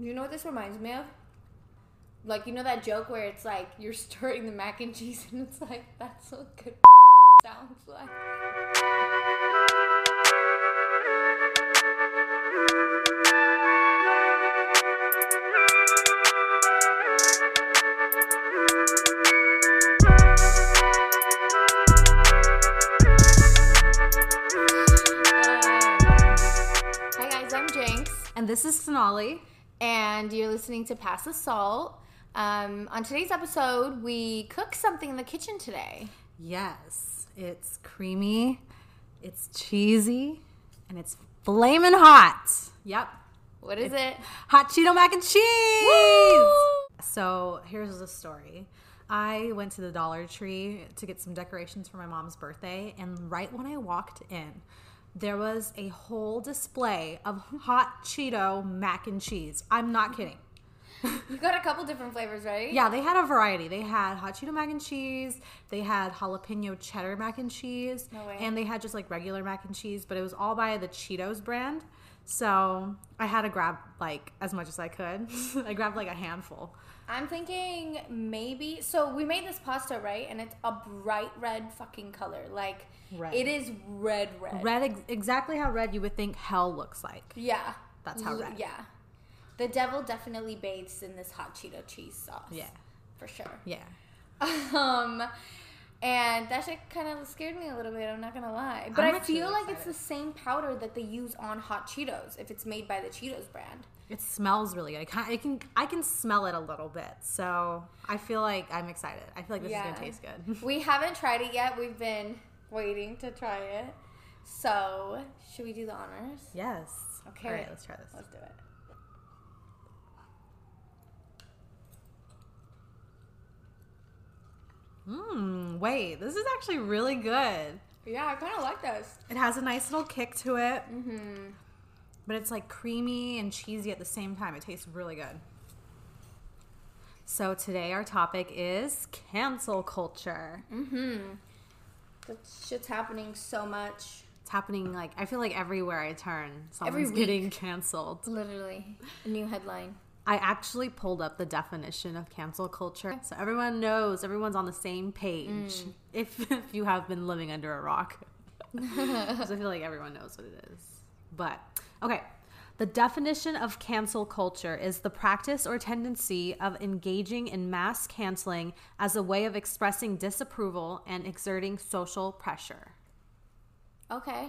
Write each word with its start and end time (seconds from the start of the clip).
You 0.00 0.14
know 0.14 0.22
what 0.22 0.30
this 0.30 0.46
reminds 0.46 0.78
me 0.78 0.94
of? 0.94 1.04
Like 2.24 2.46
you 2.46 2.54
know 2.54 2.62
that 2.62 2.82
joke 2.82 3.10
where 3.10 3.26
it's 3.26 3.44
like 3.44 3.68
you're 3.78 3.92
stirring 3.92 4.46
the 4.46 4.52
mac 4.52 4.80
and 4.80 4.94
cheese 4.94 5.26
and 5.30 5.46
it's 5.46 5.60
like 5.60 5.84
that's 5.98 6.32
what 6.32 6.56
good 6.56 6.74
sounds 7.44 7.86
like. 7.86 8.08
Hi 27.18 27.28
guys, 27.28 27.52
I'm 27.52 27.68
Jinx. 27.68 28.10
And 28.34 28.48
this 28.48 28.64
is 28.64 28.80
Sonali. 28.80 29.42
And 29.80 30.32
you're 30.32 30.48
listening 30.48 30.84
to 30.86 30.96
Pass 30.96 31.24
the 31.24 31.32
Salt. 31.32 31.98
Um, 32.34 32.88
on 32.92 33.02
today's 33.02 33.30
episode, 33.30 34.02
we 34.02 34.44
cook 34.44 34.74
something 34.74 35.08
in 35.10 35.16
the 35.16 35.22
kitchen 35.22 35.58
today. 35.58 36.08
Yes, 36.38 37.26
it's 37.36 37.78
creamy, 37.82 38.60
it's 39.22 39.48
cheesy, 39.54 40.40
and 40.88 40.98
it's 40.98 41.16
flaming 41.42 41.94
hot. 41.94 42.50
Yep. 42.84 43.08
What 43.60 43.78
is 43.78 43.92
it? 43.92 44.16
Hot 44.48 44.70
Cheeto 44.70 44.94
mac 44.94 45.12
and 45.12 45.22
cheese. 45.22 47.02
So 47.02 47.60
here's 47.66 47.98
the 47.98 48.06
story. 48.06 48.66
I 49.08 49.52
went 49.52 49.72
to 49.72 49.80
the 49.80 49.90
Dollar 49.90 50.26
Tree 50.26 50.86
to 50.96 51.06
get 51.06 51.20
some 51.20 51.34
decorations 51.34 51.88
for 51.88 51.96
my 51.96 52.06
mom's 52.06 52.36
birthday, 52.36 52.94
and 52.98 53.30
right 53.30 53.52
when 53.52 53.66
I 53.66 53.76
walked 53.76 54.22
in, 54.30 54.62
there 55.14 55.36
was 55.36 55.72
a 55.76 55.88
whole 55.88 56.40
display 56.40 57.20
of 57.24 57.38
hot 57.62 58.04
Cheeto 58.04 58.64
mac 58.64 59.06
and 59.06 59.20
cheese. 59.20 59.64
I'm 59.70 59.92
not 59.92 60.16
kidding. 60.16 60.38
You 61.02 61.38
got 61.40 61.54
a 61.54 61.60
couple 61.60 61.84
different 61.84 62.12
flavors, 62.12 62.44
right? 62.44 62.72
Yeah, 62.72 62.90
they 62.90 63.00
had 63.00 63.16
a 63.16 63.26
variety. 63.26 63.68
They 63.68 63.80
had 63.80 64.16
hot 64.16 64.34
Cheeto 64.34 64.52
mac 64.52 64.68
and 64.70 64.80
cheese. 64.80 65.40
They 65.70 65.80
had 65.80 66.12
jalapeno 66.12 66.78
cheddar 66.78 67.16
mac 67.16 67.38
and 67.38 67.50
cheese. 67.50 68.08
No 68.12 68.26
way. 68.26 68.36
And 68.38 68.56
they 68.56 68.64
had 68.64 68.82
just 68.82 68.94
like 68.94 69.10
regular 69.10 69.42
mac 69.42 69.64
and 69.64 69.74
cheese, 69.74 70.04
but 70.04 70.16
it 70.16 70.22
was 70.22 70.34
all 70.34 70.54
by 70.54 70.76
the 70.76 70.88
Cheetos 70.88 71.42
brand. 71.42 71.82
So 72.24 72.94
I 73.18 73.26
had 73.26 73.42
to 73.42 73.48
grab 73.48 73.78
like 73.98 74.32
as 74.40 74.52
much 74.52 74.68
as 74.68 74.78
I 74.78 74.88
could. 74.88 75.28
I 75.66 75.72
grabbed 75.74 75.96
like 75.96 76.08
a 76.08 76.14
handful. 76.14 76.74
I'm 77.10 77.26
thinking 77.26 77.98
maybe. 78.08 78.80
So 78.80 79.12
we 79.12 79.24
made 79.24 79.46
this 79.46 79.58
pasta, 79.58 79.98
right? 79.98 80.26
And 80.30 80.40
it's 80.40 80.54
a 80.62 80.72
bright 80.72 81.32
red 81.40 81.72
fucking 81.72 82.12
color. 82.12 82.44
Like 82.50 82.86
Red. 83.16 83.34
it 83.34 83.48
is 83.48 83.72
red, 83.88 84.28
red. 84.40 84.62
Red, 84.62 84.82
ex- 84.84 85.00
exactly 85.08 85.56
how 85.56 85.70
red 85.72 85.92
you 85.94 86.00
would 86.00 86.16
think 86.16 86.36
hell 86.36 86.72
looks 86.74 87.02
like. 87.02 87.24
Yeah. 87.34 87.74
That's 88.04 88.22
how 88.22 88.36
red. 88.36 88.54
Yeah. 88.56 88.84
The 89.58 89.68
devil 89.68 90.02
definitely 90.02 90.54
bathes 90.54 91.02
in 91.02 91.16
this 91.16 91.30
hot 91.32 91.54
Cheeto 91.54 91.86
cheese 91.86 92.14
sauce. 92.14 92.44
Yeah. 92.50 92.70
For 93.18 93.28
sure. 93.28 93.58
Yeah. 93.64 93.82
Um, 94.74 95.22
and 96.02 96.48
that 96.48 96.64
shit 96.64 96.78
kind 96.88 97.08
of 97.08 97.26
scared 97.26 97.56
me 97.58 97.68
a 97.68 97.76
little 97.76 97.92
bit. 97.92 98.08
I'm 98.08 98.20
not 98.20 98.34
gonna 98.34 98.52
lie, 98.52 98.90
but 98.94 99.04
I'm 99.04 99.14
I 99.16 99.20
feel 99.20 99.50
like 99.50 99.68
it's 99.68 99.84
the 99.84 99.92
same 99.94 100.32
powder 100.32 100.74
that 100.76 100.94
they 100.94 101.02
use 101.02 101.34
on 101.36 101.58
hot 101.58 101.86
Cheetos 101.88 102.38
if 102.38 102.50
it's 102.50 102.64
made 102.64 102.88
by 102.88 103.00
the 103.00 103.08
Cheetos 103.08 103.50
brand. 103.52 103.86
It 104.08 104.20
smells 104.20 104.74
really 104.74 104.92
good. 104.92 105.00
I 105.02 105.04
can, 105.04 105.24
I 105.32 105.36
can 105.36 105.60
I 105.76 105.86
can 105.86 106.02
smell 106.02 106.46
it 106.46 106.54
a 106.54 106.60
little 106.60 106.88
bit. 106.88 107.14
So 107.20 107.84
I 108.08 108.16
feel 108.16 108.40
like 108.40 108.66
I'm 108.72 108.88
excited. 108.88 109.22
I 109.36 109.42
feel 109.42 109.56
like 109.56 109.62
this 109.62 109.70
Yeah. 109.70 109.86
is 109.88 109.94
gonna 109.94 110.06
taste 110.06 110.22
good. 110.22 110.62
We 110.62 110.80
haven't 110.80 111.16
tried 111.16 111.42
it 111.42 111.52
yet. 111.54 111.78
We've 111.78 111.98
been 111.98 112.38
waiting 112.70 113.16
to 113.18 113.30
try 113.30 113.58
it. 113.58 113.86
So 114.44 115.20
should 115.54 115.64
we 115.66 115.72
do 115.72 115.86
the 115.86 115.94
honors? 115.94 116.40
yes. 116.54 116.90
Okay. 117.28 117.48
All 117.48 117.54
right, 117.54 117.66
let's 117.68 117.84
try 117.84 117.96
this. 117.96 118.08
Let's 118.14 118.28
do 118.30 118.38
it. 118.38 118.52
Mmm. 125.08 125.78
Wait, 125.78 126.20
this 126.20 126.34
is 126.36 126.44
actually 126.56 126.78
really 126.78 127.14
good. 127.16 127.78
Yeah, 128.06 128.26
I 128.26 128.34
kind 128.34 128.54
of 128.56 128.62
like 128.62 128.80
this. 128.82 129.14
It 129.28 129.36
has 129.36 129.56
a 129.56 129.62
nice 129.62 129.90
little 129.90 130.06
kick 130.06 130.34
to 130.36 130.56
it, 130.56 130.82
Mm-hmm. 130.92 131.50
but 132.26 132.36
it's 132.36 132.50
like 132.50 132.68
creamy 132.68 133.38
and 133.38 133.52
cheesy 133.52 133.90
at 133.92 133.98
the 133.98 134.04
same 134.04 134.36
time. 134.36 134.54
It 134.54 134.62
tastes 134.62 134.86
really 134.88 135.14
good. 135.16 135.38
So 137.26 137.54
today 137.54 137.92
our 137.92 138.04
topic 138.04 138.50
is 138.54 139.06
cancel 139.30 139.82
culture. 139.82 140.62
Mm-hmm. 140.72 141.18
That 142.26 142.38
shit's 142.66 142.86
happening 142.88 143.34
so 143.34 143.64
much. 143.66 144.22
It's 144.42 144.50
happening 144.50 144.92
like 144.92 145.12
I 145.16 145.26
feel 145.26 145.38
like 145.38 145.56
everywhere 145.58 146.00
I 146.00 146.12
turn, 146.12 146.50
Every 146.84 147.04
someone's 147.04 147.08
week. 147.12 147.16
getting 147.16 147.50
canceled. 147.50 148.26
Literally, 148.26 148.96
a 149.24 149.28
new 149.28 149.46
headline. 149.46 149.94
I 150.26 150.36
actually 150.36 150.88
pulled 150.88 151.22
up 151.22 151.38
the 151.38 151.46
definition 151.46 152.16
of 152.16 152.30
cancel 152.30 152.68
culture, 152.68 153.18
so 153.22 153.36
everyone 153.38 153.80
knows, 153.80 154.22
everyone's 154.22 154.56
on 154.56 154.66
the 154.66 154.72
same 154.72 155.12
page. 155.12 155.48
Mm. 155.48 155.92
If, 156.12 156.50
if 156.52 156.74
you 156.74 156.84
have 156.84 157.08
been 157.08 157.26
living 157.26 157.50
under 157.50 157.74
a 157.74 157.80
rock, 157.80 158.22
because 158.72 159.50
I 159.50 159.56
feel 159.56 159.68
like 159.68 159.82
everyone 159.82 160.12
knows 160.12 160.36
what 160.36 160.46
it 160.46 160.64
is. 160.72 160.80
But 161.36 161.60
okay, 162.02 162.20
the 162.80 162.86
definition 162.86 163.56
of 163.56 163.78
cancel 163.78 164.24
culture 164.24 164.74
is 164.74 165.00
the 165.00 165.10
practice 165.10 165.66
or 165.66 165.78
tendency 165.78 166.54
of 166.60 166.80
engaging 166.80 167.48
in 167.48 167.68
mass 167.68 168.06
canceling 168.06 168.72
as 168.98 169.16
a 169.16 169.22
way 169.22 169.44
of 169.44 169.54
expressing 169.54 170.16
disapproval 170.16 171.02
and 171.06 171.26
exerting 171.26 171.76
social 171.76 172.32
pressure. 172.32 172.92
Okay. 174.10 174.48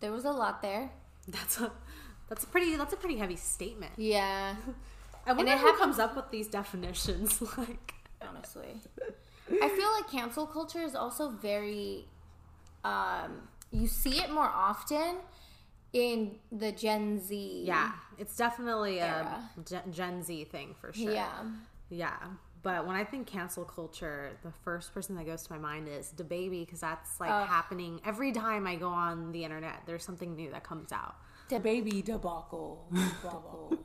There 0.00 0.12
was 0.12 0.24
a 0.24 0.30
lot 0.30 0.60
there. 0.60 0.90
That's 1.28 1.60
a 1.60 1.70
that's 2.28 2.44
a 2.44 2.46
pretty 2.46 2.76
that's 2.76 2.92
a 2.92 2.96
pretty 2.96 3.16
heavy 3.16 3.36
statement. 3.36 3.92
Yeah, 3.96 4.56
I 5.26 5.32
wonder 5.32 5.52
it 5.52 5.58
who 5.58 5.66
happens- 5.66 5.80
comes 5.80 5.98
up 5.98 6.16
with 6.16 6.30
these 6.30 6.48
definitions. 6.48 7.42
Like, 7.58 7.94
honestly. 8.26 8.80
I 9.62 9.68
feel 9.68 9.90
like 9.92 10.10
cancel 10.10 10.46
culture 10.46 10.82
is 10.82 10.94
also 10.94 11.30
very 11.30 12.04
um 12.84 13.48
you 13.70 13.86
see 13.86 14.18
it 14.20 14.30
more 14.30 14.48
often 14.52 15.16
in 15.92 16.36
the 16.52 16.70
Gen 16.72 17.20
Z. 17.20 17.62
yeah, 17.66 17.92
it's 18.18 18.36
definitely 18.36 18.98
a 18.98 19.06
Era. 19.06 19.50
Gen, 19.64 19.92
Gen 19.92 20.22
Z 20.22 20.44
thing 20.44 20.74
for 20.80 20.92
sure. 20.92 21.10
Yeah. 21.12 21.30
yeah. 21.88 22.16
But 22.62 22.86
when 22.86 22.96
I 22.96 23.04
think 23.04 23.26
cancel 23.26 23.64
culture, 23.64 24.32
the 24.42 24.50
first 24.64 24.92
person 24.92 25.14
that 25.16 25.24
goes 25.26 25.44
to 25.44 25.52
my 25.52 25.58
mind 25.58 25.88
is 25.88 26.12
DaBaby 26.16 26.66
because 26.66 26.80
that's 26.80 27.18
like 27.20 27.30
Ugh. 27.30 27.46
happening 27.48 28.00
every 28.04 28.32
time 28.32 28.66
I 28.66 28.74
go 28.76 28.88
on 28.88 29.32
the 29.32 29.44
internet. 29.44 29.82
There's 29.86 30.04
something 30.04 30.34
new 30.36 30.50
that 30.50 30.64
comes 30.64 30.92
out. 30.92 31.14
DaBaby 31.48 32.04
debacle. 32.04 32.86
debacle. 32.92 33.78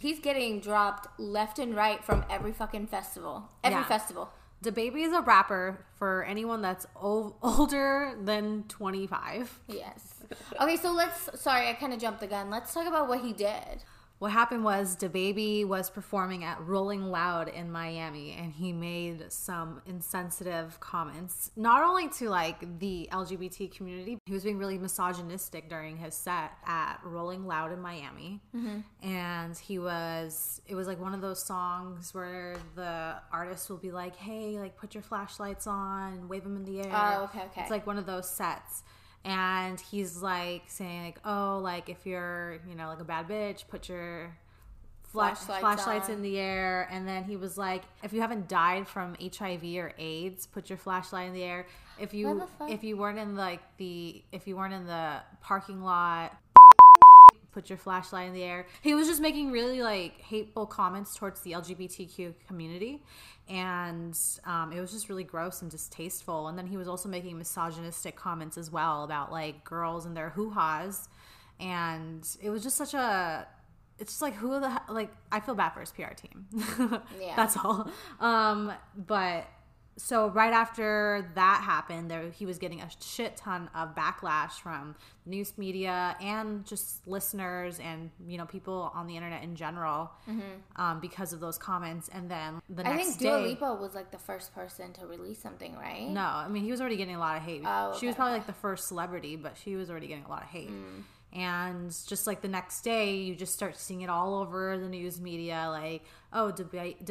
He's 0.00 0.20
getting 0.20 0.60
dropped 0.60 1.18
left 1.18 1.58
and 1.58 1.74
right 1.74 2.04
from 2.04 2.24
every 2.30 2.52
fucking 2.52 2.86
festival. 2.86 3.48
Every 3.64 3.80
Yeah. 3.80 3.84
festival. 3.86 4.30
DaBaby 4.62 5.06
is 5.06 5.12
a 5.12 5.20
rapper 5.22 5.84
for 5.96 6.24
anyone 6.24 6.62
that's 6.62 6.86
o- 6.96 7.36
older 7.42 8.16
than 8.20 8.64
25. 8.68 9.60
Yes. 9.66 10.14
Okay, 10.60 10.76
so 10.76 10.92
let's 10.92 11.40
sorry, 11.40 11.68
I 11.68 11.74
kind 11.74 11.92
of 11.92 12.00
jumped 12.00 12.20
the 12.20 12.26
gun. 12.26 12.50
Let's 12.50 12.72
talk 12.74 12.86
about 12.86 13.08
what 13.08 13.20
he 13.20 13.32
did. 13.32 13.82
What 14.18 14.32
happened 14.32 14.64
was 14.64 14.96
DaBaby 14.96 15.64
was 15.64 15.90
performing 15.90 16.42
at 16.42 16.60
Rolling 16.60 17.10
Loud 17.10 17.48
in 17.48 17.70
Miami 17.70 18.32
and 18.32 18.52
he 18.52 18.72
made 18.72 19.32
some 19.32 19.80
insensitive 19.86 20.80
comments, 20.80 21.52
not 21.56 21.82
only 21.82 22.08
to 22.10 22.28
like 22.28 22.80
the 22.80 23.08
LGBT 23.12 23.70
community, 23.70 24.18
he 24.26 24.32
was 24.32 24.42
being 24.42 24.58
really 24.58 24.76
misogynistic 24.76 25.68
during 25.68 25.96
his 25.96 26.14
set 26.14 26.50
at 26.66 26.98
Rolling 27.04 27.46
Loud 27.46 27.72
in 27.72 27.80
Miami. 27.80 28.40
Mm-hmm. 28.56 29.08
And 29.08 29.56
he 29.56 29.78
was, 29.78 30.60
it 30.66 30.74
was 30.74 30.88
like 30.88 31.00
one 31.00 31.14
of 31.14 31.20
those 31.20 31.42
songs 31.42 32.12
where 32.12 32.56
the 32.74 33.14
artist 33.32 33.70
will 33.70 33.76
be 33.76 33.92
like, 33.92 34.16
hey, 34.16 34.58
like 34.58 34.76
put 34.76 34.94
your 34.94 35.02
flashlights 35.02 35.68
on, 35.68 36.28
wave 36.28 36.42
them 36.42 36.56
in 36.56 36.64
the 36.64 36.80
air. 36.80 36.90
Oh, 36.92 37.24
okay, 37.24 37.44
okay. 37.46 37.60
It's 37.60 37.70
like 37.70 37.86
one 37.86 37.98
of 37.98 38.06
those 38.06 38.28
sets 38.28 38.82
and 39.24 39.80
he's 39.80 40.22
like 40.22 40.62
saying 40.66 41.04
like 41.04 41.18
oh 41.24 41.60
like 41.62 41.88
if 41.88 42.06
you're 42.06 42.58
you 42.68 42.74
know 42.74 42.88
like 42.88 43.00
a 43.00 43.04
bad 43.04 43.28
bitch 43.28 43.66
put 43.68 43.88
your 43.88 44.36
fla- 45.08 45.34
Flashlights 45.34 45.60
flashlights 45.60 46.08
in 46.08 46.22
the 46.22 46.38
air. 46.38 46.88
And 46.90 47.06
then 47.06 47.24
he 47.24 47.36
was 47.36 47.58
like 47.58 47.82
if 48.02 48.12
you 48.12 48.20
haven't 48.20 48.48
died 48.48 48.86
from 48.86 49.16
hiv 49.20 49.64
or 49.64 49.92
aids 49.98 50.46
put 50.46 50.70
your 50.70 50.78
flashlight 50.78 51.28
in 51.28 51.34
the 51.34 51.42
air. 51.42 51.66
If 51.98 52.14
you 52.14 52.42
if 52.68 52.84
you 52.84 52.96
weren't 52.96 53.18
in 53.18 53.34
like 53.34 53.60
the 53.76 54.22
if 54.32 54.46
you 54.46 54.56
weren't 54.56 54.74
in 54.74 54.86
the 54.86 55.16
parking 55.40 55.82
lot 55.82 56.36
put 57.58 57.68
your 57.68 57.76
flashlight 57.76 58.28
in 58.28 58.34
the 58.34 58.44
air. 58.44 58.66
He 58.82 58.94
was 58.94 59.08
just 59.08 59.20
making 59.20 59.50
really 59.50 59.82
like 59.82 60.20
hateful 60.20 60.64
comments 60.64 61.16
towards 61.16 61.40
the 61.40 61.52
LGBTQ 61.52 62.34
community, 62.46 63.02
and 63.48 64.16
um, 64.44 64.72
it 64.72 64.80
was 64.80 64.92
just 64.92 65.08
really 65.08 65.24
gross 65.24 65.60
and 65.60 65.68
distasteful. 65.68 66.46
And 66.46 66.56
then 66.56 66.68
he 66.68 66.76
was 66.76 66.86
also 66.86 67.08
making 67.08 67.36
misogynistic 67.36 68.14
comments 68.14 68.56
as 68.56 68.70
well 68.70 69.02
about 69.02 69.32
like 69.32 69.64
girls 69.64 70.06
and 70.06 70.16
their 70.16 70.30
hoo 70.30 70.50
ha's, 70.50 71.08
and 71.58 72.24
it 72.40 72.50
was 72.50 72.62
just 72.62 72.76
such 72.76 72.94
a. 72.94 73.46
It's 73.98 74.12
just 74.12 74.22
like 74.22 74.34
who 74.36 74.60
the 74.60 74.70
he- 74.70 74.92
like 74.92 75.10
I 75.32 75.40
feel 75.40 75.56
bad 75.56 75.70
for 75.70 75.80
his 75.80 75.90
PR 75.90 76.14
team. 76.14 76.46
Yeah. 77.20 77.34
That's 77.34 77.56
all. 77.56 77.90
Um, 78.20 78.72
but 78.96 79.48
so 79.98 80.28
right 80.30 80.52
after 80.52 81.30
that 81.34 81.62
happened, 81.64 82.10
there 82.10 82.30
he 82.30 82.46
was 82.46 82.58
getting 82.58 82.80
a 82.80 82.88
shit 83.00 83.36
ton 83.36 83.68
of 83.74 83.94
backlash 83.94 84.52
from 84.52 84.94
news 85.26 85.58
media 85.58 86.16
and 86.22 86.64
just 86.64 87.06
listeners 87.06 87.78
and 87.80 88.10
you 88.26 88.38
know 88.38 88.46
people 88.46 88.90
on 88.94 89.06
the 89.06 89.16
internet 89.16 89.42
in 89.42 89.54
general 89.54 90.10
um, 90.76 91.00
because 91.00 91.32
of 91.32 91.40
those 91.40 91.58
comments. 91.58 92.08
And 92.12 92.30
then 92.30 92.62
the 92.68 92.82
Mm-hmm. 92.82 92.92
I 92.92 92.96
next 92.96 93.08
think 93.08 93.18
Dua 93.20 93.38
day, 93.42 93.48
Lipa 93.48 93.74
was 93.74 93.94
like 93.94 94.10
the 94.10 94.18
first 94.18 94.54
person 94.54 94.92
to 94.94 95.06
release 95.06 95.40
something, 95.40 95.74
right? 95.76 96.08
no, 96.08 96.20
I 96.20 96.48
mean 96.48 96.62
he 96.62 96.70
was 96.70 96.80
already 96.80 96.96
getting 96.96 97.16
a 97.16 97.20
lot 97.20 97.36
of 97.36 97.42
hate. 97.42 97.62
Oh, 97.64 97.96
she 97.98 98.06
was 98.06 98.14
probably 98.14 98.34
okay. 98.34 98.40
like 98.40 98.46
the 98.46 98.60
first 98.60 98.88
celebrity, 98.88 99.36
but 99.36 99.56
she 99.62 99.74
was 99.76 99.90
already 99.90 100.06
getting 100.06 100.24
a 100.24 100.28
lot 100.30 100.42
of 100.42 100.48
hate. 100.48 100.70
Mm. 100.70 101.02
And 101.32 101.94
just 102.06 102.26
like 102.26 102.40
the 102.40 102.48
next 102.48 102.80
day, 102.80 103.16
you 103.16 103.34
just 103.34 103.52
start 103.52 103.76
seeing 103.76 104.00
it 104.00 104.08
all 104.08 104.34
over 104.34 104.78
the 104.78 104.88
news 104.88 105.20
media, 105.20 105.68
like, 105.68 106.04
oh, 106.32 106.50
the 106.50 106.64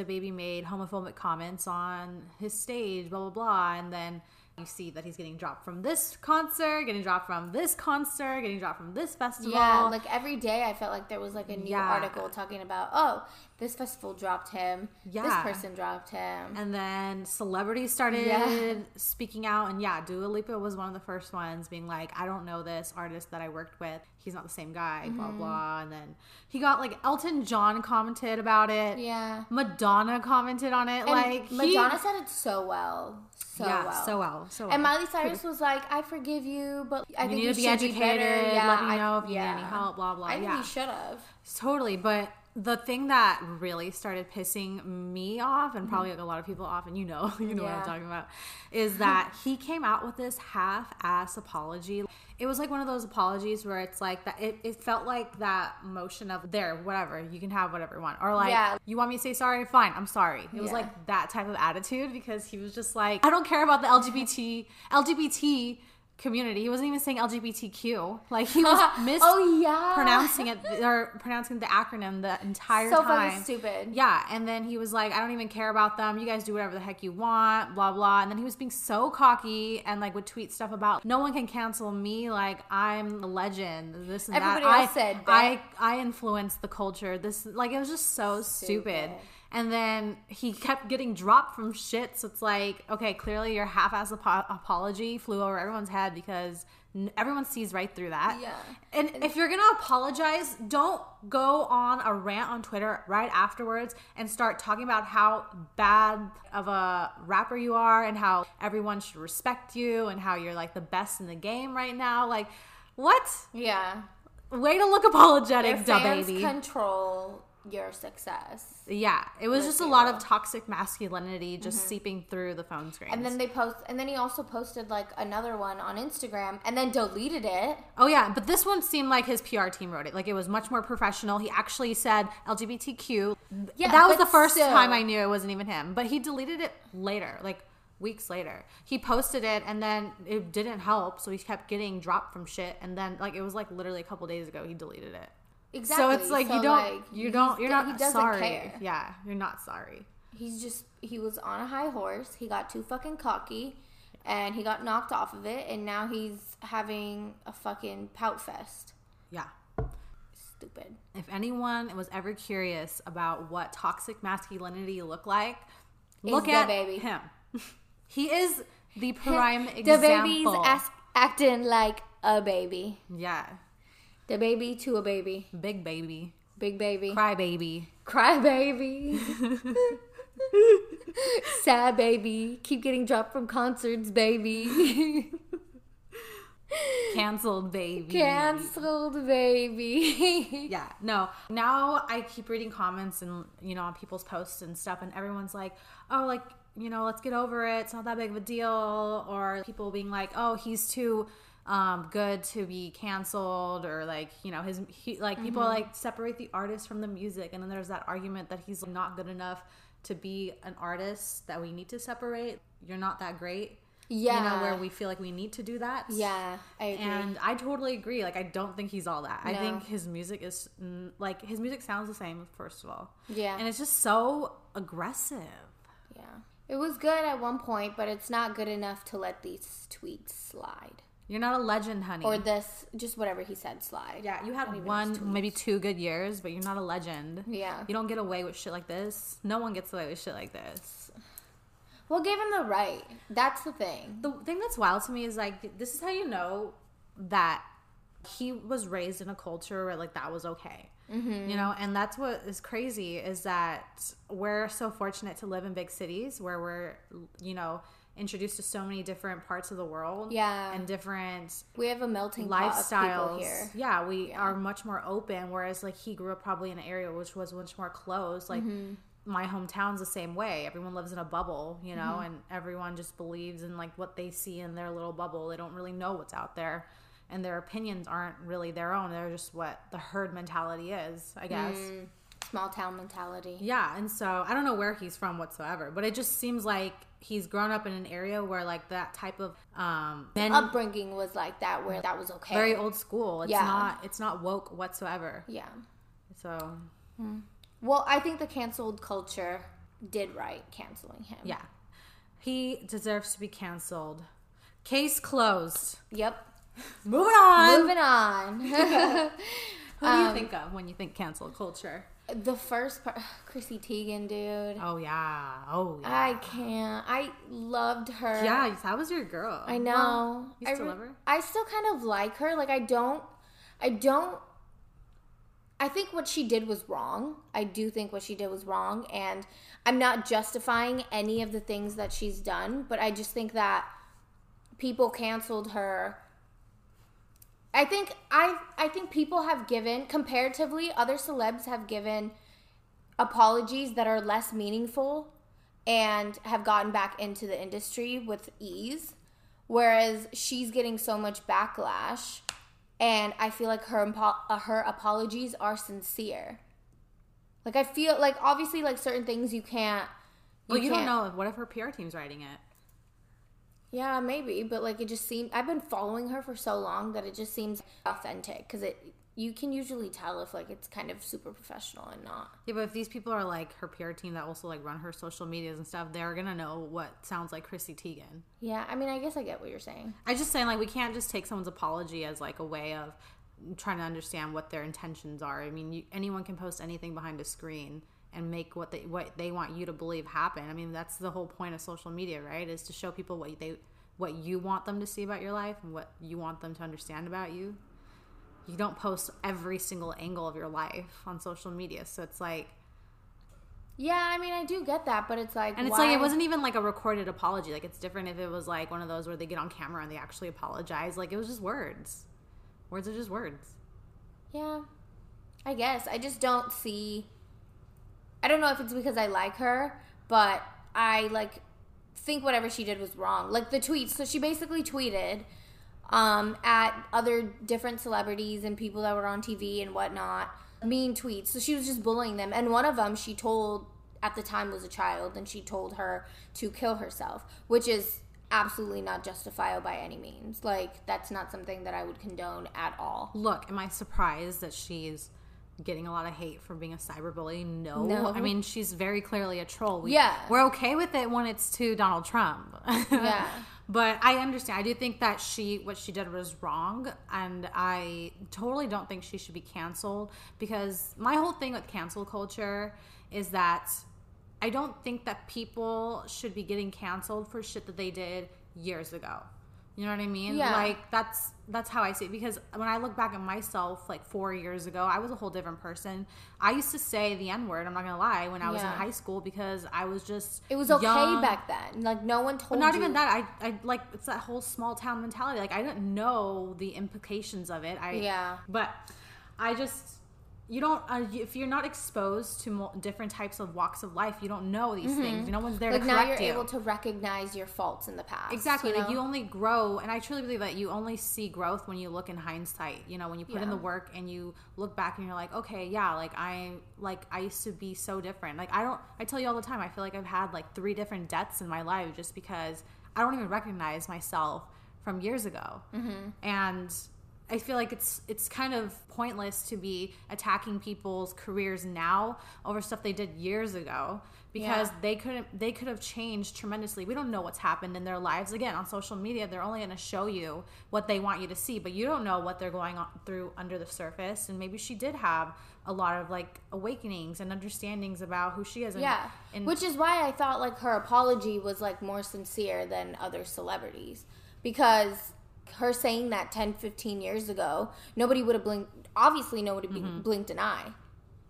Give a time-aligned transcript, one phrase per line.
[0.03, 4.21] baby made homophobic comments on his stage, blah blah blah, and then
[4.57, 8.57] you see that he's getting dropped from this concert, getting dropped from this concert, getting
[8.57, 9.51] dropped from this festival.
[9.53, 11.87] Yeah, like every day I felt like there was like a new Yeah.
[11.87, 13.23] article talking about, oh,
[13.59, 14.89] this festival dropped him.
[15.05, 15.23] Yeah.
[15.23, 16.55] This person dropped him.
[16.55, 18.73] And then celebrities started Yeah.
[18.95, 22.25] speaking out, and yeah, Dua Lipa was one of the first ones being like, "I
[22.25, 24.01] don't know this artist that I worked with.
[24.23, 25.37] He's not the same guy." Blah Mm-hmm.
[25.37, 25.81] blah.
[25.81, 26.15] And then
[26.47, 28.97] he got like Elton John commented about it.
[28.97, 29.43] yeah.
[29.51, 31.01] Madonna commented on it.
[31.01, 33.19] And like he- Madonna said it so well.
[33.57, 34.05] So yeah, well.
[34.05, 34.73] so well, so well.
[34.73, 37.55] And Miley Cyrus was like, I forgive you, but I you think need you to
[37.55, 37.99] be should educated.
[38.19, 38.53] better.
[38.53, 39.55] Yeah, let me I- know if you yeah.
[39.55, 39.95] need any help.
[39.95, 40.27] Blah blah.
[40.27, 41.19] I think yeah, he should have.
[41.57, 46.39] Totally, but the thing that really started pissing me off and probably like a lot
[46.39, 47.89] of people off, and you know, you know what I'm Mm-hmm.
[47.89, 48.27] Talking about,
[48.71, 52.03] is that he came out with this half-ass apology.
[52.39, 54.41] It was like one of those apologies where it's like that.
[54.41, 58.17] It, it felt like that motion of there, whatever you can have whatever you want,
[58.21, 58.77] or like Yeah.
[58.85, 60.47] you want me to say sorry, fine, I'm sorry.
[60.53, 63.63] It was like that type of attitude because he was just like, I don't care
[63.63, 65.77] about the LGBT LGBT
[66.17, 66.61] community.
[66.61, 68.19] He wasn't even saying LGBTQ.
[68.29, 72.97] Like he was mis oh yeah, pronouncing it or pronouncing the acronym the entire time.
[72.97, 73.29] so time.
[73.29, 73.89] fucking stupid.
[73.93, 76.17] Yeah, and then he was like, "I don't even care about them.
[76.17, 78.21] You guys do whatever the heck you want." Blah blah.
[78.21, 81.33] And then he was being so cocky and like would tweet stuff about, "No one
[81.33, 82.31] can cancel me.
[82.31, 84.07] Like I'm a legend.
[84.09, 84.79] This and Everybody that.
[84.79, 87.17] else I, said I I influenced the culture.
[87.17, 89.11] This like it was just so stupid.
[89.11, 89.11] Stupid.
[89.51, 92.17] And then he kept getting dropped from shit.
[92.19, 97.11] So it's like, okay, clearly your half-ass apo- apology flew over everyone's head because n-
[97.15, 98.39] everyone sees right through that.
[98.41, 98.53] Yeah.
[98.91, 104.29] And if you're gonna apologize, don't go on a rant on Twitter right afterwards and
[104.29, 105.45] start talking about how
[105.77, 106.19] bad
[106.53, 110.73] of a rapper you are and how everyone should respect you and how you're like
[110.73, 112.27] the best in the game right now.
[112.27, 112.47] Like,
[112.95, 113.29] what?
[113.53, 114.01] Yeah,
[114.51, 116.41] Way to look apologetic, your fans baby.
[116.41, 118.83] control your success.
[118.87, 121.87] yeah, it was just a lot of toxic masculinity just mm-hmm.
[121.87, 123.11] seeping through the phone screen.
[123.11, 126.77] And then they post, and then he also posted like another one on Instagram, and
[126.77, 127.77] then deleted it.
[127.97, 130.13] Oh yeah, but this one seemed like his PR team wrote it.
[130.13, 131.39] Like it was much more professional.
[131.39, 133.35] He actually said LGBTQ.
[133.75, 134.67] Yeah, that was the first still.
[134.67, 135.93] time I knew it wasn't even him.
[135.93, 137.59] But he deleted it later, like
[137.99, 138.63] weeks later.
[138.85, 142.77] He posted it and then it didn't help, so he kept getting dropped from shit.
[142.81, 145.29] And then like it was like literally a couple days ago he deleted it.
[145.73, 146.03] Exactly.
[146.05, 148.39] So it's like you don't, you don't, you're not sorry.
[148.39, 148.73] care.
[148.81, 150.05] Yeah, you're not sorry.
[150.35, 152.35] He's just he was on a high horse.
[152.35, 153.75] He got too fucking cocky,
[154.25, 155.65] and he got knocked off of it.
[155.69, 158.93] And now he's having a fucking pout fest.
[159.31, 159.45] Yeah.
[160.57, 160.95] Stupid.
[161.13, 165.57] If anyone was ever curious about what toxic masculinity looked like,
[166.23, 166.97] look the at baby.
[166.97, 167.19] him.
[168.07, 168.63] he is
[168.95, 170.09] the prime The example.
[170.23, 172.99] baby's ask, acting like a baby.
[173.15, 173.45] yeah,
[174.27, 175.47] The baby to a baby.
[175.59, 177.13] big baby, Big baby.
[177.13, 177.89] cry baby.
[178.05, 179.19] Cry baby.
[181.63, 182.59] Sad baby.
[182.63, 185.31] Keep getting dropped from concerts, baby.
[187.15, 188.11] Canceled baby.
[188.11, 190.67] Cancelled baby.
[190.69, 191.29] Yeah, no.
[191.49, 195.53] Now I keep reading comments and you know on people's posts and stuff, and everyone's
[195.55, 195.73] like,
[196.11, 196.43] "Oh, like
[196.75, 197.79] you know, let's get over it.
[197.81, 201.27] It's not that big of a deal." Or people being like, "Oh, he's too
[201.67, 206.37] um, good to be canceled," or like you know, his he, like people like separate
[206.37, 209.61] the artist from the music, and then there's that argument that he's not good enough
[210.03, 212.59] to be an artist that we need to separate.
[212.87, 213.79] You're not that great.
[214.09, 214.37] Yeah.
[214.37, 216.05] You know, where we feel like we need to do that.
[216.09, 217.05] Yeah, I agree.
[217.05, 218.23] And I totally agree.
[218.23, 219.41] Like, I don't think he's all that.
[219.43, 220.69] I think his music is
[221.19, 222.47] like his music sounds the same.
[222.57, 223.57] First of all, yeah.
[223.57, 225.39] and it's just so aggressive.
[226.15, 226.23] yeah.
[226.69, 230.29] It was good at one point, but it's not good enough to let these tweets
[230.29, 231.01] slide.
[231.27, 232.23] You're not a legend, honey.
[232.23, 234.21] Or this, just whatever he said, slide.
[234.23, 237.43] yeah, you had one, maybe two good years, but you're not a legend.
[237.47, 237.83] Yeah.
[237.87, 239.37] You don't get away with shit like this.
[239.43, 241.11] No one gets away with shit like this.
[242.09, 243.03] Well, gave him the right.
[243.29, 244.19] That's the thing.
[244.21, 246.73] The thing that's wild to me is like this is how you know
[247.17, 247.61] that
[248.37, 250.89] he was raised in a culture where like that was okay.
[251.11, 251.49] Mm-hmm.
[251.49, 255.73] You know, and that's what is crazy is that we're so fortunate to live in
[255.73, 256.97] big cities where we're
[257.41, 257.81] you know
[258.17, 260.31] introduced to so many different parts of the world.
[260.31, 260.73] Yeah.
[260.73, 263.39] And different We have a melting pot of people lifestyles.
[263.39, 263.69] here.
[263.75, 265.49] Yeah, we are much more open.
[265.51, 268.49] Whereas like he grew up probably in an area which was much more closed.
[268.49, 268.93] Like Mm-hmm.
[269.25, 270.65] my hometown's the same way.
[270.65, 272.25] Everyone lives in a bubble, you know, Mm-hmm.
[272.25, 275.47] and everyone just believes in like what they see in their little bubble.
[275.49, 276.85] They don't really know what's out there.
[277.29, 279.11] And their opinions aren't really their own.
[279.11, 281.75] They're just what the herd mentality is, I guess.
[281.77, 282.05] Mm,
[282.49, 283.57] small town mentality.
[283.59, 286.93] Yeah, and so I don't know where he's from whatsoever, but it just seems like
[287.19, 291.33] he's grown up in an area where like that type of um men Upbringing was
[291.35, 292.53] like that, where that was okay.
[292.55, 293.41] very old school.
[293.43, 293.65] It's Yeah.
[293.65, 295.43] not it's not woke whatsoever.
[295.47, 295.67] yeah.
[296.41, 296.77] So
[297.81, 299.61] Well, I think the canceled culture
[300.09, 301.39] did right canceling him.
[301.43, 301.61] yeah,
[302.39, 304.21] he deserves to be canceled.
[304.83, 305.97] Case closed.
[306.11, 306.35] Yep.
[307.03, 307.81] Moving on.
[307.81, 308.59] Moving on.
[309.99, 312.05] Who do you think of when you think cancel culture?
[312.33, 314.81] The first part, Chrissy Teigen, dude.
[314.81, 315.53] Oh yeah.
[315.71, 316.09] Oh yeah.
[316.09, 317.05] I can't.
[317.07, 318.43] I loved her.
[318.43, 319.63] yeah, that was your girl.
[319.65, 320.45] I know.
[320.59, 321.11] you I still re- love her?
[321.25, 322.55] I still kind of like her.
[322.55, 323.23] Like I don't.
[323.81, 324.37] I don't.
[325.79, 327.35] I think what she did was wrong.
[327.53, 329.45] I do think what she did was wrong, and
[329.85, 333.85] I'm not justifying any of the things that she's done, but I just think that
[334.79, 336.17] people canceled her.
[337.73, 342.31] I think I I think people have given comparatively other celebs have given
[343.19, 345.33] apologies that are less meaningful
[345.85, 349.13] and have gotten back into the industry with ease
[349.67, 352.39] whereas she's getting so much backlash
[352.99, 356.59] and I feel like her uh, her apologies are sincere.
[357.65, 360.07] Like I feel like obviously like certain things you can't
[360.67, 361.37] Well, you don't can't- know.
[361.37, 362.57] What if her PR team's writing it?
[363.97, 367.25] Yeah, maybe, but like it just seems I've been following her for so long that
[367.25, 371.23] it just seems authentic cuz it you can usually tell if like it's kind of
[371.23, 372.51] super professional and not.
[372.67, 375.11] Yeah, but if these people are like her PR team that also like run her
[375.11, 378.43] social medias and stuff, they're gonna know what sounds like Chrissy Teigen.
[378.59, 380.13] Yeah, I mean, I guess I get what you're saying.
[380.27, 383.15] I just saying like we can't just take someone's apology as like a way of
[383.77, 385.63] trying to understand what their intentions are.
[385.63, 389.37] I mean, you, anyone can post anything behind a screen and make what they what
[389.37, 390.63] they want you to believe happen.
[390.69, 392.67] I mean, that's the whole point of social media, right?
[392.67, 393.75] Is to show people what they
[394.17, 396.83] what you want them to see about your life and what you want them to
[396.83, 397.75] understand about you.
[398.67, 402.67] You don't post every single angle of your life on social media, so it's like
[403.95, 406.19] Yeah, I mean, I do get that, but it's like And it's why- like it
[406.19, 407.71] wasn't even like a recorded apology.
[407.71, 410.03] Like it's different if it was like one of those where they get on camera
[410.03, 411.17] and they actually apologize.
[411.17, 412.25] Like it was just words.
[412.89, 413.69] Words are just words.
[414.53, 414.81] Yeah,
[415.65, 417.25] I guess I just don't see.
[418.43, 419.93] I don't know if it's because I like her,
[420.27, 420.61] but
[420.95, 421.61] I like
[422.15, 423.51] think whatever she did was wrong.
[423.51, 424.11] Like the tweets.
[424.11, 425.43] So she basically tweeted
[426.09, 430.49] um, at other different celebrities and people that were on TV and whatnot,
[430.83, 431.47] mean tweets.
[431.47, 432.51] So she was just bullying them.
[432.53, 433.85] And one of them she told
[434.23, 436.25] at the time was a child, and she told her
[436.55, 440.63] to kill herself, which is absolutely not justifiable by any means.
[440.63, 443.31] Like that's not something that I would condone at all.
[443.33, 445.29] Look, am I surprised that she's
[445.83, 447.65] getting a lot of hate for being a cyberbully?
[447.65, 448.03] No.
[448.03, 448.27] No.
[448.27, 450.01] I mean, she's very clearly a troll.
[450.01, 450.35] We, Yeah.
[450.49, 452.75] We're okay with it when it's to Donald Trump.
[453.11, 453.47] Yeah.
[453.89, 454.79] But I understand.
[454.79, 459.23] I do think that she what she did was wrong, and I totally don't think
[459.23, 460.29] she should be canceled
[460.59, 462.93] because my whole thing with cancel culture
[463.31, 463.89] is that
[464.61, 469.13] I don't think that people should be getting canceled for shit that they did years
[469.13, 469.41] ago.
[469.97, 470.55] You know what I mean?
[470.55, 470.73] Yeah.
[470.73, 474.23] Like that's that's how I see it because when I look back at myself like
[474.23, 476.27] 4 years ago, I was a whole different person.
[476.61, 478.87] I used to say the n-word, I'm not going to lie, when I was in
[478.87, 482.03] high school because I was just It was okay back then.
[482.03, 482.99] Like no one told But not you.
[483.01, 483.43] even that.
[483.61, 485.59] I, I like it's that whole small town mentality.
[485.59, 487.97] Like I didn't know the implications of it.
[487.99, 488.57] I Yeah.
[488.69, 488.89] But
[489.57, 490.03] I just
[490.69, 494.35] you don't uh, if you're not exposed to mo- different types of walks of life,
[494.41, 495.47] you don't know these things.
[495.47, 496.51] No one's there Like to now you're you.
[496.51, 498.53] able to recognize your faults in the past.
[498.53, 498.89] Exactly.
[498.89, 499.13] You Like know?
[499.13, 502.27] you only grow, and I truly believe that you only see growth when you look
[502.27, 503.03] in hindsight.
[503.07, 505.53] You know, when you put in the work and you look back and you're like,
[505.53, 508.57] okay, yeah, like I like I used to be so different.
[508.57, 508.99] Like I don't.
[509.19, 509.79] I tell you all the time.
[509.79, 512.83] I feel like I've had like three different deaths in my life just because
[513.15, 514.63] I don't even recognize myself
[515.03, 515.81] from years ago.
[515.95, 516.29] Mm-hmm.
[516.43, 516.93] And
[517.49, 522.81] I feel like it's it's kind of pointless to be attacking people's careers now over
[522.81, 524.21] stuff they did years ago
[524.53, 524.93] because Yeah.
[525.01, 527.05] they couldn't they could have changed tremendously.
[527.05, 528.51] We don't know what's happened in their lives.
[528.51, 531.55] Again, on social media, they're only going to show you what they want you to
[531.55, 534.49] see, but you don't know what they're going on through under the surface.
[534.49, 538.83] And maybe she did have a lot of like awakenings and understandings about who she
[538.83, 538.95] is.
[538.95, 539.29] And, Yeah.
[539.53, 543.45] and Which is why I thought like her apology was like more sincere than other
[543.45, 544.25] celebrities
[544.63, 545.31] because
[545.73, 550.21] her saying that 10 15 years ago, nobody would have blinked obviously nobody be Mm-hmm.
[550.21, 550.91] blinked an eye.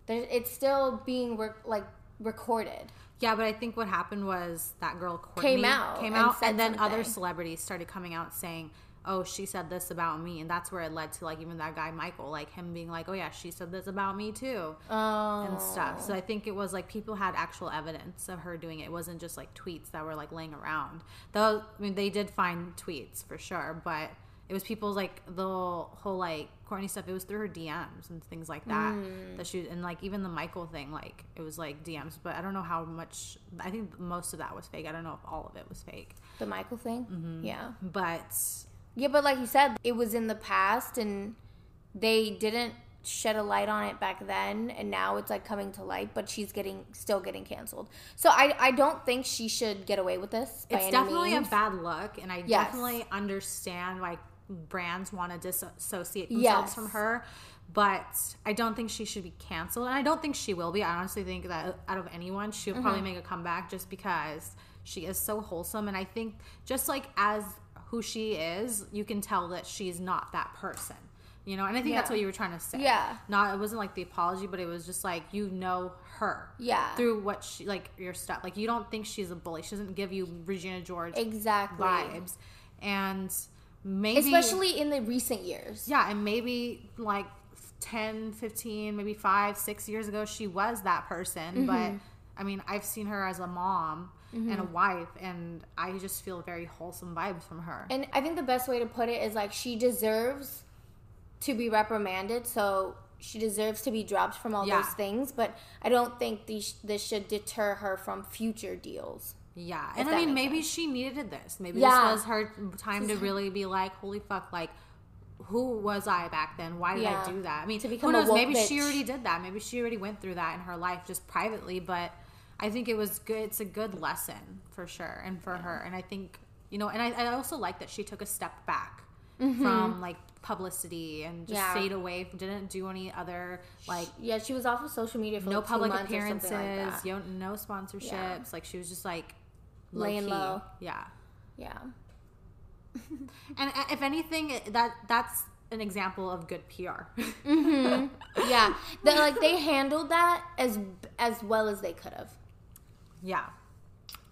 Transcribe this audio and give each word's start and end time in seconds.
There, 0.06 0.26
it's 0.30 0.50
still 0.50 1.02
being 1.04 1.36
rec- 1.36 1.66
like 1.66 1.84
recorded. 2.20 2.92
Yeah, 3.20 3.34
but 3.34 3.44
I 3.44 3.52
think 3.52 3.76
what 3.76 3.88
happened 3.88 4.26
was 4.26 4.72
that 4.80 4.98
girl 5.00 5.18
Courtney 5.18 5.42
Came 5.56 5.64
out 5.64 5.96
came 6.00 6.14
and 6.14 6.16
out, 6.26 6.38
said 6.38 6.50
and 6.50 6.58
then 6.60 6.78
other 6.78 7.02
celebrities 7.04 7.60
started 7.60 7.88
coming 7.88 8.14
out 8.14 8.32
saying, 8.34 8.70
oh, 9.08 9.24
she 9.24 9.46
said 9.46 9.70
this 9.70 9.90
about 9.90 10.22
me. 10.22 10.40
And 10.40 10.48
that's 10.48 10.70
where 10.70 10.82
it 10.82 10.92
led 10.92 11.12
to 11.14 11.24
like 11.24 11.40
even 11.40 11.58
that 11.58 11.74
guy, 11.74 11.90
Michael, 11.90 12.30
like 12.30 12.52
him 12.52 12.72
being 12.72 12.90
like, 12.90 13.08
oh, 13.08 13.14
yeah, 13.14 13.30
she 13.30 13.50
said 13.50 13.72
this 13.72 13.86
about 13.88 14.16
me 14.16 14.30
too. 14.30 14.76
Oh. 14.90 15.46
And 15.48 15.60
stuff. 15.60 16.00
So 16.02 16.14
I 16.14 16.20
think 16.20 16.46
it 16.46 16.54
was 16.54 16.72
like 16.72 16.88
people 16.88 17.16
had 17.16 17.34
actual 17.34 17.70
evidence 17.70 18.28
of 18.28 18.40
her 18.40 18.56
doing 18.56 18.80
it. 18.80 18.84
It 18.84 18.92
wasn't 18.92 19.20
just 19.20 19.36
like 19.36 19.52
tweets 19.54 19.90
that 19.90 20.04
were 20.04 20.14
like 20.14 20.30
laying 20.30 20.54
around. 20.54 21.00
Though, 21.32 21.62
I 21.78 21.82
mean, 21.82 21.94
they 21.94 22.10
did 22.10 22.30
find 22.30 22.76
tweets 22.76 23.26
for 23.26 23.38
sure, 23.38 23.80
but 23.82 24.10
it 24.48 24.54
was 24.54 24.62
people's 24.62 24.96
like 24.96 25.22
the 25.26 25.46
whole 25.46 26.16
like 26.16 26.48
Courtney 26.66 26.88
stuff. 26.88 27.06
It 27.06 27.12
was 27.12 27.24
through 27.24 27.38
her 27.38 27.48
DMs 27.48 28.08
and 28.08 28.22
things 28.24 28.48
like 28.48 28.66
that. 28.66 28.94
Mm. 28.94 29.36
That 29.36 29.46
she 29.46 29.68
and 29.68 29.82
like 29.82 30.02
even 30.02 30.22
the 30.22 30.28
Michael 30.28 30.66
thing, 30.66 30.90
like 30.90 31.24
it 31.36 31.42
was 31.42 31.58
like 31.58 31.84
DMs. 31.84 32.18
But 32.22 32.34
I 32.34 32.40
don't 32.40 32.54
know 32.54 32.62
how 32.62 32.84
much. 32.84 33.38
I 33.60 33.70
think 33.70 33.98
most 33.98 34.32
of 34.32 34.38
that 34.38 34.54
was 34.56 34.66
fake. 34.66 34.86
I 34.86 34.92
don't 34.92 35.04
know 35.04 35.18
if 35.22 35.30
all 35.30 35.50
of 35.50 35.56
it 35.60 35.68
was 35.68 35.82
fake. 35.82 36.14
The 36.38 36.46
Michael 36.46 36.78
thing? 36.78 37.06
Mm-hmm. 37.10 37.44
Yeah. 37.44 37.72
But 37.82 38.34
Yeah, 38.94 39.08
but 39.08 39.24
like 39.24 39.38
you 39.38 39.46
said, 39.46 39.76
it 39.84 39.92
was 39.96 40.14
in 40.14 40.26
the 40.26 40.34
past 40.34 40.98
and 40.98 41.34
they 41.94 42.30
didn't 42.30 42.74
shed 43.04 43.36
a 43.36 43.42
light 43.42 43.68
on 43.68 43.84
it 43.84 43.98
back 44.00 44.26
then 44.26 44.70
and 44.70 44.90
now 44.90 45.16
it's 45.16 45.30
like 45.30 45.44
coming 45.44 45.72
to 45.72 45.82
light, 45.82 46.10
but 46.14 46.28
she's 46.28 46.52
getting 46.52 46.84
still 46.92 47.20
getting 47.20 47.44
canceled. 47.44 47.88
So 48.16 48.28
I 48.30 48.54
I 48.58 48.70
don't 48.72 49.04
think 49.06 49.24
she 49.24 49.48
should 49.48 49.86
get 49.86 49.98
away 49.98 50.18
with 50.18 50.30
this. 50.30 50.66
By 50.70 50.78
it's 50.78 50.90
definitely 50.90 51.30
means. 51.30 51.46
a 51.46 51.50
bad 51.50 51.74
look, 51.74 52.18
and 52.20 52.30
I 52.32 52.42
Yes. 52.46 52.66
definitely 52.66 53.04
understand 53.12 54.00
why 54.00 54.18
brands 54.68 55.12
want 55.12 55.32
to 55.32 55.38
disassociate 55.38 56.28
themselves 56.28 56.68
Yes. 56.70 56.74
from 56.74 56.88
her. 56.90 57.24
But 57.72 58.34
I 58.46 58.54
don't 58.54 58.74
think 58.74 58.88
she 58.90 59.04
should 59.04 59.22
be 59.24 59.34
canceled, 59.38 59.86
and 59.88 59.94
I 59.94 60.02
don't 60.02 60.20
think 60.22 60.34
she 60.34 60.54
will 60.54 60.72
be. 60.72 60.82
I 60.82 60.96
honestly 60.96 61.22
think 61.22 61.46
that 61.48 61.78
out 61.86 61.98
of 61.98 62.08
anyone, 62.14 62.50
she'll 62.50 62.74
Mm-hmm. 62.74 62.82
probably 62.82 63.02
make 63.02 63.18
a 63.18 63.22
comeback 63.22 63.70
just 63.70 63.90
because 63.90 64.52
she 64.84 65.04
is 65.04 65.18
so 65.18 65.40
wholesome, 65.42 65.86
and 65.86 65.96
I 65.96 66.04
think 66.04 66.36
just 66.64 66.88
like 66.88 67.06
as 67.18 67.44
who 67.90 68.02
she 68.02 68.32
is, 68.32 68.84
you 68.92 69.04
can 69.04 69.20
tell 69.20 69.48
that 69.48 69.66
she's 69.66 69.98
not 70.00 70.32
that 70.32 70.52
person. 70.54 70.96
You 71.44 71.56
know, 71.56 71.64
and 71.64 71.78
I 71.78 71.80
think 71.82 71.94
that's 71.94 72.10
what 72.10 72.20
you 72.20 72.26
were 72.26 72.32
trying 72.32 72.52
to 72.52 72.60
say. 72.60 72.82
Yeah. 72.82 73.16
Not 73.28 73.54
it 73.54 73.58
wasn't 73.58 73.78
like 73.78 73.94
the 73.94 74.02
apology, 74.02 74.46
but 74.46 74.60
it 74.60 74.66
was 74.66 74.84
just 74.84 75.02
like 75.02 75.22
you 75.32 75.48
know 75.48 75.92
her. 76.18 76.50
Yeah. 76.58 76.94
Through 76.96 77.20
what 77.20 77.42
she 77.42 77.64
like 77.64 77.88
your 77.96 78.12
stuff. 78.12 78.40
Like 78.44 78.58
you 78.58 78.66
don't 78.66 78.90
think 78.90 79.06
she's 79.06 79.30
a 79.30 79.34
bully. 79.36 79.62
She 79.62 79.70
doesn't 79.70 79.94
give 79.94 80.12
you 80.12 80.28
Regina 80.44 80.82
George 80.82 81.16
exactly. 81.16 81.86
vibes. 81.86 82.34
And 82.82 83.34
maybe 83.82 84.18
Especially 84.18 84.78
in 84.78 84.90
the 84.90 85.00
recent 85.00 85.42
years. 85.42 85.86
yeah, 85.88 86.10
and 86.10 86.22
maybe 86.22 86.90
like 86.98 87.26
10, 87.80 88.32
15, 88.32 88.94
maybe 88.96 89.14
5, 89.14 89.56
6 89.56 89.88
years 89.88 90.06
ago 90.08 90.24
she 90.26 90.46
was 90.46 90.82
that 90.82 91.06
person, 91.08 91.64
but 91.66 91.72
Mm-hmm. 91.72 91.96
I 92.36 92.44
mean, 92.44 92.62
I've 92.68 92.84
seen 92.84 93.06
her 93.06 93.26
as 93.26 93.40
a 93.40 93.46
mom 93.48 94.10
and 94.32 94.52
a 94.52 94.56
mm-hmm. 94.56 94.72
wife 94.72 95.08
and 95.20 95.62
I 95.78 95.96
just 95.98 96.22
feel 96.22 96.42
very 96.42 96.66
wholesome 96.66 97.14
vibes 97.14 97.42
from 97.42 97.62
her. 97.62 97.86
And 97.90 98.06
I 98.12 98.20
think 98.20 98.36
the 98.36 98.42
best 98.42 98.68
way 98.68 98.78
to 98.78 98.86
put 98.86 99.08
it 99.08 99.22
is 99.22 99.34
like 99.34 99.52
she 99.52 99.76
deserves 99.76 100.64
to 101.40 101.54
be 101.54 101.70
reprimanded, 101.70 102.46
so 102.46 102.96
she 103.18 103.38
deserves 103.38 103.82
to 103.82 103.90
be 103.90 104.02
dropped 104.02 104.36
from 104.36 104.54
all 104.54 104.66
Yeah. 104.66 104.82
those 104.82 104.92
things. 104.94 105.32
But 105.32 105.56
I 105.82 105.88
don't 105.88 106.18
think 106.18 106.46
these 106.46 106.74
this 106.84 107.02
should 107.02 107.28
deter 107.28 107.76
her 107.76 107.96
from 107.96 108.24
future 108.24 108.76
deals. 108.76 109.34
Yeah, 109.54 109.92
and 109.96 110.08
I 110.08 110.16
mean, 110.16 110.34
maybe 110.34 110.62
she 110.62 110.86
needed 110.86 111.30
this. 111.30 111.58
Maybe 111.58 111.80
Yeah. 111.80 112.12
this 112.12 112.12
was 112.12 112.24
her 112.24 112.52
time 112.76 113.08
to 113.08 113.16
really 113.16 113.50
be 113.50 113.66
like, 113.66 113.94
"Holy 113.96 114.20
fuck!" 114.20 114.52
Like, 114.52 114.70
who 115.46 115.78
was 115.78 116.06
I 116.06 116.28
back 116.28 116.56
then? 116.56 116.78
Why 116.78 116.94
did 116.94 117.04
Yeah. 117.04 117.22
I 117.22 117.30
do 117.30 117.42
that? 117.42 117.62
I 117.62 117.66
mean, 117.66 117.80
To 117.80 117.88
who 117.88 117.94
become 117.94 118.14
a 118.14 118.24
knows? 118.24 118.32
Maybe 118.32 118.54
she 118.54 118.80
already 118.80 119.02
did 119.02 119.24
that. 119.24 119.42
Maybe 119.42 119.58
she 119.58 119.80
already 119.80 119.96
went 119.96 120.20
through 120.20 120.34
that 120.34 120.54
in 120.54 120.60
her 120.60 120.76
life 120.76 121.00
just 121.06 121.26
privately. 121.26 121.80
But 121.80 122.12
I 122.60 122.70
think 122.70 122.88
it 122.88 122.96
was 122.96 123.18
good. 123.20 123.38
It's 123.38 123.60
a 123.60 123.64
good 123.64 124.00
lesson 124.00 124.60
for 124.70 124.86
sure, 124.86 125.22
and 125.24 125.40
for 125.42 125.56
her. 125.56 125.82
And 125.86 125.94
I 125.94 126.02
think 126.02 126.38
you 126.70 126.78
know, 126.78 126.88
and 126.88 127.00
I, 127.00 127.10
I 127.10 127.26
also 127.34 127.56
like 127.56 127.78
that 127.80 127.88
she 127.90 128.02
took 128.04 128.20
a 128.22 128.26
step 128.26 128.66
back 128.66 129.02
from 129.38 130.00
like 130.00 130.16
publicity 130.42 131.22
and 131.24 131.46
just 131.46 131.58
Mm-hmm. 131.60 131.76
Yeah. 131.76 131.80
stayed 131.80 131.92
away. 131.92 132.28
Didn't 132.36 132.70
do 132.70 132.88
any 132.88 133.12
other 133.12 133.60
like 133.86 134.08
Yeah, 134.20 134.38
she 134.38 134.52
was 134.52 134.66
off 134.66 134.82
of 134.82 134.90
social 134.90 135.20
media 135.20 135.40
for 135.40 135.50
no 135.50 135.58
like 135.60 135.66
public 135.68 135.92
appearances, 135.94 136.50
like 136.50 136.60
that. 136.92 137.04
yo, 137.06 137.20
no 137.38 137.52
sponsorships. 137.52 138.52
Like 138.52 138.64
she 138.64 138.78
was 138.78 138.88
just 138.88 139.04
like 139.04 139.34
Laying 139.92 140.26
low-key. 140.26 140.30
low. 140.34 140.62
Yeah. 140.80 141.04
Yeah. 141.56 141.78
And 143.58 143.70
uh, 143.74 143.84
if 143.90 144.02
anything, 144.02 144.60
that 144.70 144.92
that's 145.08 145.42
an 145.70 145.80
example 145.80 146.30
of 146.30 146.48
good 146.48 146.62
PR. 146.68 147.02
Yeah. 148.48 148.74
That 149.04 149.18
like 149.18 149.40
they 149.40 149.56
handled 149.60 150.10
that 150.10 150.44
as 150.58 150.78
as 151.18 151.42
well 151.42 151.68
as 151.68 151.80
they 151.80 151.92
could 151.92 152.12
have. 152.12 152.30
Yeah. 153.22 153.44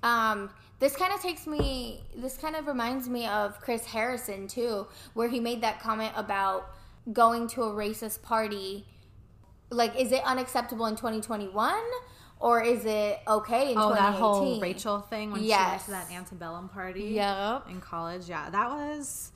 Um, 0.02 0.50
this 0.78 0.94
kind 0.94 1.12
of 1.12 1.20
takes 1.22 1.46
me. 1.46 2.02
This 2.16 2.36
kind 2.36 2.54
of 2.54 2.66
reminds 2.66 3.08
me 3.08 3.26
of 3.26 3.60
Chris 3.60 3.84
Harrison 3.86 4.46
too, 4.46 4.86
where 5.14 5.28
he 5.28 5.40
made 5.40 5.62
that 5.62 5.80
comment 5.80 6.12
about 6.16 6.70
going 7.12 7.48
to 7.48 7.62
a 7.62 7.70
racist 7.70 8.22
party. 8.22 8.84
Like, 9.70 9.96
is 9.98 10.12
it 10.12 10.22
unacceptable 10.24 10.86
in 10.86 10.94
2021, 10.96 11.74
or 12.38 12.62
is 12.62 12.84
it 12.84 13.18
okay 13.26 13.72
in 13.72 13.78
Oh, 13.78 13.88
2018? 13.88 13.94
that 13.96 14.12
whole 14.18 14.60
Rachel 14.60 15.00
thing 15.00 15.32
when 15.32 15.42
she 15.42 15.48
went 15.50 15.82
to 15.86 15.90
that 15.90 16.10
antebellum 16.12 16.68
party 16.68 17.04
Yep. 17.14 17.68
in 17.70 17.80
college. 17.80 18.28
Yeah, 18.28 18.48
that 18.50 18.70
was, 18.70 19.32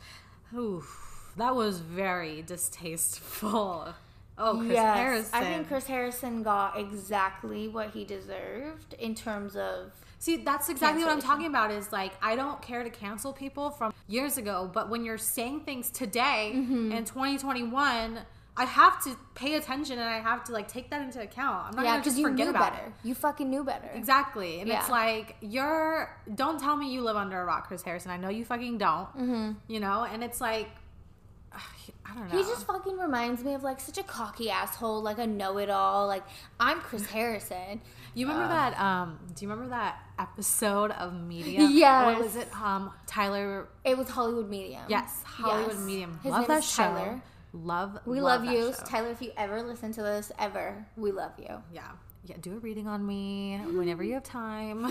oof, 0.57 1.33
that 1.37 1.57
was 1.57 1.81
very 1.81 2.43
distasteful. 2.43 3.95
Oh, 4.41 4.57
Chris 4.59 4.73
yes, 4.73 4.97
Harrison. 4.97 5.35
I 5.35 5.45
think 5.45 5.69
Chris 5.69 5.87
Harrison 5.87 6.43
got 6.43 6.79
exactly 6.79 7.69
what 7.69 7.91
he 7.91 8.05
deserved 8.05 8.95
in 8.95 9.15
terms 9.15 9.55
of. 9.57 9.93
See, 10.19 10.37
that's 10.39 10.69
exactly 10.69 11.03
what 11.03 11.13
I'm 11.13 11.21
talking 11.23 11.47
about. 11.47 11.71
Is 11.71 11.93
like 11.93 12.13
I 12.23 12.37
don't 12.37 12.61
care 12.61 12.83
to 12.83 12.91
cancel 12.91 13.33
people 13.33 13.71
from 13.71 13.93
years 14.09 14.37
ago, 14.39 14.71
but 14.73 14.89
when 14.91 15.05
you're 15.05 15.19
saying 15.19 15.61
things 15.61 15.91
today 15.91 16.53
Mm-hmm. 16.55 16.93
in 16.93 17.05
2021, 17.05 18.19
I 18.57 18.65
have 18.65 19.03
to 19.05 19.17
pay 19.35 19.55
attention 19.55 19.99
and 19.99 20.07
I 20.09 20.19
have 20.19 20.45
to 20.45 20.53
like 20.53 20.69
take 20.69 20.91
that 20.91 21.01
into 21.01 21.23
account. 21.23 21.69
I'm 21.69 21.77
not 21.77 21.85
Yeah, 21.85 21.93
gonna 21.93 22.05
just 22.05 22.19
you 22.19 22.25
forget 22.29 22.47
knew 22.49 22.51
about 22.51 22.73
better. 22.75 22.87
it. 22.89 22.93
You 23.03 23.15
fucking 23.15 23.49
knew 23.49 23.65
better. 23.65 23.89
Exactly, 23.95 24.61
and 24.61 24.69
it's 24.71 24.91
like 24.91 25.37
you're. 25.41 26.15
Don't 26.35 26.61
tell 26.61 26.77
me 26.77 26.93
you 26.93 27.01
live 27.03 27.17
under 27.17 27.41
a 27.41 27.45
rock, 27.45 27.69
Chris 27.69 27.83
Harrison. 27.83 28.11
I 28.11 28.17
know 28.19 28.29
you 28.29 28.45
fucking 28.45 28.77
don't. 28.79 29.09
Mm-hmm. 29.17 29.53
You 29.69 29.81
know, 29.81 30.05
and 30.05 30.23
it's 30.23 30.41
like, 30.41 30.69
I 32.07 32.15
don't 32.15 32.29
know. 32.33 32.37
He 32.39 32.43
just 32.45 32.67
fucking 32.67 32.99
reminds 32.99 33.45
me 33.45 33.55
of 33.55 33.63
like 33.63 33.79
such 33.81 33.99
a 33.99 34.03
cocky 34.03 34.51
asshole, 34.51 35.01
like 35.03 35.19
a 35.19 35.27
know-it-all. 35.27 36.07
Like 36.07 36.25
I'm 36.59 36.81
Chris 36.81 37.07
Harrison. 37.07 37.81
You 38.15 38.27
remember 38.27 38.47
Uh. 38.47 38.57
that? 38.71 38.81
Um, 38.81 39.19
do 39.35 39.45
you 39.45 39.51
remember 39.51 39.71
that 39.71 40.01
episode 40.19 40.91
of 40.93 41.15
Medium? 41.15 41.71
Yes. 41.71 42.07
What 42.07 42.25
was 42.25 42.37
it? 42.37 42.49
Um, 42.61 42.91
Tyler. 43.07 43.69
It 43.85 43.97
was 43.97 44.09
Hollywood 44.09 44.49
Medium. 44.51 44.83
Yes, 44.89 45.23
Hollywood 45.25 45.75
Yes. 45.75 45.81
Medium. 45.85 46.19
His 46.23 46.33
love 46.33 46.41
name 46.41 46.49
that 46.49 46.59
is 46.65 46.71
show. 46.73 46.83
Tyler. 46.83 47.23
Love. 47.53 47.99
We 48.07 48.21
love, 48.21 48.45
that 48.45 48.53
you, 48.53 48.73
show. 48.73 48.85
Tyler. 48.87 49.11
If 49.11 49.23
you 49.23 49.33
ever 49.37 49.63
listen 49.63 49.93
to 49.95 50.03
this, 50.03 50.31
ever, 50.39 50.87
we 50.97 51.11
love 51.13 51.33
you. 51.39 51.63
Yeah. 51.73 51.91
Yeah, 52.23 52.37
do 52.39 52.53
a 52.55 52.59
reading 52.59 52.87
on 52.87 53.07
me 53.07 53.59
whenever 53.73 54.03
you 54.05 54.13
have 54.13 54.23
time. 54.23 54.87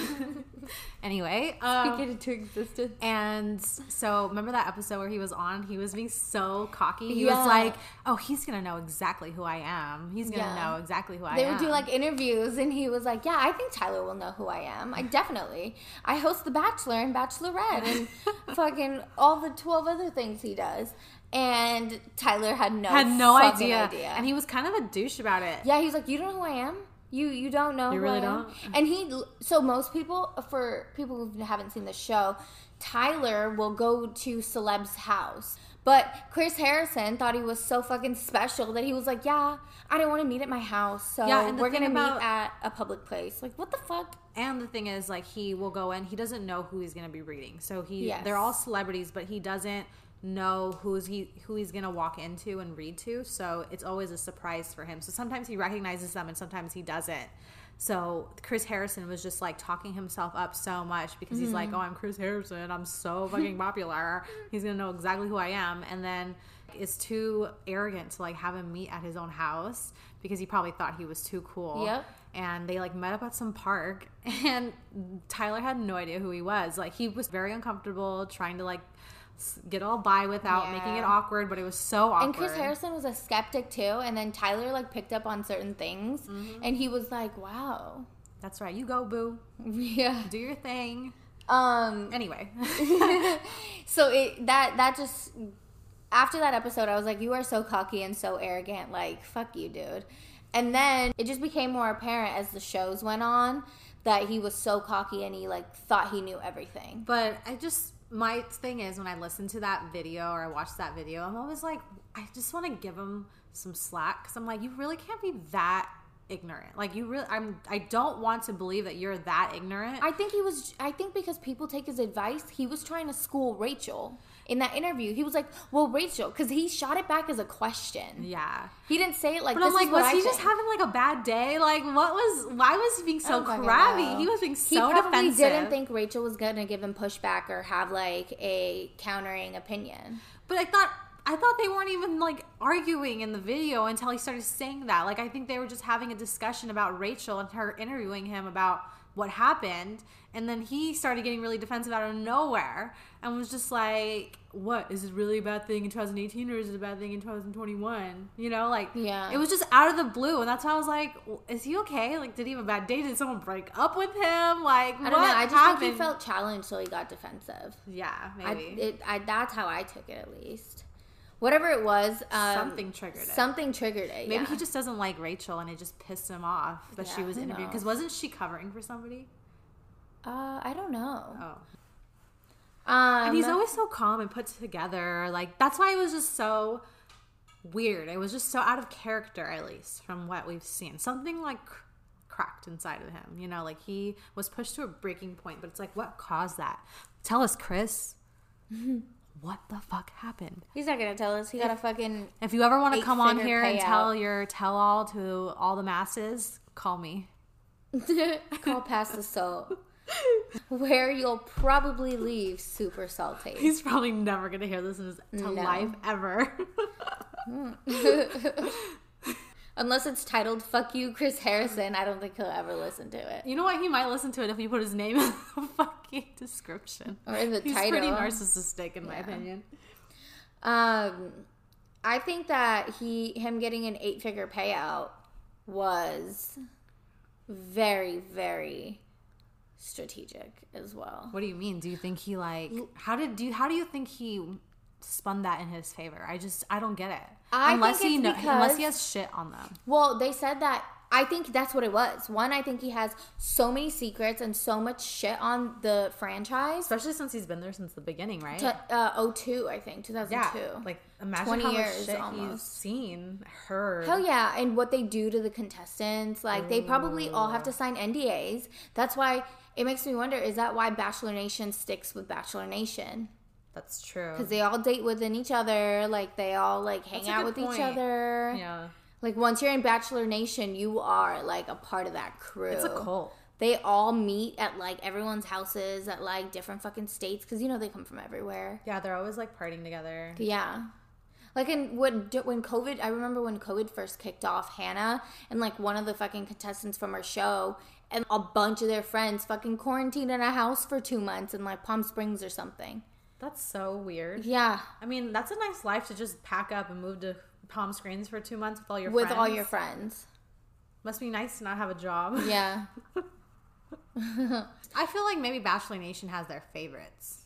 anyway, 1.03 1.55
um, 1.61 1.99
into 2.01 2.31
existence. 2.31 2.91
and 3.03 3.61
so 3.87 4.27
remember 4.29 4.51
that 4.51 4.67
episode 4.67 4.97
where 4.97 5.09
he 5.09 5.19
was 5.19 5.31
on? 5.31 5.61
He 5.61 5.77
was 5.77 5.93
being 5.93 6.09
so 6.09 6.67
cocky. 6.71 7.13
He 7.13 7.25
Yeah. 7.25 7.37
was 7.37 7.47
like, 7.47 7.75
"Oh, 8.07 8.15
he's 8.15 8.45
gonna 8.47 8.63
know 8.63 8.77
exactly 8.77 9.29
who 9.29 9.43
I 9.43 9.57
am. 9.57 10.11
He's 10.11 10.31
gonna 10.31 10.41
Yeah. 10.43 10.55
know 10.71 10.77
exactly 10.77 11.17
who 11.17 11.25
I 11.25 11.35
They 11.35 11.43
am." 11.45 11.47
They 11.49 11.53
would 11.53 11.59
do 11.67 11.69
like 11.71 11.87
interviews, 11.87 12.57
and 12.57 12.73
he 12.73 12.89
was 12.89 13.03
like, 13.03 13.23
"Yeah, 13.25 13.37
I 13.37 13.51
think 13.51 13.71
Tyler 13.73 14.03
will 14.03 14.15
know 14.15 14.31
who 14.31 14.47
I 14.47 14.61
am. 14.61 14.95
I 14.95 15.03
definitely. 15.03 15.75
I 16.03 16.17
host 16.17 16.45
The 16.45 16.51
Bachelor 16.51 16.95
and 16.95 17.13
Bachelorette, 17.13 17.83
and 17.85 18.07
fucking 18.55 19.01
all 19.19 19.35
the 19.39 19.51
twelve 19.51 19.87
other 19.87 20.09
things 20.09 20.41
he 20.41 20.55
does." 20.55 20.93
And 21.31 21.99
Tyler 22.17 22.55
had 22.55 22.73
no 22.73 22.89
had 22.89 23.05
no 23.05 23.37
fucking 23.37 23.71
idea. 23.71 24.07
and 24.17 24.25
he 24.25 24.33
was 24.33 24.47
kind 24.47 24.65
of 24.65 24.73
a 24.73 24.81
douche 24.81 25.19
about 25.19 25.43
it. 25.43 25.59
Yeah, 25.63 25.79
he's 25.79 25.93
like, 25.93 26.07
you 26.07 26.17
don't 26.17 26.29
know 26.33 26.39
who 26.39 26.45
I 26.45 26.55
am. 26.67 26.75
You 27.11 27.27
you 27.29 27.49
don't 27.49 27.75
know. 27.75 27.91
You 27.91 27.99
really 28.01 28.21
don't? 28.21 28.47
And 28.73 28.85
he 28.87 29.11
so 29.39 29.61
most 29.61 29.93
people 29.93 30.31
for 30.49 30.87
people 30.95 31.27
who 31.29 31.43
haven't 31.43 31.71
seen 31.71 31.85
the 31.85 31.93
show, 31.93 32.35
Tyler 32.79 33.49
will 33.51 33.73
go 33.73 34.07
to 34.07 34.41
celeb's 34.41 34.95
house. 34.95 35.57
But 35.85 36.13
Chris 36.29 36.55
Harrison 36.57 37.17
thought 37.17 37.33
he 37.35 37.41
was 37.41 37.63
so 37.63 37.81
fucking 37.81 38.15
special 38.15 38.73
that 38.73 38.83
he 38.83 38.93
was 38.93 39.07
like, 39.07 39.25
"Yeah, 39.25 39.57
I 39.89 39.97
didn't 39.97 40.09
want 40.09 40.21
to 40.21 40.27
meet 40.27 40.41
at 40.41 40.49
my 40.49 40.59
house, 40.59 41.15
so 41.15 41.25
Yeah, 41.25 41.49
we're 41.51 41.69
gonna 41.69 41.87
about- 41.87 42.15
meet 42.17 42.23
at 42.23 42.51
a 42.61 42.69
public 42.69 43.05
place." 43.05 43.41
Like, 43.41 43.53
what 43.55 43.71
the 43.71 43.77
fuck? 43.77 44.15
And 44.35 44.61
the 44.61 44.67
thing 44.67 44.87
is, 44.87 45.09
like, 45.09 45.25
he 45.25 45.53
will 45.55 45.71
go 45.71 45.91
in. 45.91 46.03
He 46.03 46.15
doesn't 46.15 46.45
know 46.45 46.63
who 46.63 46.79
he's 46.81 46.93
gonna 46.93 47.09
be 47.09 47.21
reading. 47.21 47.59
So 47.59 47.81
he, 47.81 48.07
Yes. 48.07 48.23
they're 48.23 48.37
all 48.37 48.53
celebrities, 48.53 49.09
but 49.09 49.23
he 49.23 49.39
doesn't 49.39 49.87
know 50.21 50.77
who's 50.81 51.07
he 51.07 51.31
who 51.43 51.55
he's 51.55 51.71
gonna 51.71 51.89
walk 51.89 52.19
into 52.19 52.59
and 52.59 52.77
read 52.77 52.97
to. 52.99 53.23
So 53.23 53.65
it's 53.71 53.83
always 53.83 54.11
a 54.11 54.17
surprise 54.17 54.73
for 54.73 54.85
him. 54.85 55.01
So 55.01 55.11
sometimes 55.11 55.47
he 55.47 55.57
recognizes 55.57 56.13
them, 56.13 56.27
and 56.27 56.37
sometimes 56.37 56.73
he 56.73 56.81
doesn't. 56.81 57.29
So 57.77 58.27
Chris 58.41 58.65
Harrison 58.65 59.07
was 59.07 59.23
just 59.23 59.41
like 59.41 59.57
talking 59.57 59.93
himself 59.93 60.33
up 60.35 60.53
so 60.53 60.83
much 60.83 61.17
because 61.19 61.39
he's 61.39 61.51
like, 61.51 61.67
mm-hmm. 61.69 61.77
"Oh, 61.77 61.81
I'm 61.81 61.95
Chris 61.95 62.17
Harrison. 62.17 62.69
I'm 62.71 62.85
so 62.85 63.29
fucking 63.29 63.57
popular. 63.65 64.25
He's 64.51 64.63
gonna 64.63 64.75
know 64.75 64.89
exactly 64.89 65.27
who 65.27 65.37
I 65.37 65.49
am." 65.49 65.85
And 65.89 66.03
then 66.03 66.35
it's 66.77 66.97
too 66.97 67.47
arrogant 67.67 68.11
to 68.11 68.21
like 68.21 68.35
have 68.35 68.55
him 68.55 68.71
meet 68.71 68.89
at 68.91 69.03
his 69.03 69.15
own 69.15 69.29
house 69.29 69.93
because 70.21 70.39
he 70.39 70.45
probably 70.45 70.71
thought 70.71 70.97
he 70.97 71.05
was 71.05 71.23
too 71.23 71.41
cool 71.41 71.85
Yep. 71.85 72.05
and 72.33 72.67
they 72.67 72.79
like 72.79 72.93
met 72.93 73.13
up 73.13 73.23
at 73.23 73.33
some 73.33 73.53
park 73.53 74.07
and 74.45 74.73
Tyler 75.29 75.61
had 75.61 75.79
no 75.79 75.95
idea 75.95 76.19
who 76.19 76.29
he 76.29 76.41
was. 76.41 76.77
Like 76.77 76.93
he 76.93 77.07
was 77.07 77.27
very 77.27 77.53
uncomfortable 77.53 78.25
trying 78.25 78.57
to 78.57 78.63
like 78.63 78.81
get 79.69 79.81
all 79.81 79.97
by 79.97 80.25
without 80.27 80.71
making 80.71 80.95
it 80.97 81.03
awkward, 81.03 81.49
but 81.49 81.57
it 81.59 81.63
was 81.63 81.75
so 81.75 82.11
awkward. 82.11 82.25
And 82.25 82.33
Chris 82.35 82.53
Harrison 82.55 82.93
was 82.93 83.05
a 83.05 83.13
skeptic 83.13 83.69
too, 83.69 83.81
and 83.81 84.15
then 84.17 84.31
Tyler 84.31 84.71
like 84.71 84.91
picked 84.91 85.13
up 85.13 85.25
on 85.25 85.43
certain 85.43 85.73
things, 85.75 86.21
Mm-hmm. 86.21 86.63
and 86.63 86.75
he 86.77 86.87
was 86.87 87.09
like, 87.11 87.37
"Wow, 87.37 88.05
That's 88.41 88.61
right. 88.61 88.73
You 88.75 88.85
go, 88.85 89.05
boo. 89.05 89.37
yeah." 89.65 90.23
Do 90.29 90.37
your 90.37 90.55
thing. 90.55 91.13
Um, 91.47 92.09
Anyway, 92.13 92.49
so 93.85 94.09
it 94.11 94.45
that 94.45 94.75
that 94.77 94.95
just 94.97 95.31
after 96.11 96.39
that 96.39 96.53
episode, 96.53 96.89
I 96.89 96.95
was 96.95 97.05
like, 97.05 97.21
"You 97.21 97.33
are 97.33 97.43
so 97.43 97.63
cocky 97.63 98.03
and 98.03 98.15
so 98.15 98.35
arrogant. 98.37 98.91
Like, 98.91 99.23
fuck 99.23 99.55
you, 99.55 99.69
dude." 99.69 100.05
And 100.53 100.73
then 100.73 101.11
it 101.17 101.27
just 101.27 101.41
became 101.41 101.71
more 101.71 101.89
apparent 101.91 102.35
as 102.35 102.49
the 102.49 102.59
shows 102.59 103.03
went 103.03 103.21
on 103.21 103.63
that 104.03 104.27
he 104.29 104.39
was 104.39 104.55
so 104.55 104.79
cocky 104.79 105.23
and 105.23 105.35
he 105.35 105.47
like 105.47 105.75
thought 105.75 106.09
he 106.09 106.21
knew 106.21 106.39
everything. 106.43 107.03
but 107.05 107.37
I 107.45 107.55
just 107.55 107.93
my 108.11 108.41
thing 108.49 108.79
is 108.79 108.97
when 108.97 109.07
I 109.07 109.15
listen 109.15 109.47
to 109.49 109.59
that 109.59 109.91
video 109.93 110.31
or 110.31 110.43
I 110.43 110.47
watch 110.47 110.69
that 110.77 110.95
video, 110.95 111.23
I'm 111.23 111.35
always 111.35 111.63
like, 111.63 111.79
I 112.15 112.27
just 112.33 112.53
want 112.53 112.65
to 112.65 112.71
give 112.71 112.97
him 112.97 113.27
some 113.53 113.73
slack 113.73 114.23
because 114.23 114.35
I'm 114.35 114.45
like, 114.45 114.63
you 114.63 114.71
really 114.75 114.97
can't 114.97 115.21
be 115.21 115.33
that 115.51 115.89
ignorant. 116.29 116.77
Like 116.77 116.95
you 116.95 117.07
really, 117.07 117.25
I'm. 117.29 117.59
I 117.69 117.79
don't 117.79 118.19
want 118.19 118.43
to 118.43 118.53
believe 118.53 118.85
that 118.85 118.95
you're 118.95 119.17
that 119.17 119.53
ignorant. 119.55 119.99
I 120.01 120.11
think 120.11 120.31
he 120.31 120.41
was. 120.41 120.73
I 120.79 120.91
think 120.91 121.13
because 121.13 121.37
people 121.39 121.67
take 121.67 121.87
his 121.87 121.99
advice, 121.99 122.43
he 122.49 122.67
was 122.67 122.83
trying 122.83 123.07
to 123.07 123.13
school 123.13 123.55
Rachel 123.55 124.17
in 124.49 124.59
that 124.59 124.75
interview. 124.75 125.13
He 125.13 125.23
was 125.23 125.33
like, 125.33 125.45
"Well, 125.71 125.87
Rachel," 125.87 126.29
because 126.29 126.49
he 126.49 126.67
shot 126.67 126.97
it 126.97 127.07
back 127.07 127.29
as 127.29 127.39
a 127.39 127.45
question. 127.45 128.23
yeah. 128.23 128.67
He 128.87 128.97
didn't 128.97 129.15
say 129.15 129.35
it 129.37 129.43
like. 129.43 129.55
But 129.55 129.63
I'm 129.63 129.73
like, 129.73 129.91
was 129.91 130.03
I 130.03 130.13
he 130.15 130.23
just 130.23 130.39
having 130.39 130.65
like 130.67 130.81
a 130.81 130.91
bad 130.91 131.23
day? 131.23 131.59
Like, 131.59 131.83
what 131.85 132.13
was? 132.13 132.47
Why 132.53 132.75
was 132.75 132.97
he 132.97 133.03
being 133.03 133.19
so 133.19 133.39
oh 133.39 133.43
crabby? 133.43 134.19
He 134.21 134.27
was 134.27 134.41
being 134.41 134.55
so 134.55 134.87
He 134.87 134.93
probably 134.93 135.11
defensive. 135.11 135.37
didn't 135.37 135.69
think 135.69 135.89
Rachel 135.89 136.23
was 136.23 136.35
gonna 136.35 136.65
give 136.65 136.83
him 136.83 136.93
pushback 136.93 137.49
or 137.49 137.61
have 137.63 137.91
like 137.91 138.33
a 138.39 138.91
countering 138.97 139.55
opinion. 139.55 140.19
But 140.47 140.57
I 140.57 140.65
thought 140.65 140.89
I 141.25 141.35
thought 141.35 141.55
they 141.61 141.67
weren't 141.67 141.91
even 141.91 142.19
like 142.19 142.43
arguing 142.59 143.21
in 143.21 143.31
the 143.31 143.39
video 143.39 143.85
until 143.85 144.09
he 144.09 144.17
started 144.17 144.43
saying 144.43 144.87
that. 144.87 145.03
Like 145.05 145.19
I 145.19 145.29
think 145.29 145.47
they 145.47 145.59
were 145.59 145.67
just 145.67 145.83
having 145.83 146.11
a 146.11 146.15
discussion 146.15 146.71
about 146.71 146.99
Rachel 146.99 147.39
and 147.39 147.49
her 147.49 147.75
interviewing 147.77 148.25
him 148.25 148.47
about 148.47 148.81
what 149.13 149.29
happened 149.29 150.03
and 150.33 150.47
then 150.47 150.61
he 150.61 150.93
started 150.93 151.23
getting 151.23 151.41
really 151.41 151.57
defensive 151.57 151.91
out 151.91 152.07
of 152.07 152.15
nowhere 152.15 152.95
and 153.21 153.35
was 153.37 153.49
just 153.51 153.71
like 153.71 154.37
what 154.51 154.89
is 154.91 155.03
it 155.03 155.13
really 155.13 155.37
a 155.37 155.41
bad 155.41 155.65
thing 155.67 155.83
in 155.85 155.91
2018 155.91 156.49
or 156.49 156.55
is 156.55 156.69
it 156.69 156.75
a 156.75 156.79
bad 156.79 156.97
thing 156.97 157.13
in 157.13 157.21
2021 157.21 158.29
you 158.37 158.49
know 158.49 158.67
like 158.69 158.89
Yeah. 158.95 159.29
it 159.31 159.37
was 159.37 159.49
just 159.49 159.63
out 159.71 159.89
of 159.91 159.97
the 159.97 160.05
blue 160.05 160.39
and 160.39 160.47
that's 160.47 160.63
why 160.65 160.71
i 160.73 160.77
was 160.77 160.87
like 160.87 161.13
is 161.47 161.63
he 161.63 161.77
okay 161.77 162.17
like 162.17 162.35
did 162.35 162.47
he 162.47 162.53
have 162.53 162.61
a 162.61 162.65
bad 162.67 162.87
day 162.87 163.01
did 163.03 163.15
someone 163.17 163.39
break 163.39 163.69
up 163.77 163.95
with 163.97 164.09
him 164.15 164.63
like 164.63 164.99
I 165.01 165.09
don't 165.09 165.11
know. 165.11 165.17
I 165.19 165.43
just 165.43 165.53
happened? 165.55 165.79
think 165.81 165.93
he 165.93 165.97
felt 165.99 166.19
challenged, 166.19 166.65
so 166.65 166.79
he 166.79 166.87
got 166.87 167.09
defensive. 167.09 167.75
yeah 167.85 168.31
I, 168.43 168.53
maybe 168.55 168.81
it, 168.81 169.01
I, 169.05 169.19
that's 169.19 169.53
how 169.53 169.67
I 169.67 169.83
took 169.83 170.07
it, 170.09 170.17
at 170.17 170.31
least. 170.41 170.85
Whatever 171.39 171.69
it 171.69 171.83
was, 171.85 172.21
um, 172.31 172.53
Something 172.53 172.91
triggered 172.91 173.21
it. 173.21 173.27
Something 173.29 173.71
triggered 173.71 174.09
it. 174.09 174.27
Maybe 174.27 174.43
yeah. 174.43 174.45
he 174.45 174.57
just 174.57 174.73
doesn't 174.73 174.97
like 174.97 175.17
Rachel 175.19 175.59
and 175.59 175.69
it 175.69 175.77
just 175.77 175.97
pissed 175.99 176.27
him 176.29 176.43
off 176.43 176.93
that 176.97 177.07
she 177.07 177.21
Yeah, 177.21 177.27
was 177.27 177.37
who 177.37 177.43
interviewing. 177.43 177.69
Because 177.69 177.85
wasn't 177.85 178.11
she 178.11 178.27
covering 178.27 178.71
for 178.71 178.81
somebody? 178.81 179.25
Uh, 180.25 180.59
I 180.61 180.73
don't 180.75 180.91
know. 180.91 181.23
Oh. 181.41 181.57
Um, 182.89 183.27
And 183.27 183.35
he's 183.35 183.47
always 183.47 183.69
so 183.71 183.85
calm 183.87 184.19
and 184.19 184.29
put 184.31 184.47
together. 184.47 185.29
Like, 185.31 185.57
that's 185.59 185.77
why 185.77 185.93
it 185.93 185.97
was 185.97 186.11
just 186.11 186.35
so 186.35 186.81
weird. 187.71 188.09
It 188.09 188.17
was 188.17 188.31
just 188.31 188.49
so 188.51 188.59
out 188.59 188.79
of 188.79 188.89
character, 188.89 189.45
at 189.45 189.65
least, 189.65 190.03
from 190.03 190.27
what 190.27 190.47
we've 190.47 190.63
seen. 190.63 190.97
Something 190.97 191.41
like 191.41 191.63
cr- 191.65 191.83
cracked 192.27 192.67
inside 192.67 193.01
of 193.01 193.09
him. 193.09 193.37
You 193.37 193.47
know, 193.47 193.63
like 193.63 193.81
he 193.81 194.15
was 194.35 194.49
pushed 194.49 194.75
to 194.75 194.83
a 194.83 194.87
breaking 194.87 195.35
point, 195.35 195.61
but 195.61 195.69
it's 195.69 195.79
like, 195.79 195.95
what 195.95 196.17
caused 196.17 196.57
that? 196.57 196.79
Tell 197.23 197.41
us, 197.41 197.55
Chris. 197.55 198.15
what 199.41 199.59
the 199.69 199.79
fuck 199.89 200.11
happened? 200.15 200.65
He's 200.73 200.85
not 200.85 200.97
gonna 200.99 201.15
tell 201.15 201.35
us. 201.35 201.49
He 201.51 201.59
got 201.59 201.71
a 201.71 201.75
fucking. 201.75 202.29
If 202.41 202.53
you 202.53 202.63
ever 202.63 202.79
want 202.79 202.95
to 202.95 203.01
come 203.01 203.19
on 203.21 203.39
here 203.39 203.61
and 203.63 203.79
tell 203.79 204.15
your 204.15 204.45
tell 204.45 204.75
all 204.75 205.05
to 205.05 205.53
all 205.57 205.75
the 205.75 205.83
masses, 205.83 206.59
call 206.75 206.97
me. 206.97 207.27
call 208.61 208.81
Pass 208.81 209.11
the 209.11 209.23
Salt, 209.23 209.77
where 210.69 211.11
you'll 211.11 211.37
probably 211.39 212.17
leave 212.17 212.59
super 212.59 213.07
salty. 213.07 213.55
He's 213.57 213.81
probably 213.81 214.11
never 214.11 214.49
gonna 214.49 214.67
hear 214.67 214.81
this 214.81 214.99
in 214.99 215.05
his 215.05 215.19
to 215.37 215.51
No. 215.51 215.61
life 215.61 215.89
ever. 216.05 216.51
Unless 219.77 220.05
it's 220.07 220.25
titled 220.25 220.61
"Fuck 220.61 220.93
You, 220.93 221.13
Chris 221.13 221.39
Harrison," 221.39 221.95
I 221.95 222.03
don't 222.03 222.19
think 222.19 222.35
he'll 222.35 222.47
ever 222.47 222.75
listen 222.75 223.09
to 223.11 223.17
it. 223.17 223.45
you 223.45 223.55
know 223.55 223.63
what? 223.63 223.79
He 223.81 223.87
might 223.87 224.07
listen 224.07 224.31
to 224.33 224.43
it 224.43 224.49
if 224.49 224.59
you 224.59 224.67
put 224.67 224.81
his 224.81 224.93
name 224.93 225.17
in 225.17 225.33
the 225.55 225.61
fucking 225.77 226.25
description. 226.35 227.15
Or 227.25 227.35
in 227.35 227.51
the 227.51 227.61
He's 227.61 227.73
title. 227.73 227.91
pretty 227.91 228.07
narcissistic, 228.07 228.97
in 228.97 229.05
my 229.07 229.15
opinion. 229.17 229.63
Um, 230.63 231.31
I 232.03 232.19
think 232.19 232.47
that 232.47 232.89
he 232.99 233.31
him 233.39 233.59
getting 233.59 233.85
an 233.85 233.97
eight 234.01 234.21
figure 234.21 234.47
payout 234.47 235.11
was 235.65 236.57
very 237.47 238.17
very 238.17 238.99
strategic 239.79 240.51
as 240.73 240.93
well. 240.93 241.27
What 241.31 241.39
do 241.39 241.47
you 241.47 241.55
mean? 241.55 241.79
Do 241.79 241.89
you 241.89 241.97
think 241.97 242.19
he 242.19 242.37
like? 242.37 242.71
How 242.93 243.15
did 243.15 243.35
do? 243.35 243.45
You, 243.45 243.53
how 243.53 243.67
do 243.67 243.73
you 243.73 243.85
think 243.85 244.07
he 244.07 244.45
spun 245.01 245.41
that 245.41 245.61
in 245.61 245.69
his 245.69 245.91
favor? 245.91 246.23
I 246.27 246.37
just 246.37 246.65
I 246.69 246.79
don't 246.79 246.95
get 246.95 247.11
it. 247.11 247.27
I 247.51 247.73
unless 247.73 247.99
think 247.99 248.11
he 248.11 248.17
know, 248.17 248.35
unless 248.37 248.77
he 248.77 248.83
has 248.83 249.09
shit 249.09 249.29
on 249.33 249.51
them. 249.51 249.73
Well, 249.87 250.19
they 250.19 250.31
said 250.31 250.59
that 250.59 250.85
I 251.11 251.23
think 251.23 251.51
that's 251.51 251.73
what 251.73 251.83
it 251.83 251.91
was. 251.91 252.29
One, 252.29 252.53
I 252.53 252.61
think 252.61 252.81
he 252.81 252.91
has 252.91 253.15
so 253.37 253.71
many 253.71 253.89
secrets 253.89 254.41
and 254.41 254.55
so 254.55 254.79
much 254.79 255.03
shit 255.03 255.41
on 255.41 255.75
the 255.81 256.11
franchise. 256.17 256.81
Especially 256.81 257.13
since 257.13 257.31
he's 257.31 257.47
been 257.47 257.61
there 257.61 257.73
since 257.73 257.93
the 257.93 258.01
beginning, 258.01 258.41
right? 258.41 258.59
To, 258.59 258.75
uh, 258.91 259.31
02, 259.31 259.67
I 259.69 259.79
think, 259.79 260.05
2002. 260.05 260.59
yeah, 260.59 260.79
like 260.85 261.01
imagine 261.19 261.45
20 261.45 261.63
how 261.63 261.71
much 261.71 261.79
years 261.79 262.05
shit 262.05 262.21
he's 262.35 262.61
seen, 262.61 263.43
heard. 263.67 264.05
Hell 264.05 264.19
yeah, 264.23 264.53
and 264.55 264.77
what 264.77 264.91
they 264.91 265.01
do 265.01 265.31
to 265.31 265.41
the 265.41 265.49
contestants, 265.49 266.43
like 266.43 266.69
they 266.69 266.81
probably 266.81 267.29
all 267.29 267.49
have 267.49 267.63
to 267.63 267.71
sign 267.71 267.95
NDAs. 267.95 268.67
That's 268.93 269.17
why 269.17 269.43
it 269.75 269.83
makes 269.85 270.05
me 270.05 270.15
wonder: 270.15 270.37
is 270.37 270.55
that 270.55 270.75
why 270.75 270.89
Bachelor 270.89 271.33
Nation 271.33 271.71
sticks 271.71 272.13
with 272.13 272.27
Bachelor 272.27 272.65
Nation? 272.65 273.29
That's 273.73 274.01
true. 274.01 274.31
Because 274.33 274.49
they 274.49 274.61
all 274.61 274.77
date 274.79 275.03
within 275.03 275.35
each 275.35 275.51
other, 275.51 276.07
like 276.07 276.35
they 276.35 276.55
all 276.55 276.81
like 276.81 277.05
hang 277.05 277.23
That's 277.23 277.29
out 277.29 277.45
with 277.45 277.57
each 277.57 277.79
other. 277.79 278.55
yeah, 278.57 278.89
Like 279.21 279.37
once 279.37 279.61
you're 279.61 279.71
in 279.71 279.81
Bachelor 279.81 280.25
Nation, 280.25 280.75
you 280.75 280.99
are 280.99 281.43
like 281.43 281.67
a 281.67 281.75
part 281.75 282.07
of 282.07 282.13
that 282.13 282.39
crew. 282.39 282.71
it's 282.71 282.83
a 282.83 282.89
cult. 282.89 283.33
They 283.59 283.75
all 283.77 284.11
meet 284.13 284.55
at 284.57 284.77
like 284.77 284.97
everyone's 285.05 285.45
houses 285.45 286.07
at 286.07 286.21
like 286.21 286.51
different 286.51 286.81
fucking 286.81 287.07
states 287.07 287.45
because 287.45 287.61
you 287.61 287.67
know 287.67 287.77
they 287.77 287.89
come 287.89 288.05
from 288.05 288.19
everywhere. 288.19 288.81
Yeah, 288.85 288.99
they're 288.99 289.15
always 289.15 289.37
like 289.37 289.57
partying 289.57 289.83
together. 289.83 290.33
Yeah. 290.37 290.85
Like 291.55 291.67
in 291.67 291.97
when 291.97 292.29
when 292.45 292.61
COVID, 292.61 293.03
I 293.03 293.09
remember 293.09 293.41
when 293.41 293.59
COVID 293.59 293.89
first 293.89 294.17
kicked 294.19 294.45
off, 294.45 294.75
Hannah 294.77 295.21
and 295.49 295.59
like 295.59 295.77
one 295.77 295.97
of 295.97 296.05
the 296.05 296.13
fucking 296.13 296.45
contestants 296.45 296.97
from 296.97 297.13
her 297.13 297.23
show 297.23 297.75
and 298.11 298.25
a 298.29 298.39
bunch 298.39 298.81
of 298.81 298.87
their 298.87 299.03
friends 299.03 299.45
fucking 299.45 299.77
quarantined 299.77 300.31
in 300.31 300.41
a 300.41 300.51
house 300.51 300.85
for 300.85 300.99
two 300.99 301.19
months 301.19 301.53
in 301.53 301.63
like 301.63 301.83
Palm 301.83 302.03
Springs 302.03 302.43
or 302.43 302.49
something. 302.49 303.03
That's 303.39 303.61
so 303.61 303.95
weird. 303.95 304.45
Yeah, 304.45 304.79
I 305.01 305.05
mean, 305.05 305.31
that's 305.31 305.51
a 305.51 305.55
nice 305.55 305.85
life 305.85 306.07
to 306.07 306.13
just 306.15 306.43
pack 306.43 306.71
up 306.71 306.89
and 306.89 307.01
move 307.01 307.21
to 307.21 307.35
Palm 307.67 307.93
Springs 307.93 308.27
for 308.27 308.39
two 308.39 308.57
months 308.57 308.79
with 308.81 308.89
all 308.91 308.99
your 308.99 309.11
with 309.11 309.27
friends. 309.27 309.39
all 309.39 309.47
your 309.47 309.63
friends. 309.63 310.25
Must 311.03 311.19
be 311.19 311.29
nice 311.29 311.59
to 311.59 311.63
not 311.63 311.77
have 311.77 311.89
a 311.89 311.95
job. 311.95 312.39
Yeah, 312.47 312.85
I 314.17 315.05
feel 315.05 315.23
like 315.23 315.37
maybe 315.39 315.59
Bachelor 315.59 315.97
Nation 315.97 316.27
has 316.29 316.47
their 316.47 316.63
favorites, 316.73 317.43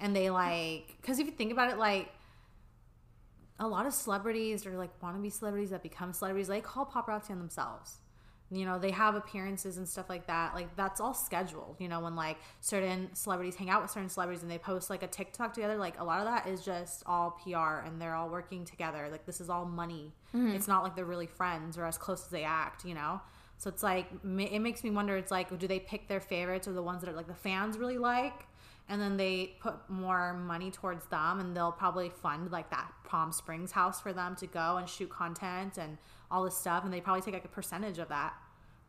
and 0.00 0.14
they 0.16 0.30
like 0.30 0.96
because 1.00 1.18
if 1.18 1.26
you 1.26 1.32
think 1.32 1.52
about 1.52 1.70
it, 1.70 1.76
like 1.78 2.08
a 3.60 3.66
lot 3.66 3.84
of 3.86 3.92
celebrities 3.92 4.64
or 4.64 4.78
like 4.78 4.98
wannabe 5.00 5.30
celebrities 5.32 5.70
that 5.70 5.82
become 5.82 6.12
celebrities, 6.12 6.48
they 6.48 6.60
call 6.60 6.86
paparazzi 6.86 7.30
on 7.30 7.38
themselves. 7.38 7.98
You 8.50 8.64
know, 8.64 8.78
they 8.78 8.90
have 8.92 9.14
appearances 9.14 9.76
and 9.76 9.86
stuff 9.86 10.08
like 10.08 10.26
that. 10.26 10.54
Like 10.54 10.74
that's 10.74 11.00
all 11.00 11.12
scheduled. 11.12 11.76
You 11.78 11.88
know, 11.88 12.00
when 12.00 12.16
like 12.16 12.38
certain 12.60 13.14
celebrities 13.14 13.56
hang 13.56 13.68
out 13.68 13.82
with 13.82 13.90
certain 13.90 14.08
celebrities 14.08 14.42
and 14.42 14.50
they 14.50 14.58
post 14.58 14.88
like 14.88 15.02
a 15.02 15.06
TikTok 15.06 15.52
together, 15.52 15.76
like 15.76 16.00
a 16.00 16.04
lot 16.04 16.20
of 16.20 16.26
that 16.26 16.46
is 16.46 16.64
just 16.64 17.02
all 17.06 17.38
PR 17.42 17.86
and 17.86 18.00
they're 18.00 18.14
all 18.14 18.30
working 18.30 18.64
together. 18.64 19.08
Like 19.10 19.26
this 19.26 19.40
is 19.40 19.50
all 19.50 19.66
money. 19.66 20.12
Mm-hmm. 20.34 20.54
It's 20.54 20.66
not 20.66 20.82
like 20.82 20.96
they're 20.96 21.04
really 21.04 21.26
friends 21.26 21.76
or 21.76 21.84
as 21.84 21.98
close 21.98 22.24
as 22.24 22.30
they 22.30 22.44
act. 22.44 22.84
You 22.84 22.94
know. 22.94 23.20
So 23.58 23.68
it's 23.68 23.82
like 23.82 24.06
it 24.24 24.60
makes 24.60 24.84
me 24.84 24.90
wonder. 24.90 25.16
It's 25.16 25.32
like, 25.32 25.56
do 25.58 25.66
they 25.66 25.80
pick 25.80 26.08
their 26.08 26.20
favorites 26.20 26.68
or 26.68 26.72
the 26.72 26.82
ones 26.82 27.02
that 27.02 27.10
are 27.10 27.16
like 27.16 27.26
the 27.26 27.34
fans 27.34 27.76
really 27.76 27.98
like, 27.98 28.46
and 28.88 29.02
then 29.02 29.16
they 29.16 29.56
put 29.60 29.74
more 29.90 30.32
money 30.32 30.70
towards 30.70 31.04
them, 31.06 31.40
and 31.40 31.56
they'll 31.56 31.72
probably 31.72 32.08
fund 32.08 32.52
like 32.52 32.70
that 32.70 32.90
Palm 33.04 33.32
Springs 33.32 33.72
house 33.72 34.00
for 34.00 34.12
them 34.12 34.36
to 34.36 34.46
go 34.46 34.76
and 34.76 34.88
shoot 34.88 35.10
content 35.10 35.76
and 35.76 35.98
all 36.30 36.44
this 36.44 36.56
stuff, 36.56 36.84
and 36.84 36.92
they 36.92 37.00
probably 37.00 37.22
take 37.22 37.34
like 37.34 37.44
a 37.44 37.48
percentage 37.48 37.98
of 37.98 38.08
that 38.08 38.34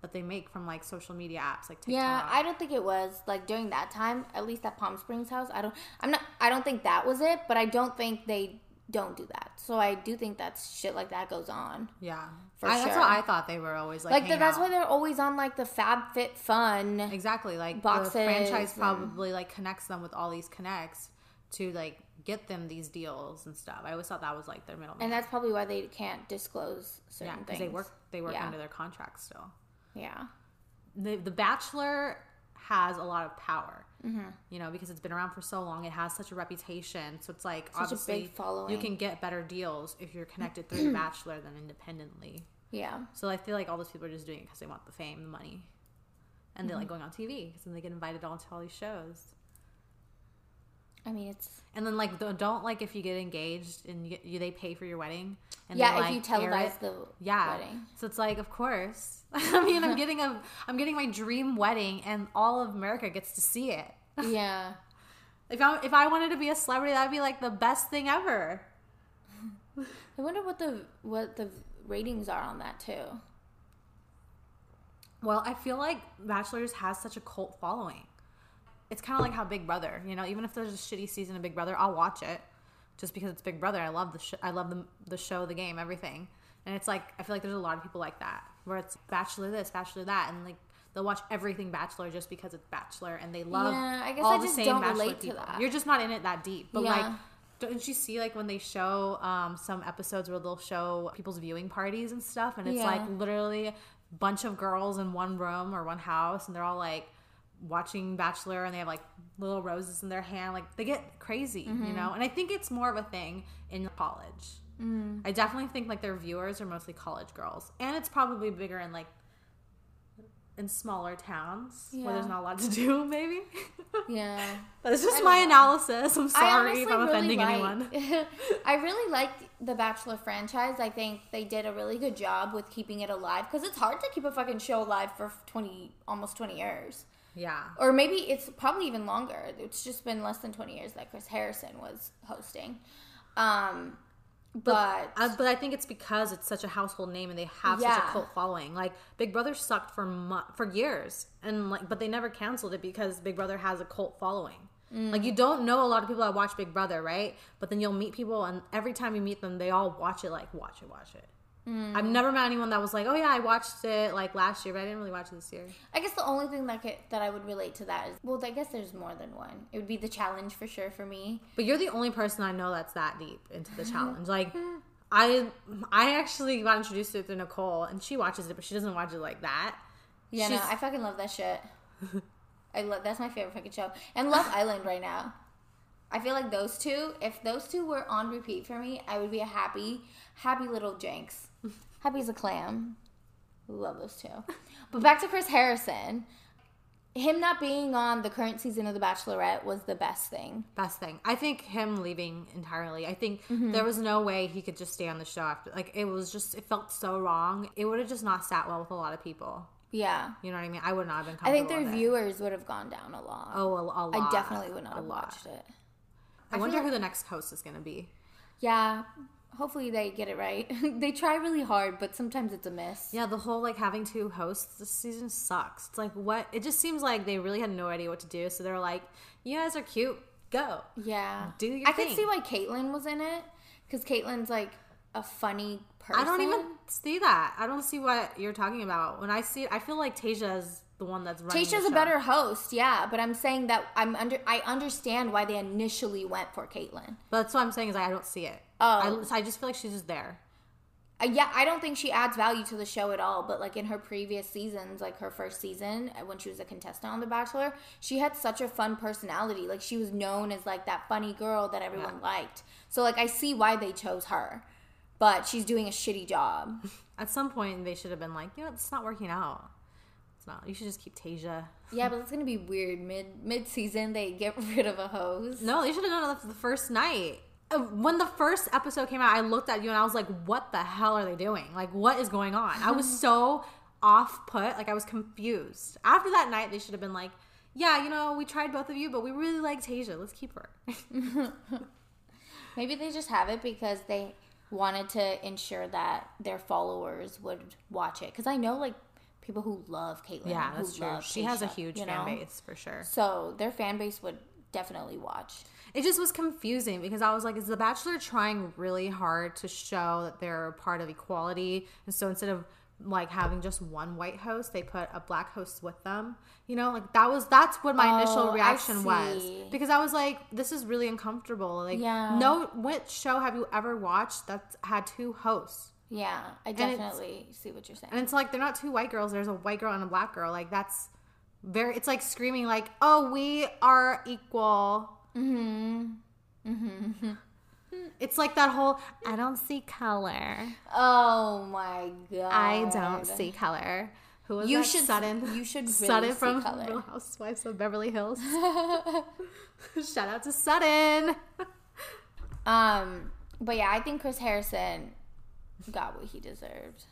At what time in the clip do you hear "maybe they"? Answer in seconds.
292.77-293.11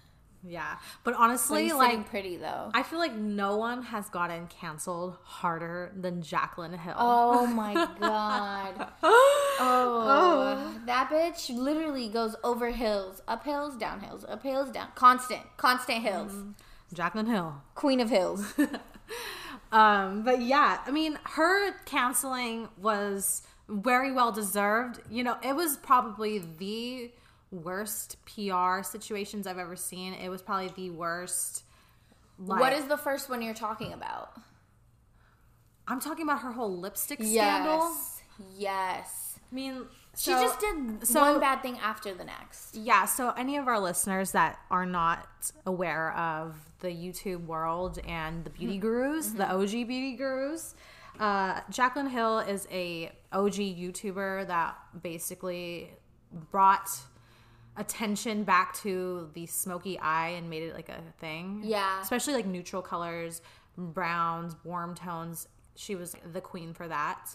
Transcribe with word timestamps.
Yeah 0.43 0.77
but 1.03 1.13
honestly 1.15 1.71
like 1.71 2.09
pretty 2.09 2.37
though. 2.37 2.71
I 2.73 2.83
feel 2.83 2.99
like 2.99 3.15
no 3.15 3.57
one 3.57 3.83
has 3.83 4.09
gotten 4.09 4.47
canceled 4.47 5.17
harder 5.23 5.91
than 5.95 6.21
Jaclyn 6.21 6.77
Hill. 6.77 6.95
Oh 6.97 7.45
my 7.53 7.73
god. 7.99 8.87
Oh, 9.59 10.79
that 10.85 11.09
bitch 11.09 11.55
literally 11.55 12.09
goes 12.09 12.35
over 12.43 12.71
hills, 12.71 13.21
up 13.27 13.43
hills, 13.43 13.75
down 13.75 14.01
hills, 14.01 14.25
up 14.25 14.43
hills, 14.43 14.71
down. 14.71 14.89
Constant, 14.95 15.41
constant 15.57 16.03
hills. 16.03 16.33
Jaclyn 16.93 17.27
Hill. 17.27 17.61
Queen 17.75 17.99
of 17.99 18.09
hills. 18.09 18.53
Um, 19.71 20.23
but 20.23 20.41
yeah, 20.41 20.79
I 20.85 20.91
mean, 20.91 21.19
her 21.23 21.73
canceling 21.85 22.69
was 22.77 23.41
very 23.67 24.11
well 24.11 24.31
deserved. 24.31 25.01
You 25.09 25.23
know, 25.23 25.37
it 25.43 25.55
was 25.55 25.77
probably 25.77 26.39
the 26.39 27.11
worst 27.51 28.17
PR 28.25 28.83
situations 28.83 29.47
I've 29.47 29.57
ever 29.57 29.75
seen. 29.75 30.13
It 30.13 30.29
was 30.29 30.41
probably 30.41 30.69
the 30.75 30.89
worst. 30.91 31.63
Like, 32.39 32.59
what 32.59 32.73
is 32.73 32.85
the 32.85 32.97
first 32.97 33.29
one 33.29 33.41
you're 33.41 33.53
talking 33.53 33.93
about? 33.93 34.31
I'm 35.87 35.99
talking 35.99 36.23
about 36.23 36.41
her 36.41 36.51
whole 36.51 36.77
lipstick 36.77 37.19
scandal. 37.19 37.79
Yes. 37.79 38.21
Yes. 38.57 39.39
I 39.51 39.55
mean, 39.55 39.85
She 40.17 40.31
so- 40.31 40.41
just 40.41 40.59
did 40.59 41.07
so- 41.07 41.21
one 41.21 41.39
bad 41.39 41.61
thing 41.61 41.79
after 41.79 42.13
the 42.13 42.25
next. 42.25 42.75
Yeah, 42.75 43.05
so 43.05 43.31
any 43.31 43.55
of 43.57 43.67
our 43.67 43.79
listeners 43.79 44.31
that 44.33 44.59
are 44.69 44.85
not 44.85 45.25
aware 45.65 46.11
of 46.17 46.55
the 46.79 46.89
YouTube 46.89 47.45
world 47.45 47.99
and 48.05 48.43
the 48.43 48.49
beauty 48.49 48.77
gurus, 48.77 49.27
the 49.31 49.49
OG 49.49 49.85
beauty 49.85 50.15
gurus, 50.17 50.75
uh, 51.19 51.61
Jaclyn 51.71 52.09
Hill 52.09 52.39
is 52.39 52.67
a 52.69 53.11
OG 53.31 53.53
YouTuber 53.75 54.47
that 54.47 54.77
basically 55.01 55.91
brought 56.51 56.89
attention 57.77 58.43
back 58.43 58.75
to 58.81 59.29
the 59.33 59.45
smoky 59.45 59.99
eye 59.99 60.29
and 60.29 60.49
made 60.49 60.63
it 60.63 60.73
like 60.73 60.89
a 60.89 61.01
thing. 61.19 61.61
Yeah. 61.63 62.01
Especially 62.01 62.33
like 62.33 62.45
neutral 62.45 62.81
colors, 62.81 63.41
browns, 63.77 64.55
warm 64.63 64.95
tones. 64.95 65.47
She 65.75 65.95
was 65.95 66.15
the 66.33 66.41
queen 66.41 66.73
for 66.73 66.87
that. 66.87 67.29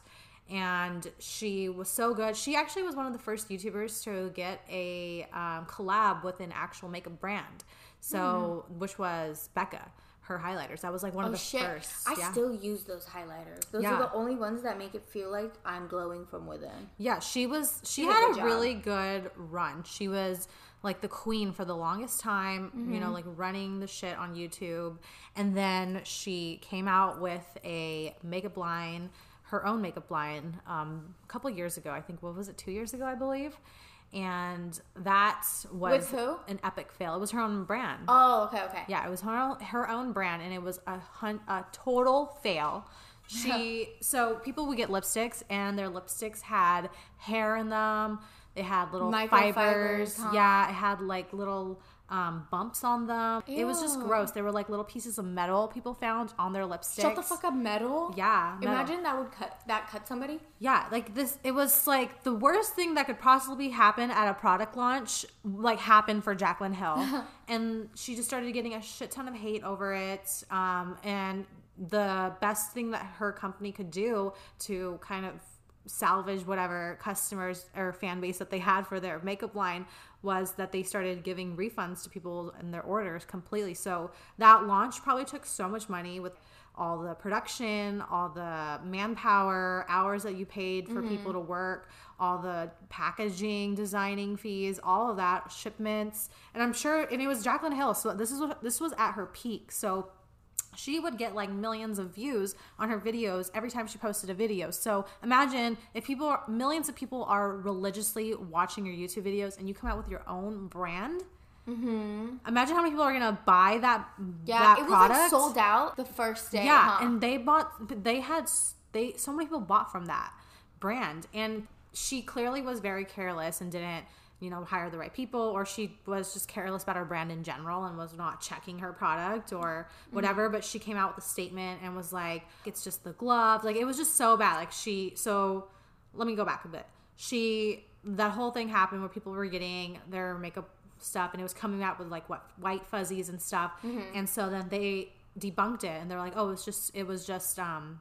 And 0.50 1.11
she 1.18 1.68
was 1.68 1.88
so 1.88 2.12
good. 2.12 2.37
She 2.37 2.57
actually 2.57 2.83
was 2.83 2.96
one 2.96 3.07
of 3.07 3.12
the 3.12 3.18
first 3.18 3.48
YouTubers 3.48 4.02
to 4.05 4.31
get 4.35 4.61
a 4.68 5.26
um, 5.33 5.66
collab 5.66 6.24
with 6.24 6.40
an 6.40 6.52
actual 6.52 6.88
makeup 6.88 7.20
brand. 7.20 7.64
So, 8.00 8.66
which 8.78 8.98
was 8.98 9.48
Becca, 9.55 9.92
her 10.37 10.42
highlighters. 10.45 10.81
That 10.83 10.92
was 10.92 11.03
like 11.03 11.14
one. 11.14 11.25
Oh 11.25 11.29
of 11.29 11.33
the 11.33 11.38
shit. 11.38 11.62
first. 11.62 11.92
I 12.09 12.14
yeah. 12.18 12.31
still 12.33 12.55
use 12.55 12.85
those 12.85 13.05
highlighters. 13.05 13.71
Those 13.71 13.83
Yeah. 13.83 13.95
are 13.95 13.99
the 13.99 14.12
only 14.12 14.37
ones 14.37 14.62
that 14.62 14.79
make 14.79 14.95
it 14.95 15.05
feel 15.09 15.31
like 15.31 15.53
I'm 15.64 15.87
glowing 15.88 16.27
from 16.27 16.47
within. 16.47 16.88
Yeah, 16.99 17.18
she 17.21 17.47
was. 17.47 17.81
She 17.85 18.07
a 18.09 18.12
had 18.12 18.33
a 18.33 18.35
job. 18.37 18.45
really 18.45 18.75
good 18.75 19.31
run. 19.37 19.85
She 19.85 20.09
was 20.09 20.49
like 20.83 21.01
the 21.01 21.09
queen 21.09 21.53
for 21.53 21.64
the 21.64 21.77
longest 21.77 22.21
time. 22.21 22.71
You 22.75 22.81
Mm-hmm. 22.83 23.01
know, 23.01 23.11
like 23.12 23.25
running 23.37 23.79
the 23.81 23.87
shit 23.87 24.16
on 24.18 24.35
YouTube, 24.35 24.99
and 25.37 25.57
then 25.57 26.01
she 26.05 26.59
came 26.62 26.88
out 26.88 27.21
with 27.21 27.47
a 27.64 28.16
makeup 28.23 28.57
line, 28.57 29.11
her 29.45 29.64
own 29.66 29.81
makeup 29.83 30.11
line, 30.11 30.61
um, 30.66 31.14
a 31.23 31.27
couple 31.29 31.49
years 31.51 31.77
ago. 31.77 31.90
I 31.90 32.01
think 32.01 32.23
what 32.23 32.35
was 32.35 32.49
it? 32.49 32.57
Two 32.59 32.73
years 32.73 32.95
ago, 32.95 33.05
I 33.05 33.14
believe. 33.14 33.57
And 34.12 34.79
that 34.96 35.42
was 35.72 35.92
With 35.92 36.11
who? 36.11 36.37
an 36.46 36.61
epic 36.62 36.92
fail. 36.92 37.14
It 37.14 37.20
was 37.20 37.31
her 37.31 37.40
own 37.40 37.64
brand. 37.64 38.03
Oh, 38.09 38.44
okay, 38.53 38.62
okay. 38.64 38.83
Yeah, 38.87 39.07
it 39.07 39.11
was 39.11 39.22
her 39.22 39.35
own, 39.35 39.59
her 39.61 39.88
own 39.88 40.12
brand, 40.12 40.42
and 40.42 40.53
it 40.53 40.62
was 40.62 40.81
a 40.87 40.98
hun- 40.98 41.40
a 41.48 41.64
total 41.72 42.27
fail. 42.42 42.87
She 43.27 43.88
so 44.03 44.35
people 44.44 44.66
would 44.66 44.77
get 44.77 44.90
lipsticks, 44.90 45.42
and 45.48 45.79
their 45.79 45.88
lipsticks 45.88 46.42
had 46.42 46.90
hair 47.16 47.57
in 47.57 47.70
them. 47.70 48.18
They 48.55 48.61
had 48.62 48.92
little 48.92 49.11
Microfibers, 49.11 49.55
fibers. 49.55 50.16
huh? 50.18 50.31
Yeah, 50.35 50.68
it 50.68 50.75
had 50.75 51.01
like 51.01 51.33
little 51.33 51.81
um, 52.09 52.47
bumps 52.51 52.85
on 52.85 53.07
them. 53.07 53.43
It 53.47 53.65
was 53.65 53.81
just 53.81 53.99
gross. 54.01 54.33
They 54.33 54.43
were 54.43 54.53
like 54.53 54.69
little 54.69 54.85
pieces 54.85 55.19
of 55.19 55.25
metal 55.25 55.69
people 55.69 55.95
found 55.95 56.35
on 56.38 56.53
their 56.53 56.65
lipsticks. 56.65 57.01
Shut 57.01 57.17
the 57.17 57.23
fuck 57.23 57.45
up, 57.45 57.55
metal. 57.55 58.12
Yeah, 58.17 58.57
metal. 58.61 58.75
Imagine 58.75 59.03
that 59.05 59.19
would 59.19 59.33
cut 59.33 59.61
that 59.67 59.88
cut 59.88 60.07
somebody. 60.07 60.41
Yeah, 60.59 60.87
like 60.93 61.15
this, 61.15 61.38
it 61.43 61.53
was 61.53 61.87
like 61.87 62.23
the 62.23 62.35
worst 62.35 62.75
thing 62.75 62.95
that 62.95 63.07
could 63.07 63.19
possibly 63.19 63.71
happen 63.71 64.11
at 64.11 64.29
a 64.29 64.35
product 64.35 64.77
launch, 64.77 65.25
like 65.45 65.79
happened 65.79 66.25
for 66.25 66.35
Jaclyn 66.35 66.75
Hill, 66.75 67.25
and 67.49 67.88
she 67.95 68.15
just 68.15 68.29
started 68.29 68.53
getting 68.53 68.75
a 68.75 68.83
shit 68.83 69.11
ton 69.11 69.27
of 69.29 69.35
hate 69.35 69.65
over 69.65 69.95
it. 69.95 70.45
Um, 70.51 70.99
and 71.03 71.47
the 71.79 72.33
best 72.41 72.73
thing 72.73 72.91
that 72.91 73.03
her 73.17 73.33
company 73.33 73.73
could 73.73 73.91
do 73.91 74.33
to 74.61 74.99
kind 75.01 75.25
of 75.25 75.33
salvage 75.87 76.47
whatever 76.47 76.99
customers 77.01 77.66
or 77.77 77.92
fan 77.92 78.21
base 78.21 78.38
that 78.38 78.51
they 78.51 78.59
had 78.59 78.87
for 78.87 79.01
their 79.01 79.21
makeup 79.21 79.55
line 79.55 79.87
was 80.23 80.53
that 80.53 80.71
they 80.71 80.83
started 80.83 81.25
giving 81.25 81.57
refunds 81.57 82.05
to 82.05 82.11
people 82.11 82.55
and 82.59 82.73
their 82.73 82.83
orders 82.83 83.25
completely. 83.25 83.75
So 83.75 84.11
that 84.38 84.66
launch 84.66 85.03
probably 85.03 85.25
took 85.25 85.45
so 85.45 85.68
much 85.68 85.88
money 85.88 86.21
with 86.21 86.38
all 86.77 86.99
the 86.99 87.14
production, 87.14 88.03
all 88.11 88.31
the 88.31 88.81
manpower, 88.85 89.85
hours 89.88 90.23
that 90.23 90.37
you 90.37 90.47
paid 90.47 90.88
for 90.88 91.03
people 91.03 91.33
mm-hmm. 91.33 91.33
to 91.33 91.40
work, 91.40 91.90
all 92.18 92.38
the 92.38 92.71
packaging, 92.88 93.75
designing 93.75 94.37
fees, 94.37 94.81
all 94.83 95.11
of 95.11 95.16
that, 95.18 95.53
shipments. 95.53 96.31
And 96.55 96.62
I'm 96.62 96.73
sure 96.73 97.03
and 97.03 97.21
it 97.21 97.27
was 97.27 97.45
Jaclyn 97.45 97.75
Hill. 97.75 97.95
So 97.95 98.14
this 98.14 98.31
is 98.31 98.40
what 98.40 98.62
this 98.62 98.81
was 98.81 98.95
at 98.97 99.12
her 99.12 99.27
peak. 99.27 99.71
So 99.71 100.09
she 100.75 100.99
would 101.01 101.19
get 101.19 101.35
like 101.35 101.51
millions 101.51 101.99
of 101.99 102.15
views 102.15 102.55
on 102.79 102.89
her 102.89 102.99
videos 102.99 103.51
every 103.55 103.71
time 103.71 103.87
she 103.87 103.99
posted 103.99 104.31
a 104.31 104.35
video. 104.35 104.71
So 104.71 105.05
imagine 105.23 105.77
if 105.95 106.05
people, 106.05 106.27
are, 106.27 106.43
millions 106.49 106.89
of 106.89 106.95
people 106.95 107.25
are 107.25 107.57
religiously 107.57 108.35
watching 108.35 108.87
your 108.87 108.95
YouTube 108.95 109.25
videos 109.25 109.59
and 109.59 109.69
you 109.69 109.75
come 109.75 109.91
out 109.91 109.97
with 109.99 110.09
your 110.09 110.23
own 110.29 110.69
brand. 110.69 111.23
Mm-hmm. 111.69 112.37
Imagine 112.49 112.75
how 112.75 112.83
many 112.83 112.91
people 112.91 113.05
are 113.05 113.13
gonna 113.13 113.39
buy 113.47 113.79
that 113.83 114.09
Yeah, 114.45 114.59
that 114.59 114.79
it 114.79 114.83
was 114.83 114.91
product. 114.91 115.21
like 115.21 115.31
sold 115.31 115.59
out 115.59 115.97
the 115.97 116.05
first 116.05 116.51
day. 116.51 116.65
Yeah, 116.65 116.97
huh? 116.99 117.05
and 117.05 117.21
they 117.21 117.37
bought. 117.37 118.03
They 118.03 118.19
had 118.19 118.51
they 118.91 119.13
so 119.17 119.33
many 119.33 119.47
people 119.47 119.61
bought 119.61 119.93
from 119.93 120.07
that 120.07 120.33
brand, 120.81 121.29
and 121.33 121.69
she 121.93 122.21
clearly 122.21 122.63
was 122.63 122.81
very 122.81 123.05
careless 123.05 123.61
and 123.61 123.71
didn't 123.71 124.07
you 124.42 124.50
know 124.50 124.64
hire 124.64 124.90
the 124.90 124.98
right 124.98 125.14
people, 125.14 125.40
or 125.40 125.64
she 125.64 125.96
was 126.05 126.35
just 126.35 126.48
careless 126.48 126.83
about 126.83 126.96
her 126.96 127.05
brand 127.05 127.31
in 127.31 127.44
general 127.44 127.85
and 127.85 127.96
was 127.96 128.12
not 128.12 128.40
checking 128.40 128.81
her 128.81 128.92
product 128.92 129.52
or 129.52 129.88
whatever. 130.11 130.48
But 130.48 130.64
she 130.64 130.78
came 130.78 130.96
out 130.96 131.14
with 131.14 131.24
a 131.24 131.28
statement 131.28 131.81
and 131.83 131.96
was 131.96 132.12
like, 132.12 132.44
"It's 132.66 132.83
just 132.83 133.05
the 133.05 133.12
glove." 133.12 133.64
Like 133.64 133.76
it 133.76 133.85
was 133.85 133.96
just 133.96 134.16
so 134.16 134.37
bad. 134.37 134.57
Like 134.57 134.72
she 134.72 135.12
so. 135.14 135.68
Let 136.14 136.26
me 136.26 136.35
go 136.37 136.44
back 136.44 136.66
a 136.66 136.68
bit. 136.68 136.85
She 137.16 137.87
that 138.05 138.33
whole 138.33 138.50
thing 138.50 138.68
happened 138.68 139.00
where 139.00 139.09
people 139.09 139.33
were 139.33 139.46
getting 139.46 139.98
their 140.11 140.37
makeup 140.37 140.68
stuff 140.98 141.33
and 141.33 141.40
it 141.40 141.42
was 141.42 141.55
coming 141.55 141.83
out 141.83 141.98
with 141.98 142.09
like 142.09 142.28
what 142.28 142.44
white 142.59 142.87
fuzzies 142.87 143.28
and 143.28 143.40
stuff 143.40 143.72
and 144.14 144.28
so 144.28 144.48
then 144.48 144.68
they 144.68 145.12
debunked 145.38 145.85
it 145.85 146.00
and 146.00 146.11
they're 146.11 146.18
like 146.18 146.35
oh 146.37 146.50
it's 146.50 146.64
just 146.64 146.94
it 146.94 147.07
was 147.07 147.26
just 147.26 147.59
um 147.59 148.00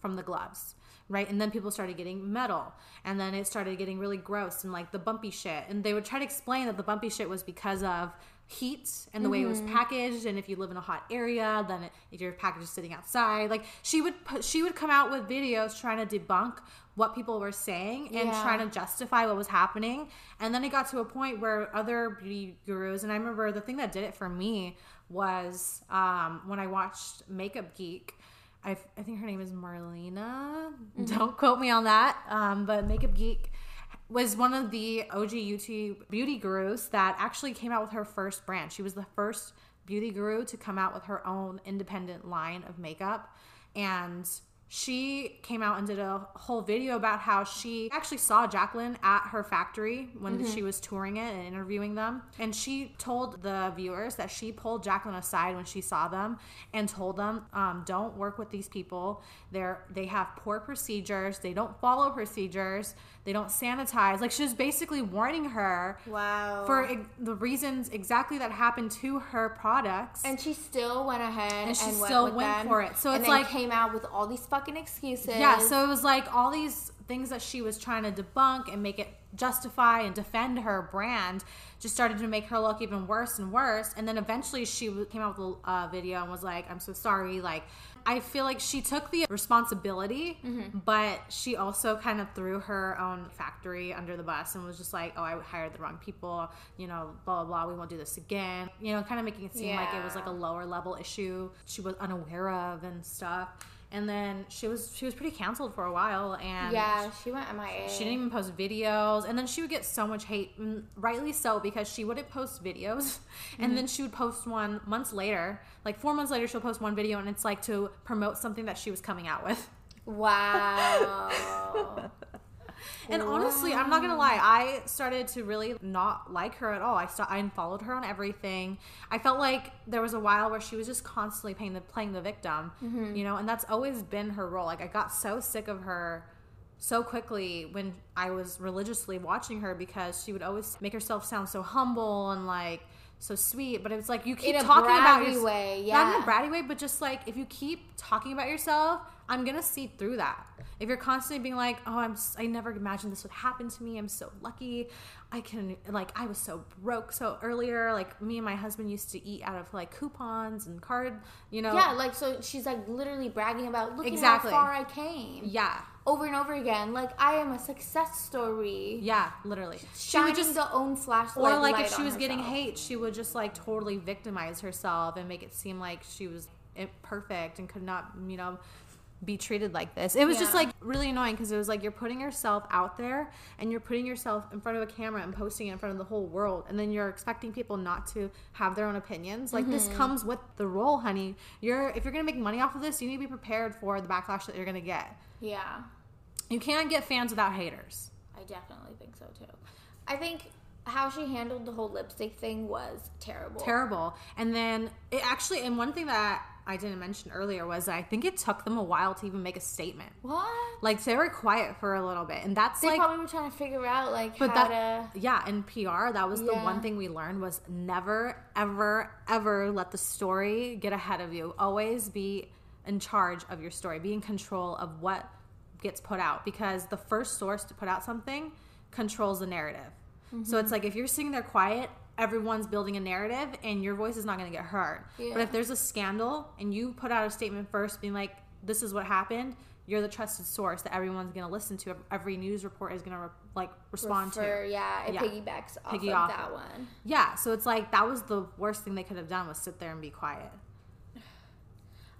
from 0.00 0.16
the 0.16 0.22
gloves 0.22 0.74
right 1.08 1.28
and 1.30 1.40
then 1.40 1.50
people 1.50 1.70
started 1.70 1.96
getting 1.96 2.32
metal 2.32 2.72
and 3.04 3.18
then 3.18 3.34
it 3.34 3.46
started 3.46 3.78
getting 3.78 3.98
really 3.98 4.16
gross 4.16 4.64
and 4.64 4.72
like 4.72 4.90
the 4.92 4.98
bumpy 4.98 5.30
shit 5.30 5.64
and 5.68 5.82
they 5.84 5.94
would 5.94 6.04
try 6.04 6.18
to 6.18 6.24
explain 6.24 6.66
that 6.66 6.76
the 6.76 6.82
bumpy 6.82 7.08
shit 7.08 7.28
was 7.28 7.42
because 7.42 7.82
of 7.82 8.12
heat 8.46 8.90
and 9.12 9.22
the 9.24 9.28
way 9.28 9.42
it 9.42 9.46
was 9.46 9.60
packaged 9.62 10.24
and 10.24 10.38
if 10.38 10.48
you 10.48 10.56
live 10.56 10.70
in 10.70 10.76
a 10.78 10.80
hot 10.80 11.04
area 11.10 11.64
then 11.68 11.82
it, 11.82 11.92
if 12.12 12.20
your 12.20 12.32
package 12.32 12.62
is 12.62 12.70
sitting 12.70 12.94
outside 12.94 13.50
like 13.50 13.64
she 13.82 14.00
would 14.00 14.24
put 14.24 14.42
she 14.42 14.62
would 14.62 14.74
come 14.74 14.88
out 14.90 15.10
with 15.10 15.28
videos 15.28 15.78
trying 15.78 16.06
to 16.06 16.18
debunk 16.18 16.54
what 16.94 17.14
people 17.14 17.38
were 17.38 17.52
saying 17.52 18.08
and 18.08 18.28
Yeah. 18.30 18.42
trying 18.42 18.58
to 18.58 18.74
justify 18.74 19.24
what 19.24 19.36
was 19.36 19.46
happening. 19.46 20.08
And 20.40 20.52
then 20.52 20.64
it 20.64 20.70
got 20.70 20.88
to 20.90 20.98
a 20.98 21.04
point 21.04 21.38
where 21.38 21.74
other 21.76 22.10
beauty 22.20 22.58
gurus, 22.66 23.04
and 23.04 23.12
I 23.12 23.14
remember 23.14 23.52
the 23.52 23.60
thing 23.60 23.76
that 23.76 23.92
did 23.92 24.02
it 24.02 24.16
for 24.16 24.28
me 24.28 24.76
was 25.08 25.82
um, 25.90 26.42
when 26.46 26.58
I 26.58 26.66
watched 26.66 27.22
Makeup 27.28 27.76
Geek. 27.76 28.14
I, 28.64 28.76
I 28.96 29.02
think 29.02 29.20
her 29.20 29.26
name 29.26 29.40
is 29.40 29.52
Marlena. 29.52 30.72
Don't 31.06 31.36
quote 31.36 31.58
me 31.58 31.70
on 31.70 31.84
that. 31.84 32.16
Um, 32.28 32.66
but 32.66 32.86
Makeup 32.86 33.14
Geek 33.14 33.52
was 34.08 34.36
one 34.36 34.54
of 34.54 34.70
the 34.70 35.04
OG 35.10 35.30
YouTube 35.30 36.08
beauty 36.08 36.38
gurus 36.38 36.86
that 36.88 37.16
actually 37.18 37.52
came 37.52 37.72
out 37.72 37.82
with 37.82 37.92
her 37.92 38.04
first 38.04 38.46
brand. 38.46 38.72
She 38.72 38.82
was 38.82 38.94
the 38.94 39.06
first 39.14 39.52
beauty 39.86 40.10
guru 40.10 40.44
to 40.44 40.56
come 40.56 40.78
out 40.78 40.94
with 40.94 41.04
her 41.04 41.26
own 41.26 41.60
independent 41.64 42.28
line 42.28 42.64
of 42.68 42.78
makeup. 42.78 43.34
And 43.76 44.28
she 44.70 45.38
came 45.42 45.62
out 45.62 45.78
and 45.78 45.86
did 45.86 45.98
a 45.98 46.26
whole 46.34 46.60
video 46.60 46.96
about 46.96 47.20
how 47.20 47.42
she 47.42 47.88
actually 47.90 48.18
saw 48.18 48.46
Jaclyn 48.46 48.96
at 49.02 49.20
her 49.30 49.42
factory 49.42 50.10
when 50.18 50.38
Mm-hmm. 50.38 50.52
she 50.54 50.62
was 50.62 50.78
touring 50.78 51.16
it 51.16 51.32
and 51.34 51.46
interviewing 51.46 51.94
them. 51.94 52.22
And 52.38 52.54
she 52.54 52.94
told 52.98 53.42
the 53.42 53.72
viewers 53.74 54.16
that 54.16 54.30
she 54.30 54.52
pulled 54.52 54.84
Jaclyn 54.84 55.16
aside 55.18 55.56
when 55.56 55.64
she 55.64 55.80
saw 55.80 56.06
them 56.08 56.38
and 56.74 56.86
told 56.88 57.16
them, 57.16 57.46
um, 57.54 57.82
"Don't 57.86 58.16
work 58.18 58.38
with 58.38 58.50
these 58.50 58.68
people. 58.68 59.22
They're 59.52 59.84
they 59.90 60.04
have 60.06 60.28
poor 60.36 60.60
procedures. 60.60 61.38
They 61.38 61.54
don't 61.54 61.78
follow 61.80 62.10
procedures. 62.10 62.94
They 63.28 63.34
don't 63.34 63.48
sanitize." 63.50 64.22
Like 64.22 64.30
she 64.30 64.42
was 64.42 64.54
basically 64.54 65.02
warning 65.02 65.50
her 65.50 65.98
Wow. 66.06 66.64
for 66.64 66.88
ex- 66.88 67.06
the 67.18 67.34
reasons 67.34 67.90
exactly 67.90 68.38
that 68.38 68.50
happened 68.50 68.90
to 69.02 69.18
her 69.18 69.50
products. 69.50 70.22
and 70.24 70.40
she 70.40 70.54
still 70.54 71.04
went 71.06 71.22
ahead 71.22 71.68
and, 71.68 71.76
she 71.76 71.84
went 71.84 72.04
still 72.06 72.30
went 72.32 72.66
for 72.66 72.80
it. 72.80 72.96
So 72.96 73.10
and 73.10 73.20
it's 73.20 73.28
like- 73.28 73.48
came 73.48 73.70
out 73.70 73.92
with 73.92 74.06
all 74.06 74.26
these 74.26 74.46
fucking 74.46 74.78
excuses. 74.78 75.36
Yeah, 75.36 75.58
so 75.58 75.84
it 75.84 75.88
was 75.88 76.02
like 76.02 76.34
all 76.34 76.50
these 76.50 76.90
things 77.06 77.28
that 77.28 77.42
she 77.42 77.60
was 77.60 77.76
trying 77.78 78.02
to 78.04 78.10
debunk 78.22 78.72
and 78.72 78.82
make 78.82 78.98
it 78.98 79.08
justify 79.34 80.00
and 80.00 80.14
defend 80.14 80.60
her 80.60 80.88
brand 80.90 81.44
just 81.80 81.94
started 81.94 82.16
to 82.18 82.26
make 82.26 82.46
her 82.46 82.58
look 82.58 82.80
even 82.80 83.06
worse 83.06 83.38
and 83.38 83.52
worse. 83.52 83.92
And 83.96 84.08
then 84.08 84.16
eventually 84.16 84.64
she 84.64 84.86
came 85.10 85.20
out 85.20 85.38
with 85.38 85.56
a 85.66 85.70
uh, 85.70 85.88
video 85.88 86.22
and 86.22 86.30
was 86.30 86.42
like, 86.42 86.68
I'm 86.70 86.80
so 86.80 86.94
sorry. 86.94 87.40
Like, 87.42 87.64
I 88.08 88.20
feel 88.20 88.44
like 88.44 88.58
she 88.60 88.80
took 88.80 89.10
the 89.10 89.26
responsibility, 89.28 90.38
Mm-hmm. 90.44 90.78
but 90.84 91.20
she 91.28 91.56
also 91.56 91.96
kind 91.96 92.20
of 92.20 92.26
threw 92.34 92.58
her 92.60 92.98
own 93.00 93.26
factory 93.36 93.92
under 93.92 94.16
the 94.16 94.22
bus 94.22 94.54
and 94.54 94.64
was 94.64 94.78
just 94.78 94.92
like, 94.92 95.12
oh, 95.16 95.22
I 95.22 95.38
hired 95.40 95.74
the 95.74 95.78
wrong 95.78 95.98
people, 96.04 96.50
you 96.76 96.86
know, 96.86 97.10
blah, 97.24 97.44
blah, 97.44 97.64
blah. 97.64 97.70
We 97.72 97.78
won't 97.78 97.90
do 97.90 97.98
this 97.98 98.16
again. 98.16 98.70
You 98.80 98.94
know, 98.94 99.02
kind 99.02 99.18
of 99.20 99.24
making 99.24 99.44
it 99.44 99.54
seem 99.54 99.76
like 99.76 99.92
it 99.94 100.02
was 100.02 100.14
like 100.14 100.26
a 100.26 100.30
lower 100.30 100.64
level 100.64 100.96
issue 100.98 101.50
she 101.66 101.80
was 101.80 101.94
unaware 102.00 102.48
of 102.50 102.82
and 102.84 103.04
stuff. 103.04 103.48
And 103.90 104.06
then 104.06 104.44
she 104.48 104.68
was 104.68 104.92
she 104.94 105.06
was 105.06 105.14
pretty 105.14 105.34
canceled 105.34 105.74
for 105.74 105.84
a 105.84 105.92
while, 105.92 106.34
and 106.34 106.72
yeah, 106.74 107.10
she 107.24 107.30
went 107.30 107.46
MIA. 107.56 107.88
she 107.88 108.00
didn't 108.00 108.12
even 108.12 108.30
post 108.30 108.54
videos. 108.54 109.26
And 109.26 109.38
then 109.38 109.46
she 109.46 109.62
would 109.62 109.70
get 109.70 109.84
so 109.84 110.06
much 110.06 110.24
hate, 110.26 110.60
mm, 110.60 110.82
rightly 110.96 111.32
so, 111.32 111.58
because 111.58 111.88
she 111.90 112.04
wouldn't 112.04 112.28
post 112.28 112.62
videos, 112.62 113.18
and 113.58 113.76
then 113.78 113.86
she 113.86 114.02
would 114.02 114.12
post 114.12 114.46
one 114.46 114.80
months 114.86 115.14
later, 115.14 115.62
like 115.86 115.98
four 115.98 116.12
months 116.12 116.30
later, 116.30 116.46
she'll 116.46 116.60
post 116.60 116.82
one 116.82 116.94
video, 116.94 117.18
and 117.18 117.28
it's 117.30 117.46
like 117.46 117.62
to 117.62 117.90
promote 118.04 118.36
something 118.36 118.66
that 118.66 118.76
she 118.76 118.90
was 118.90 119.00
coming 119.00 119.26
out 119.26 119.42
with. 119.42 119.70
Wow. 120.04 121.30
And 123.08 123.22
honestly, 123.22 123.74
I'm 123.74 123.88
not 123.90 124.02
gonna 124.02 124.16
lie, 124.16 124.38
I 124.40 124.82
started 124.86 125.28
to 125.28 125.44
really 125.44 125.74
not 125.82 126.32
like 126.32 126.56
her 126.56 126.72
at 126.72 126.82
all. 126.82 126.94
I 126.94 127.06
st- 127.06 127.30
I 127.30 127.38
unfollowed 127.38 127.82
her 127.82 127.94
on 127.94 128.04
everything. 128.04 128.78
I 129.10 129.18
felt 129.18 129.38
like 129.38 129.72
there 129.86 130.02
was 130.02 130.14
a 130.14 130.20
while 130.20 130.50
where 130.50 130.60
she 130.60 130.76
was 130.76 130.86
just 130.86 131.04
constantly 131.04 131.54
playing 131.54 131.74
the 131.74 131.80
playing 131.80 132.12
the 132.12 132.20
victim, 132.20 132.72
mm-hmm. 132.82 133.14
you 133.14 133.24
know, 133.24 133.36
and 133.36 133.48
that's 133.48 133.64
always 133.68 134.02
been 134.02 134.30
her 134.30 134.48
role. 134.48 134.66
Like 134.66 134.80
I 134.80 134.86
got 134.86 135.12
so 135.12 135.40
sick 135.40 135.68
of 135.68 135.82
her 135.82 136.24
so 136.78 137.02
quickly 137.02 137.66
when 137.72 137.92
I 138.16 138.30
was 138.30 138.60
religiously 138.60 139.18
watching 139.18 139.60
her 139.60 139.74
because 139.74 140.22
she 140.24 140.32
would 140.32 140.42
always 140.42 140.76
make 140.80 140.92
herself 140.92 141.24
sound 141.24 141.48
so 141.48 141.62
humble 141.62 142.30
and 142.30 142.46
like 142.46 142.82
so 143.18 143.34
sweet, 143.34 143.82
but 143.82 143.90
it's 143.92 144.08
like 144.08 144.26
you 144.26 144.36
keep 144.36 144.54
In 144.54 144.64
talking 144.64 144.90
about 144.96 145.28
your- 145.28 145.42
way, 145.42 145.84
not 145.88 146.16
in 146.16 146.22
a 146.22 146.26
bratty 146.26 146.50
way, 146.50 146.62
but 146.62 146.78
just 146.78 147.00
like 147.00 147.20
if 147.26 147.36
you 147.36 147.44
keep 147.46 147.80
talking 147.96 148.32
about 148.32 148.48
yourself, 148.48 149.02
I'm 149.28 149.44
gonna 149.44 149.62
see 149.62 149.88
through 149.98 150.16
that. 150.18 150.44
If 150.80 150.88
you're 150.88 150.96
constantly 150.96 151.42
being 151.42 151.56
like, 151.56 151.78
"Oh, 151.86 151.98
I'm," 151.98 152.16
I 152.38 152.46
never 152.46 152.70
imagined 152.70 153.10
this 153.12 153.24
would 153.24 153.32
happen 153.32 153.68
to 153.68 153.82
me. 153.82 153.98
I'm 153.98 154.08
so 154.08 154.30
lucky. 154.40 154.88
I 155.32 155.40
can 155.40 155.76
like 155.88 156.10
I 156.18 156.26
was 156.26 156.38
so 156.38 156.64
broke 156.82 157.12
so 157.12 157.36
earlier. 157.42 157.92
Like 157.92 158.22
me 158.22 158.38
and 158.38 158.44
my 158.44 158.54
husband 158.54 158.90
used 158.90 159.10
to 159.10 159.26
eat 159.26 159.42
out 159.42 159.56
of 159.60 159.74
like 159.74 159.94
coupons 159.98 160.66
and 160.68 160.80
card. 160.80 161.20
You 161.50 161.62
know. 161.62 161.74
yeah, 161.74 161.90
like 161.92 162.14
so 162.14 162.40
she's 162.40 162.64
like 162.64 162.86
literally 162.88 163.28
bragging 163.28 163.66
about 163.66 163.96
look 163.96 164.06
Exactly. 164.06 164.50
at 164.50 164.54
how 164.54 164.62
far 164.62 164.72
I 164.72 164.84
came. 164.84 165.42
Yeah. 165.44 165.80
Over 166.08 166.26
and 166.26 166.34
over 166.34 166.54
again. 166.54 166.92
Like 166.92 167.10
I 167.20 167.34
am 167.34 167.52
a 167.52 167.58
success 167.58 168.20
story. 168.20 168.98
Yeah. 169.02 169.30
Literally. 169.44 169.78
She 169.96 170.18
would 170.18 170.34
just 170.34 170.54
the 170.54 170.70
own 170.72 170.96
flashlight. 170.96 171.52
or 171.52 171.58
like 171.60 171.84
if 171.84 171.94
she 171.94 172.02
was 172.02 172.16
getting 172.16 172.38
herself. 172.38 172.54
hate 172.54 172.78
she 172.78 172.96
would 172.96 173.14
just 173.14 173.34
like 173.34 173.52
totally 173.54 173.96
victimize 173.98 174.60
herself 174.60 175.16
and 175.16 175.28
make 175.28 175.42
it 175.42 175.52
seem 175.54 175.78
like 175.78 176.00
she 176.08 176.26
was 176.26 176.48
imperfect 176.76 177.58
and 177.58 177.68
could 177.68 177.82
not 177.82 178.12
you 178.26 178.36
know 178.36 178.58
be 179.24 179.36
treated 179.36 179.74
like 179.74 179.96
this 179.96 180.14
it 180.14 180.24
was 180.24 180.38
just 180.38 180.54
like 180.54 180.68
really 180.80 181.10
annoying 181.10 181.34
because 181.34 181.50
it 181.50 181.56
was 181.56 181.66
like 181.68 181.82
you're 181.82 181.90
putting 181.90 182.20
yourself 182.20 182.62
out 182.70 182.96
there 182.96 183.28
and 183.58 183.72
you're 183.72 183.80
putting 183.80 184.06
yourself 184.06 184.44
in 184.52 184.60
front 184.60 184.78
of 184.78 184.82
a 184.84 184.86
camera 184.86 185.20
and 185.20 185.34
posting 185.34 185.66
it 185.66 185.72
in 185.72 185.78
front 185.78 185.90
of 185.90 185.98
the 185.98 186.04
whole 186.04 186.24
world 186.26 186.62
and 186.68 186.78
then 186.78 186.92
you're 186.92 187.08
expecting 187.08 187.52
people 187.52 187.76
not 187.76 188.06
to 188.06 188.30
have 188.52 188.76
their 188.76 188.86
own 188.86 188.94
opinions 188.94 189.52
like 189.52 189.64
Mm-hmm. 189.64 189.72
this 189.72 189.88
comes 189.88 190.24
with 190.24 190.38
the 190.56 190.68
role 190.68 190.98
honey 190.98 191.34
you're 191.60 191.88
if 191.96 192.04
you're 192.04 192.12
gonna 192.12 192.22
make 192.22 192.38
money 192.38 192.60
off 192.60 192.76
of 192.76 192.80
this 192.80 193.02
you 193.02 193.08
need 193.08 193.16
to 193.16 193.20
be 193.22 193.26
prepared 193.26 193.74
for 193.74 194.00
the 194.00 194.06
backlash 194.06 194.46
that 194.46 194.54
you're 194.54 194.64
gonna 194.64 194.80
get 194.80 195.08
Yeah. 195.40 195.80
You 196.48 196.60
can't 196.60 196.90
get 196.90 197.04
fans 197.04 197.30
without 197.30 197.52
haters 197.54 198.10
I 198.38 198.44
definitely 198.44 198.94
think 198.98 199.16
so 199.16 199.26
too. 199.38 199.50
I 200.06 200.16
think 200.16 200.42
how 200.84 201.10
she 201.10 201.26
handled 201.26 201.66
the 201.66 201.72
whole 201.72 201.90
lipstick 201.90 202.38
thing 202.38 202.66
was 202.68 203.10
terrible. 203.20 203.60
terrible. 203.60 204.14
And 204.36 204.54
then 204.54 204.90
it 205.10 205.20
actually, 205.24 205.62
and 205.62 205.76
one 205.76 205.92
thing 205.92 206.06
that 206.06 206.42
I 206.66 206.76
didn't 206.76 206.98
mention 206.98 207.30
earlier 207.30 207.66
was 207.66 207.88
I 207.88 208.02
think 208.02 208.24
it 208.24 208.38
took 208.38 208.64
them 208.64 208.78
a 208.78 208.82
while 208.82 209.14
to 209.14 209.26
even 209.26 209.42
make 209.42 209.56
a 209.56 209.60
statement. 209.60 210.10
What? 210.22 210.48
Like 210.80 211.02
they 211.04 211.16
were 211.16 211.28
quiet 211.28 211.76
for 211.76 211.94
a 211.94 212.06
little 212.06 212.24
bit, 212.24 212.44
and 212.44 212.56
that's 212.56 212.82
like. 212.82 212.92
They 212.92 212.98
like, 212.98 213.06
probably 213.06 213.22
were 213.24 213.28
trying 213.28 213.50
to 213.50 213.56
figure 213.56 213.84
out 213.84 214.12
like 214.12 214.38
but 214.38 214.50
how 214.50 214.68
that, 214.68 215.12
to. 215.12 215.20
yeah, 215.20 215.46
in 215.46 215.62
PR, 215.62 216.12
that 216.12 216.28
was 216.28 216.40
the 216.40 216.54
one 216.54 216.80
thing 216.80 216.96
we 216.96 217.08
learned 217.08 217.40
was 217.40 217.60
never, 217.68 218.42
ever, 218.56 219.10
ever 219.28 219.70
let 219.70 219.90
the 219.90 219.98
story 219.98 220.76
get 220.76 220.92
ahead 220.92 221.20
of 221.20 221.34
you. 221.34 221.54
Always 221.58 222.08
be 222.08 222.50
in 222.86 223.00
charge 223.00 223.44
of 223.50 223.60
your 223.60 223.70
story. 223.70 223.98
Be 223.98 224.12
in 224.14 224.20
control 224.20 224.76
of 224.76 225.02
what 225.02 225.28
gets 225.82 226.00
put 226.00 226.20
out 226.20 226.44
because 226.44 226.86
the 226.86 226.96
first 226.96 227.38
source 227.38 227.64
to 227.64 227.74
put 227.74 227.88
out 227.88 228.04
something 228.04 228.52
controls 228.90 229.40
the 229.40 229.46
narrative. 229.46 229.92
Mm-hmm. 230.34 230.44
So 230.44 230.58
it's 230.58 230.72
like 230.72 230.84
if 230.84 230.94
you're 230.94 231.06
sitting 231.06 231.30
there 231.30 231.42
quiet, 231.42 231.90
everyone's 232.18 232.66
building 232.66 232.96
a 232.96 233.00
narrative 233.00 233.48
and 233.62 233.82
your 233.82 233.94
voice 233.94 234.16
is 234.16 234.24
not 234.24 234.38
going 234.38 234.50
to 234.50 234.56
get 234.56 234.66
heard. 234.66 235.04
But 235.16 235.40
if 235.40 235.52
there's 235.52 235.70
a 235.70 235.76
scandal 235.76 236.48
and 236.58 236.74
you 236.74 236.92
put 236.92 237.10
out 237.12 237.26
a 237.26 237.30
statement 237.30 237.70
first 237.70 238.00
being 238.00 238.12
like 238.12 238.34
this 238.62 238.82
is 238.82 238.92
what 238.92 239.06
happened, 239.06 239.54
you're 239.86 240.02
the 240.02 240.08
trusted 240.08 240.44
source 240.44 240.82
that 240.82 240.94
everyone's 240.94 241.32
going 241.32 241.46
to 241.46 241.52
listen 241.52 241.76
to. 241.78 241.94
Every 242.10 242.36
news 242.36 242.64
report 242.64 242.92
is 242.92 243.00
going 243.02 243.16
to 243.16 243.30
like 243.54 243.70
respond 243.92 244.36
refer, 244.36 244.64
to. 244.64 244.70
yeah, 244.70 245.06
it 245.06 245.14
Yeah. 245.14 245.22
piggybacks 245.22 245.76
off 245.84 245.92
Piggy 245.92 246.10
of 246.10 246.16
off 246.16 246.28
that 246.28 246.52
one. 246.52 246.88
Yeah, 247.04 247.36
so 247.36 247.52
it's 247.52 247.64
like 247.64 247.90
that 247.92 248.06
was 248.06 248.22
the 248.22 248.46
worst 248.58 248.84
thing 248.84 248.94
they 248.96 249.02
could 249.04 249.16
have 249.16 249.28
done 249.28 249.48
was 249.48 249.56
sit 249.58 249.78
there 249.78 249.92
and 249.92 250.00
be 250.02 250.10
quiet. 250.10 250.50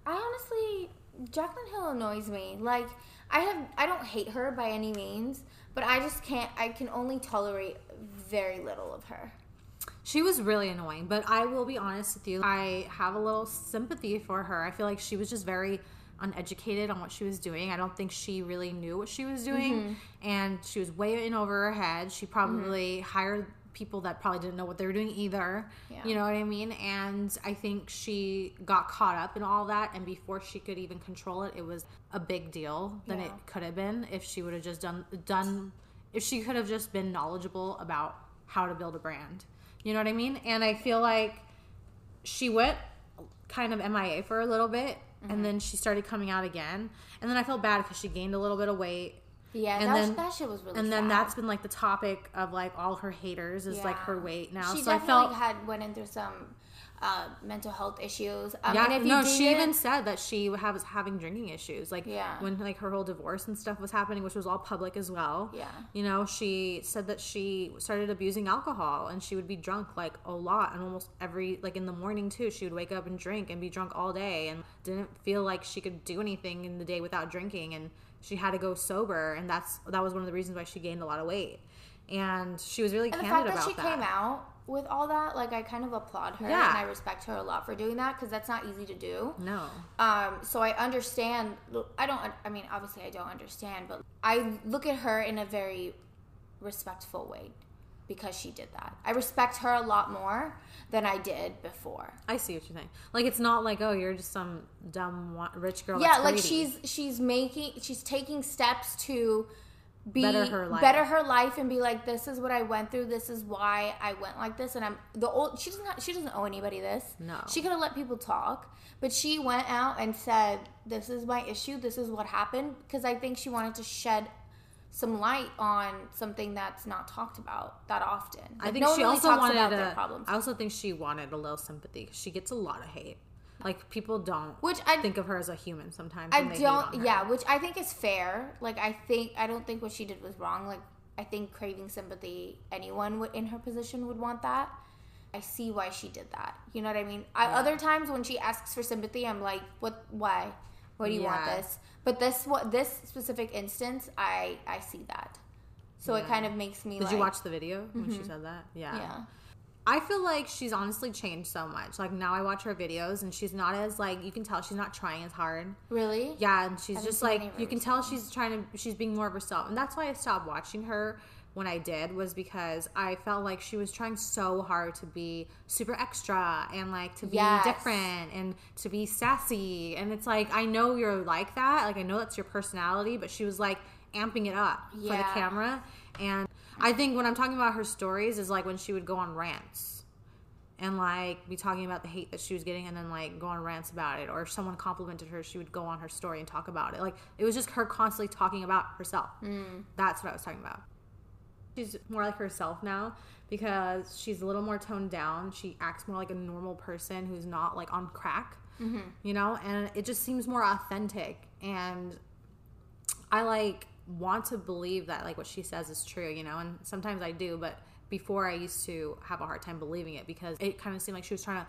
I 0.08 0.12
honestly, 0.12 0.88
Jaclyn 1.30 1.70
Hill 1.70 1.90
annoys 1.90 2.30
me. 2.30 2.56
Like, 2.58 2.88
I 3.30 3.40
have, 3.40 3.58
I 3.76 3.84
don't 3.84 4.02
hate 4.02 4.30
her 4.30 4.50
by 4.52 4.70
any 4.70 4.90
means, 4.92 5.42
but 5.74 5.84
I 5.84 6.00
just 6.00 6.22
can't. 6.22 6.50
I 6.56 6.68
can 6.70 6.88
only 6.88 7.18
tolerate 7.18 7.76
very 8.30 8.60
little 8.60 8.94
of 8.94 9.04
her. 9.04 9.30
She 10.04 10.22
was 10.22 10.40
really 10.40 10.70
annoying, 10.70 11.04
but 11.06 11.24
I 11.28 11.44
will 11.44 11.66
be 11.66 11.76
honest 11.76 12.16
with 12.16 12.26
you. 12.26 12.40
I 12.42 12.86
have 12.88 13.16
a 13.16 13.18
little 13.18 13.44
sympathy 13.44 14.18
for 14.18 14.42
her. 14.42 14.64
I 14.64 14.70
feel 14.70 14.86
like 14.86 14.98
she 14.98 15.18
was 15.18 15.28
just 15.28 15.44
very 15.44 15.78
uneducated 16.20 16.88
on 16.88 17.00
what 17.00 17.12
she 17.12 17.24
was 17.24 17.38
doing. 17.38 17.70
I 17.70 17.76
don't 17.76 17.94
think 17.94 18.10
she 18.10 18.42
really 18.42 18.72
knew 18.72 18.96
what 18.96 19.10
she 19.10 19.26
was 19.26 19.44
doing, 19.44 19.74
mm-hmm. 19.74 20.28
and 20.28 20.58
she 20.64 20.80
was 20.80 20.90
way 20.90 21.26
in 21.26 21.34
over 21.34 21.70
her 21.70 21.72
head. 21.72 22.10
She 22.10 22.24
probably 22.24 22.96
mm-hmm. 22.96 23.10
hired 23.10 23.46
people 23.78 24.00
that 24.00 24.20
probably 24.20 24.40
didn't 24.40 24.56
know 24.56 24.64
what 24.64 24.76
they 24.78 24.86
were 24.86 24.92
doing 24.92 25.08
either. 25.10 25.64
Yeah. 25.90 25.98
You 26.04 26.14
know 26.16 26.22
what 26.24 26.34
I 26.34 26.42
mean? 26.44 26.72
And 26.72 27.36
I 27.44 27.54
think 27.54 27.88
she 27.88 28.54
got 28.64 28.88
caught 28.88 29.16
up 29.16 29.36
in 29.36 29.42
all 29.42 29.66
that, 29.66 29.92
and 29.94 30.04
before 30.04 30.40
she 30.40 30.58
could 30.58 30.78
even 30.78 30.98
control 30.98 31.44
it, 31.44 31.54
it 31.56 31.62
was 31.64 31.84
a 32.12 32.18
big 32.20 32.50
deal 32.50 33.00
than 33.06 33.18
Yeah. 33.20 33.26
it 33.26 33.32
could 33.46 33.62
have 33.62 33.76
been 33.76 34.06
if 34.10 34.24
she 34.24 34.42
would 34.42 34.52
have 34.54 34.62
just 34.62 34.80
done 34.80 35.04
done 35.24 35.72
if 36.12 36.22
she 36.22 36.40
could 36.40 36.56
have 36.56 36.66
just 36.68 36.92
been 36.92 37.12
knowledgeable 37.12 37.78
about 37.78 38.16
how 38.46 38.66
to 38.66 38.74
build 38.74 38.96
a 38.96 38.98
brand. 38.98 39.44
You 39.84 39.92
know 39.92 40.00
what 40.00 40.08
I 40.08 40.12
mean? 40.12 40.40
And 40.44 40.64
I 40.64 40.74
feel 40.74 41.00
like 41.00 41.34
she 42.24 42.48
went 42.48 42.76
kind 43.48 43.72
of 43.72 43.78
MIA 43.78 44.22
for 44.24 44.40
a 44.40 44.46
little 44.46 44.68
bit 44.68 44.96
Mm-hmm. 45.20 45.32
and 45.32 45.44
then 45.44 45.58
she 45.58 45.76
started 45.76 46.06
coming 46.06 46.30
out 46.30 46.44
again. 46.44 46.90
And 47.20 47.28
then 47.28 47.36
I 47.36 47.42
felt 47.42 47.60
bad 47.60 47.78
because 47.82 47.98
she 47.98 48.06
gained 48.06 48.36
a 48.36 48.38
little 48.38 48.56
bit 48.56 48.68
of 48.68 48.78
weight. 48.78 49.16
Yeah, 49.58 49.78
And 49.80 49.88
that, 49.90 49.94
then- 50.06 50.14
that 50.16 50.32
shit 50.32 50.48
was 50.48 50.62
really. 50.62 50.78
And 50.78 50.92
then 50.92 51.08
that's 51.08 51.34
been 51.34 51.46
like 51.46 51.62
the 51.62 51.68
topic 51.68 52.30
of 52.34 52.52
like 52.52 52.72
all 52.76 52.96
her 52.96 53.10
haters 53.10 53.66
is 53.66 53.82
like 53.84 53.96
her 54.00 54.18
weight 54.20 54.52
now. 54.52 54.74
She 54.74 54.82
so 54.82 54.90
I 54.92 54.98
definitely 54.98 55.06
felt 55.06 55.34
had 55.34 55.66
went 55.66 55.82
into 55.82 56.06
some 56.06 56.54
uh, 57.00 57.28
mental 57.44 57.70
health 57.70 57.98
issues. 58.02 58.56
Um, 58.64 58.74
yeah, 58.74 58.98
no, 59.04 59.22
she 59.24 59.46
it- 59.48 59.52
even 59.52 59.72
said 59.72 60.02
that 60.06 60.18
she 60.18 60.48
was 60.48 60.60
having 60.84 61.16
drinking 61.18 61.48
issues. 61.48 61.92
Like 61.92 62.06
Yeah. 62.06 62.40
when 62.40 62.58
like 62.58 62.78
her 62.78 62.90
whole 62.90 63.04
divorce 63.04 63.46
and 63.48 63.56
stuff 63.56 63.78
was 63.80 63.90
happening, 63.92 64.22
which 64.24 64.34
was 64.34 64.46
all 64.46 64.58
public 64.58 64.96
as 64.96 65.08
well. 65.10 65.50
Yeah. 65.54 65.66
You 65.92 66.02
know, 66.02 66.24
she 66.26 66.80
said 66.82 67.06
that 67.06 67.20
she 67.20 67.72
started 67.78 68.10
abusing 68.10 68.48
alcohol 68.48 69.08
and 69.08 69.22
she 69.22 69.36
would 69.36 69.46
be 69.46 69.54
drunk 69.56 69.96
like 69.96 70.14
a 70.24 70.32
lot 70.32 70.72
and 70.74 70.82
almost 70.82 71.08
every 71.20 71.58
like 71.62 71.76
in 71.76 71.86
the 71.86 71.92
morning 71.92 72.28
too. 72.30 72.50
She 72.50 72.64
would 72.64 72.74
wake 72.74 72.90
up 72.92 73.06
and 73.06 73.16
drink 73.18 73.48
and 73.50 73.60
be 73.60 73.70
drunk 73.70 73.92
all 73.94 74.12
day 74.12 74.48
and 74.48 74.64
didn't 74.82 75.10
feel 75.22 75.42
like 75.44 75.62
she 75.64 75.80
could 75.80 76.04
do 76.04 76.20
anything 76.20 76.64
in 76.64 76.78
the 76.78 76.84
day 76.84 77.00
without 77.00 77.30
drinking 77.30 77.74
and 77.74 77.90
she 78.20 78.36
had 78.36 78.50
to 78.52 78.58
go 78.58 78.74
sober 78.74 79.34
and 79.34 79.48
that's 79.48 79.78
that 79.88 80.02
was 80.02 80.12
one 80.12 80.22
of 80.22 80.26
the 80.26 80.32
reasons 80.32 80.56
why 80.56 80.64
she 80.64 80.80
gained 80.80 81.02
a 81.02 81.06
lot 81.06 81.18
of 81.20 81.26
weight. 81.26 81.60
and 82.10 82.60
she 82.60 82.82
was 82.82 82.92
really 82.92 83.10
And 83.10 83.20
the 83.20 83.24
candid 83.26 83.52
fact 83.54 83.66
that 83.66 83.68
she 83.68 83.80
came 83.80 84.02
out 84.02 84.44
with 84.66 84.84
all 84.86 85.08
that, 85.08 85.34
like 85.34 85.52
I 85.54 85.62
kind 85.62 85.82
of 85.84 85.92
applaud 85.94 86.34
her 86.36 86.48
Yeah. 86.48 86.68
and 86.68 86.76
I 86.78 86.82
respect 86.82 87.24
her 87.24 87.36
a 87.36 87.42
lot 87.42 87.64
for 87.64 87.74
doing 87.74 87.96
that 87.96 88.16
because 88.16 88.28
that's 88.28 88.48
not 88.50 88.66
easy 88.66 88.84
to 88.86 88.94
do. 88.94 89.34
No. 89.38 89.62
Um, 89.98 90.34
so 90.42 90.60
I 90.60 90.76
understand. 90.76 91.56
I 91.98 92.06
don't. 92.06 92.20
I 92.44 92.48
mean, 92.50 92.64
obviously, 92.70 93.02
I 93.04 93.10
don't 93.10 93.28
understand, 93.30 93.86
but 93.88 94.02
I 94.22 94.52
look 94.66 94.84
at 94.86 94.96
her 94.96 95.22
in 95.22 95.38
a 95.38 95.46
very 95.46 95.94
respectful 96.60 97.26
way 97.26 97.50
because 98.08 98.36
she 98.36 98.50
did 98.50 98.68
that. 98.72 98.96
I 99.04 99.12
respect 99.12 99.58
her 99.58 99.72
a 99.74 99.82
lot 99.82 100.10
more 100.10 100.58
than 100.90 101.04
I 101.06 101.18
did 101.18 101.60
before. 101.62 102.14
I 102.26 102.38
see 102.38 102.54
what 102.54 102.68
you're 102.68 102.76
saying. 102.76 102.88
Like 103.12 103.26
it's 103.26 103.38
not 103.38 103.62
like 103.62 103.80
oh 103.80 103.92
you're 103.92 104.14
just 104.14 104.32
some 104.32 104.62
dumb 104.90 105.38
rich 105.54 105.86
girl. 105.86 106.00
yeah, 106.00 106.18
like 106.18 106.38
she's 106.38 106.78
she's 106.84 107.20
making 107.20 107.72
she's 107.80 108.02
taking 108.02 108.42
steps 108.42 108.96
to 109.06 109.46
be 110.10 110.22
Better 110.22 110.46
her 110.46 110.66
life. 110.68 110.80
better 110.80 111.04
her 111.04 111.22
life 111.22 111.58
and 111.58 111.68
be 111.68 111.80
like 111.80 112.06
this 112.06 112.28
is 112.28 112.40
what 112.40 112.50
I 112.50 112.62
went 112.62 112.90
through 112.90 113.06
this 113.06 113.28
is 113.28 113.44
why 113.44 113.94
I 114.00 114.14
went 114.14 114.38
like 114.38 114.56
this 114.56 114.74
and 114.74 114.82
I'm 114.82 114.96
the 115.12 115.28
old 115.28 115.58
she 115.60 115.68
doesn't 115.68 116.02
she 116.02 116.14
doesn't 116.14 116.34
owe 116.34 116.44
anybody 116.44 116.80
this 116.80 117.04
No. 117.20 117.36
she 117.46 117.60
could 117.60 117.72
have 117.72 117.80
let 117.80 117.94
people 117.94 118.16
talk 118.16 118.74
but 119.00 119.12
she 119.12 119.38
went 119.38 119.68
out 119.70 120.00
and 120.00 120.16
said 120.16 120.60
this 120.86 121.10
is 121.10 121.26
my 121.26 121.44
issue 121.44 121.78
this 121.78 121.98
is 121.98 122.08
what 122.08 122.24
happened 122.24 122.74
because 122.86 123.04
I 123.04 123.16
think 123.16 123.36
she 123.36 123.50
wanted 123.50 123.74
to 123.74 123.82
shed 123.82 124.28
some 124.90 125.20
light 125.20 125.50
on 125.58 125.94
something 126.14 126.54
that's 126.54 126.86
not 126.86 127.06
talked 127.08 127.38
about 127.38 127.86
that 127.88 128.02
often 128.02 128.42
I 128.58 128.70
think 128.70 128.84
no 128.84 128.96
she 128.96 129.02
also 129.02 129.36
wanted 129.36 129.72
a, 129.72 129.92
problems 129.94 130.26
I 130.28 130.34
also 130.34 130.54
think 130.54 130.72
she 130.72 130.92
wanted 130.92 131.32
a 131.32 131.36
little 131.36 131.56
sympathy 131.56 132.08
she 132.12 132.30
gets 132.30 132.50
a 132.50 132.54
lot 132.54 132.80
of 132.80 132.86
hate. 132.86 133.18
Like 133.64 133.90
people 133.90 134.18
don't 134.18 134.54
which 134.62 134.78
I 134.86 134.96
think 134.98 135.18
of 135.18 135.26
her 135.26 135.36
as 135.36 135.48
a 135.48 135.54
human 135.54 135.90
sometimes. 135.90 136.32
I 136.32 136.40
when 136.40 136.48
they 136.50 136.58
hate 136.58 136.66
on 136.66 136.92
don't. 136.92 137.04
Yeah, 137.04 137.28
which 137.28 137.42
I 137.48 137.58
think 137.58 137.76
is 137.76 137.92
fair. 137.92 138.56
Like 138.60 138.78
I 138.78 138.92
think 139.08 139.32
I 139.36 139.48
don't 139.48 139.66
think 139.66 139.82
what 139.82 139.90
she 139.90 140.04
did 140.04 140.22
was 140.22 140.38
wrong. 140.38 140.68
Like 140.68 140.80
I 141.18 141.24
think 141.24 141.52
craving 141.52 141.88
sympathy, 141.88 142.60
anyone 142.70 143.18
would, 143.18 143.34
in 143.34 143.46
her 143.46 143.58
position 143.58 144.06
would 144.06 144.18
want 144.18 144.42
that. 144.42 144.70
I 145.34 145.40
see 145.40 145.70
why 145.70 145.90
she 145.90 146.08
did 146.08 146.30
that. 146.30 146.56
You 146.72 146.80
know 146.82 146.88
what 146.88 146.96
I 146.96 147.04
mean? 147.04 147.24
I, 147.34 147.46
Other 147.46 147.76
times 147.76 148.08
when 148.08 148.22
she 148.22 148.38
asks 148.38 148.72
for 148.72 148.82
sympathy, 148.82 149.26
I'm 149.26 149.42
like, 149.42 149.62
what? 149.80 150.06
Why? 150.10 150.52
Why 150.96 151.08
do 151.08 151.14
you 151.14 151.22
want 151.22 151.44
this? 151.46 151.78
But 152.08 152.18
this 152.18 152.46
what 152.46 152.70
this 152.70 153.00
specific 153.04 153.50
instance, 153.52 154.08
I 154.16 154.56
I 154.66 154.80
see 154.80 155.04
that. 155.08 155.38
So 155.98 156.14
it 156.14 156.26
kind 156.26 156.46
of 156.46 156.54
makes 156.54 156.86
me. 156.86 156.98
Did 156.98 157.04
like, 157.04 157.12
you 157.12 157.18
watch 157.18 157.42
the 157.42 157.50
video 157.50 157.86
when 157.92 158.10
she 158.10 158.16
mm-hmm. 158.16 158.26
said 158.26 158.44
that? 158.44 158.64
Yeah. 158.74 158.96
Yeah. 158.96 159.20
I 159.86 160.00
feel 160.00 160.24
like 160.24 160.48
she's 160.48 160.72
honestly 160.72 161.10
changed 161.10 161.50
so 161.50 161.68
much. 161.68 161.98
Like 161.98 162.10
now 162.10 162.32
I 162.32 162.40
watch 162.40 162.62
her 162.62 162.74
videos 162.74 163.20
and 163.20 163.34
she's 163.34 163.52
not 163.52 163.74
as 163.74 163.98
like 163.98 164.24
you 164.24 164.32
can 164.32 164.42
tell 164.42 164.62
she's 164.62 164.78
not 164.78 164.94
trying 164.94 165.22
as 165.22 165.32
hard. 165.32 165.74
Really? 165.90 166.34
Yeah, 166.38 166.68
and 166.68 166.80
she's 166.80 167.04
just 167.04 167.20
like 167.20 167.52
you 167.58 167.66
can 167.66 167.78
tell 167.78 168.02
she's 168.02 168.30
trying 168.30 168.52
to 168.52 168.78
she's 168.78 168.94
being 168.94 169.14
more 169.14 169.26
of 169.26 169.34
herself. 169.34 169.68
And 169.68 169.76
that's 169.76 169.94
why 169.94 170.08
I 170.08 170.14
stopped 170.14 170.48
watching 170.48 170.84
her 170.84 171.20
when 171.54 171.66
I 171.66 171.78
did 171.78 172.14
was 172.14 172.34
because 172.34 172.88
I 172.94 173.16
felt 173.16 173.42
like 173.44 173.60
she 173.60 173.76
was 173.76 173.90
trying 173.90 174.16
so 174.16 174.62
hard 174.62 174.94
to 174.96 175.06
be 175.06 175.48
super 175.66 175.94
extra 175.94 176.68
and 176.72 176.92
like 176.92 177.14
to 177.16 177.26
be 177.26 177.36
Yes. 177.36 177.64
different 177.64 178.32
and 178.32 178.54
to 178.76 178.88
be 178.88 179.06
sassy. 179.06 179.96
And 179.96 180.12
it's 180.12 180.26
like 180.26 180.54
I 180.54 180.64
know 180.64 180.94
you're 180.96 181.16
like 181.16 181.54
that. 181.56 181.84
Like 181.84 181.96
I 181.96 182.02
know 182.02 182.18
that's 182.18 182.36
your 182.36 182.44
personality, 182.44 183.16
but 183.16 183.30
she 183.30 183.44
was 183.44 183.58
like 183.58 183.78
amping 184.14 184.46
it 184.46 184.54
up 184.54 184.80
for 184.92 185.16
the 185.16 185.24
camera. 185.34 185.82
And 186.20 186.48
I 186.80 186.92
think 186.92 187.16
when 187.16 187.26
I'm 187.26 187.34
talking 187.34 187.54
about 187.54 187.74
her 187.74 187.84
stories 187.84 188.38
is 188.38 188.48
like 188.50 188.64
when 188.64 188.76
she 188.76 188.92
would 188.92 189.04
go 189.04 189.16
on 189.16 189.34
rants 189.34 190.04
and 190.78 190.96
like 190.96 191.48
be 191.48 191.56
talking 191.56 191.84
about 191.84 192.02
the 192.02 192.08
hate 192.08 192.30
that 192.30 192.40
she 192.40 192.54
was 192.54 192.62
getting 192.62 192.86
and 192.86 192.96
then 192.96 193.10
like 193.10 193.38
go 193.38 193.48
on 193.48 193.58
rants 193.62 193.90
about 193.90 194.20
it 194.20 194.28
or 194.28 194.42
if 194.42 194.50
someone 194.50 194.76
complimented 194.76 195.28
her 195.28 195.42
she 195.42 195.58
would 195.58 195.72
go 195.72 195.82
on 195.82 195.98
her 195.98 196.08
story 196.08 196.38
and 196.38 196.46
talk 196.46 196.68
about 196.68 196.94
it 196.94 197.00
like 197.00 197.16
it 197.36 197.44
was 197.44 197.54
just 197.54 197.70
her 197.70 197.84
constantly 197.84 198.28
talking 198.32 198.62
about 198.62 198.84
herself 198.96 199.28
mm. 199.42 199.82
that's 199.96 200.22
what 200.22 200.30
i 200.30 200.32
was 200.32 200.42
talking 200.42 200.60
about 200.60 200.80
she's 201.78 201.96
more 202.08 202.24
like 202.24 202.36
herself 202.36 202.82
now 202.82 203.14
because 203.48 204.20
she's 204.20 204.42
a 204.42 204.46
little 204.46 204.62
more 204.62 204.78
toned 204.78 205.10
down. 205.10 205.52
She 205.52 205.76
acts 205.80 206.06
more 206.06 206.16
like 206.16 206.30
a 206.30 206.34
normal 206.34 206.74
person 206.74 207.26
who's 207.26 207.46
not 207.46 207.76
like 207.76 207.92
on 207.92 208.08
crack 208.08 208.58
mm-hmm. 208.80 209.00
you 209.22 209.34
know? 209.34 209.58
And 209.64 209.90
it 209.94 210.04
just 210.04 210.22
seems 210.22 210.46
more 210.46 210.64
authentic. 210.64 211.36
And 211.62 212.16
I 213.30 213.42
like 213.42 213.86
want 214.18 214.46
to 214.46 214.58
believe 214.58 215.06
that 215.06 215.24
like 215.24 215.36
what 215.36 215.46
she 215.46 215.62
says 215.62 215.90
is 215.90 216.04
true, 216.04 216.30
you 216.30 216.44
know, 216.44 216.58
and 216.58 216.78
sometimes 216.82 217.22
I 217.22 217.32
do, 217.32 217.56
but 217.58 217.80
before 218.08 218.48
I 218.48 218.54
used 218.54 218.86
to 218.86 219.18
have 219.22 219.40
a 219.40 219.44
hard 219.44 219.60
time 219.60 219.78
believing 219.78 220.14
it 220.14 220.26
because 220.26 220.56
it 220.60 220.78
kind 220.78 220.96
of 220.96 221.02
seemed 221.02 221.14
like 221.14 221.24
she 221.24 221.34
was 221.34 221.44
trying 221.44 221.62
to 221.62 221.66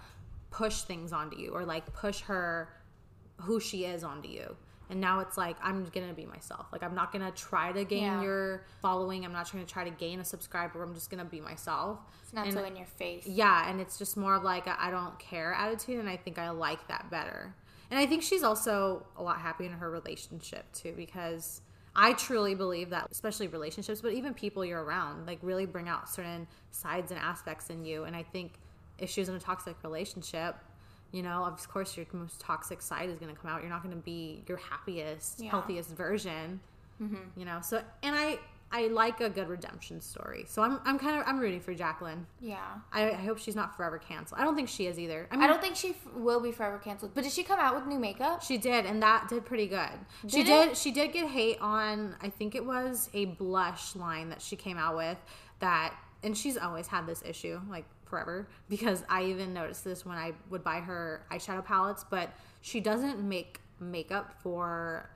push 0.51 0.81
things 0.81 1.11
onto 1.11 1.37
you 1.37 1.51
or 1.51 1.65
like 1.65 1.91
push 1.93 2.21
her 2.21 2.69
who 3.37 3.59
she 3.59 3.85
is 3.85 4.03
onto 4.03 4.29
you. 4.29 4.55
And 4.89 4.99
now 4.99 5.19
it's 5.19 5.37
like 5.37 5.55
I'm 5.61 5.85
gonna 5.85 6.13
be 6.13 6.25
myself. 6.25 6.65
Like 6.71 6.81
I'm 6.83 6.95
not 6.95 7.11
gonna 7.11 7.31
try 7.31 7.71
to 7.71 7.83
gain 7.85 8.03
Yeah. 8.03 8.21
your 8.23 8.65
following. 8.81 9.23
I'm 9.23 9.31
not 9.33 9.45
trying 9.47 9.65
to 9.65 9.71
try 9.71 9.83
to 9.83 9.91
gain 9.91 10.19
a 10.19 10.25
subscriber. 10.25 10.81
I'm 10.81 10.93
just 10.95 11.09
gonna 11.11 11.25
be 11.25 11.39
myself. 11.41 11.99
It's 12.23 12.33
not 12.33 12.45
And- 12.47 12.55
so 12.55 12.63
in 12.63 12.75
your 12.75 12.87
face. 12.87 13.27
yeah, 13.27 13.69
and 13.69 13.79
it's 13.79 13.97
just 13.97 14.17
more 14.17 14.35
of 14.35 14.43
like 14.43 14.65
a 14.67 14.81
I 14.81 14.89
don't 14.89 15.17
care 15.19 15.53
attitude, 15.53 15.99
and 15.99 16.09
I 16.09 16.17
think 16.17 16.39
I 16.39 16.49
like 16.49 16.87
that 16.87 17.09
better. 17.11 17.53
And 17.91 17.99
I 17.99 18.05
think 18.05 18.23
she's 18.23 18.43
also 18.43 19.05
a 19.17 19.23
lot 19.23 19.39
happier 19.39 19.67
in 19.67 19.73
her 19.73 19.89
relationship 19.89 20.71
too, 20.73 20.93
because 20.95 21.61
I 21.95 22.13
truly 22.13 22.53
believe 22.55 22.91
that, 22.91 23.07
especially 23.11 23.47
relationships, 23.47 24.01
but 24.01 24.13
even 24.13 24.33
people 24.33 24.63
you're 24.63 24.83
around, 24.83 25.25
like 25.27 25.39
really 25.41 25.65
bring 25.65 25.87
out 25.89 26.07
certain 26.09 26.47
sides 26.71 27.11
and 27.11 27.19
aspects 27.19 27.69
in 27.71 27.83
you. 27.83 28.03
And 28.05 28.15
I 28.15 28.23
think 28.23 28.59
if 28.99 29.09
she 29.09 29.21
was 29.21 29.29
in 29.29 29.35
a 29.35 29.39
toxic 29.39 29.75
relationship, 29.83 30.55
you 31.11 31.23
know, 31.23 31.43
of 31.45 31.67
course, 31.69 31.97
your 31.97 32.05
most 32.13 32.39
toxic 32.39 32.81
side 32.81 33.09
is 33.09 33.17
going 33.19 33.33
to 33.33 33.39
come 33.39 33.49
out. 33.49 33.61
You're 33.61 33.69
not 33.71 33.83
going 33.83 33.95
to 33.95 34.01
be 34.01 34.43
your 34.47 34.57
happiest, 34.57 35.39
Yeah. 35.39 35.51
healthiest 35.51 35.89
version. 35.95 36.59
Mm-hmm. 37.01 37.15
You 37.39 37.45
know, 37.45 37.59
so 37.61 37.81
and 38.03 38.15
I 38.15 38.39
I 38.71 38.85
like 38.87 39.19
a 39.19 39.29
good 39.31 39.47
redemption 39.49 39.99
story. 40.01 40.45
So 40.47 40.61
I'm 40.61 40.79
I'm 40.85 40.99
kind 40.99 41.17
of 41.19 41.23
I'm 41.25 41.39
rooting 41.39 41.61
for 41.61 41.73
Jaclyn. 41.73 42.25
Yeah. 42.39 42.57
I, 42.91 43.09
I 43.11 43.13
hope 43.13 43.39
she's 43.39 43.55
not 43.55 43.75
forever 43.75 43.97
canceled. 43.97 44.39
I 44.39 44.43
don't 44.43 44.55
think 44.55 44.69
she 44.69 44.85
is 44.85 44.99
either. 44.99 45.27
I 45.31 45.35
mean, 45.35 45.43
I 45.43 45.47
don't 45.47 45.61
think 45.61 45.75
she 45.75 45.89
f- 45.91 46.13
will 46.13 46.39
be 46.41 46.51
forever 46.51 46.77
canceled. 46.77 47.13
But 47.15 47.23
did 47.23 47.33
she 47.33 47.43
come 47.43 47.57
out 47.59 47.73
with 47.73 47.87
new 47.87 47.97
makeup? 47.99 48.43
she 48.43 48.57
did, 48.59 48.85
and 48.85 49.01
that 49.01 49.27
did 49.29 49.45
pretty 49.45 49.65
good. 49.67 49.89
she 50.27 50.43
Did 50.43 50.67
did. 50.67 50.77
She 50.77 50.91
did 50.91 51.13
get 51.13 51.27
hate 51.29 51.57
on. 51.61 52.15
I 52.21 52.29
think 52.29 52.53
it 52.53 52.63
was 52.65 53.09
a 53.13 53.25
blush 53.25 53.95
line 53.95 54.29
that 54.29 54.41
she 54.41 54.55
came 54.55 54.77
out 54.77 54.95
with. 54.95 55.17
That, 55.59 55.93
and 56.21 56.37
she's 56.37 56.57
always 56.57 56.87
had 56.87 57.07
this 57.07 57.23
issue, 57.25 57.59
like 57.69 57.85
forever. 58.09 58.47
Because 58.67 59.03
I 59.09 59.25
even 59.25 59.53
noticed 59.53 59.83
this 59.83 60.05
when 60.05 60.17
I 60.17 60.33
would 60.49 60.63
buy 60.63 60.79
her 60.79 61.25
eyeshadow 61.31 61.63
palettes, 61.63 62.05
but 62.09 62.31
she 62.61 62.79
doesn't 62.79 63.19
make 63.21 63.61
makeup 63.79 64.33
for 64.41 65.09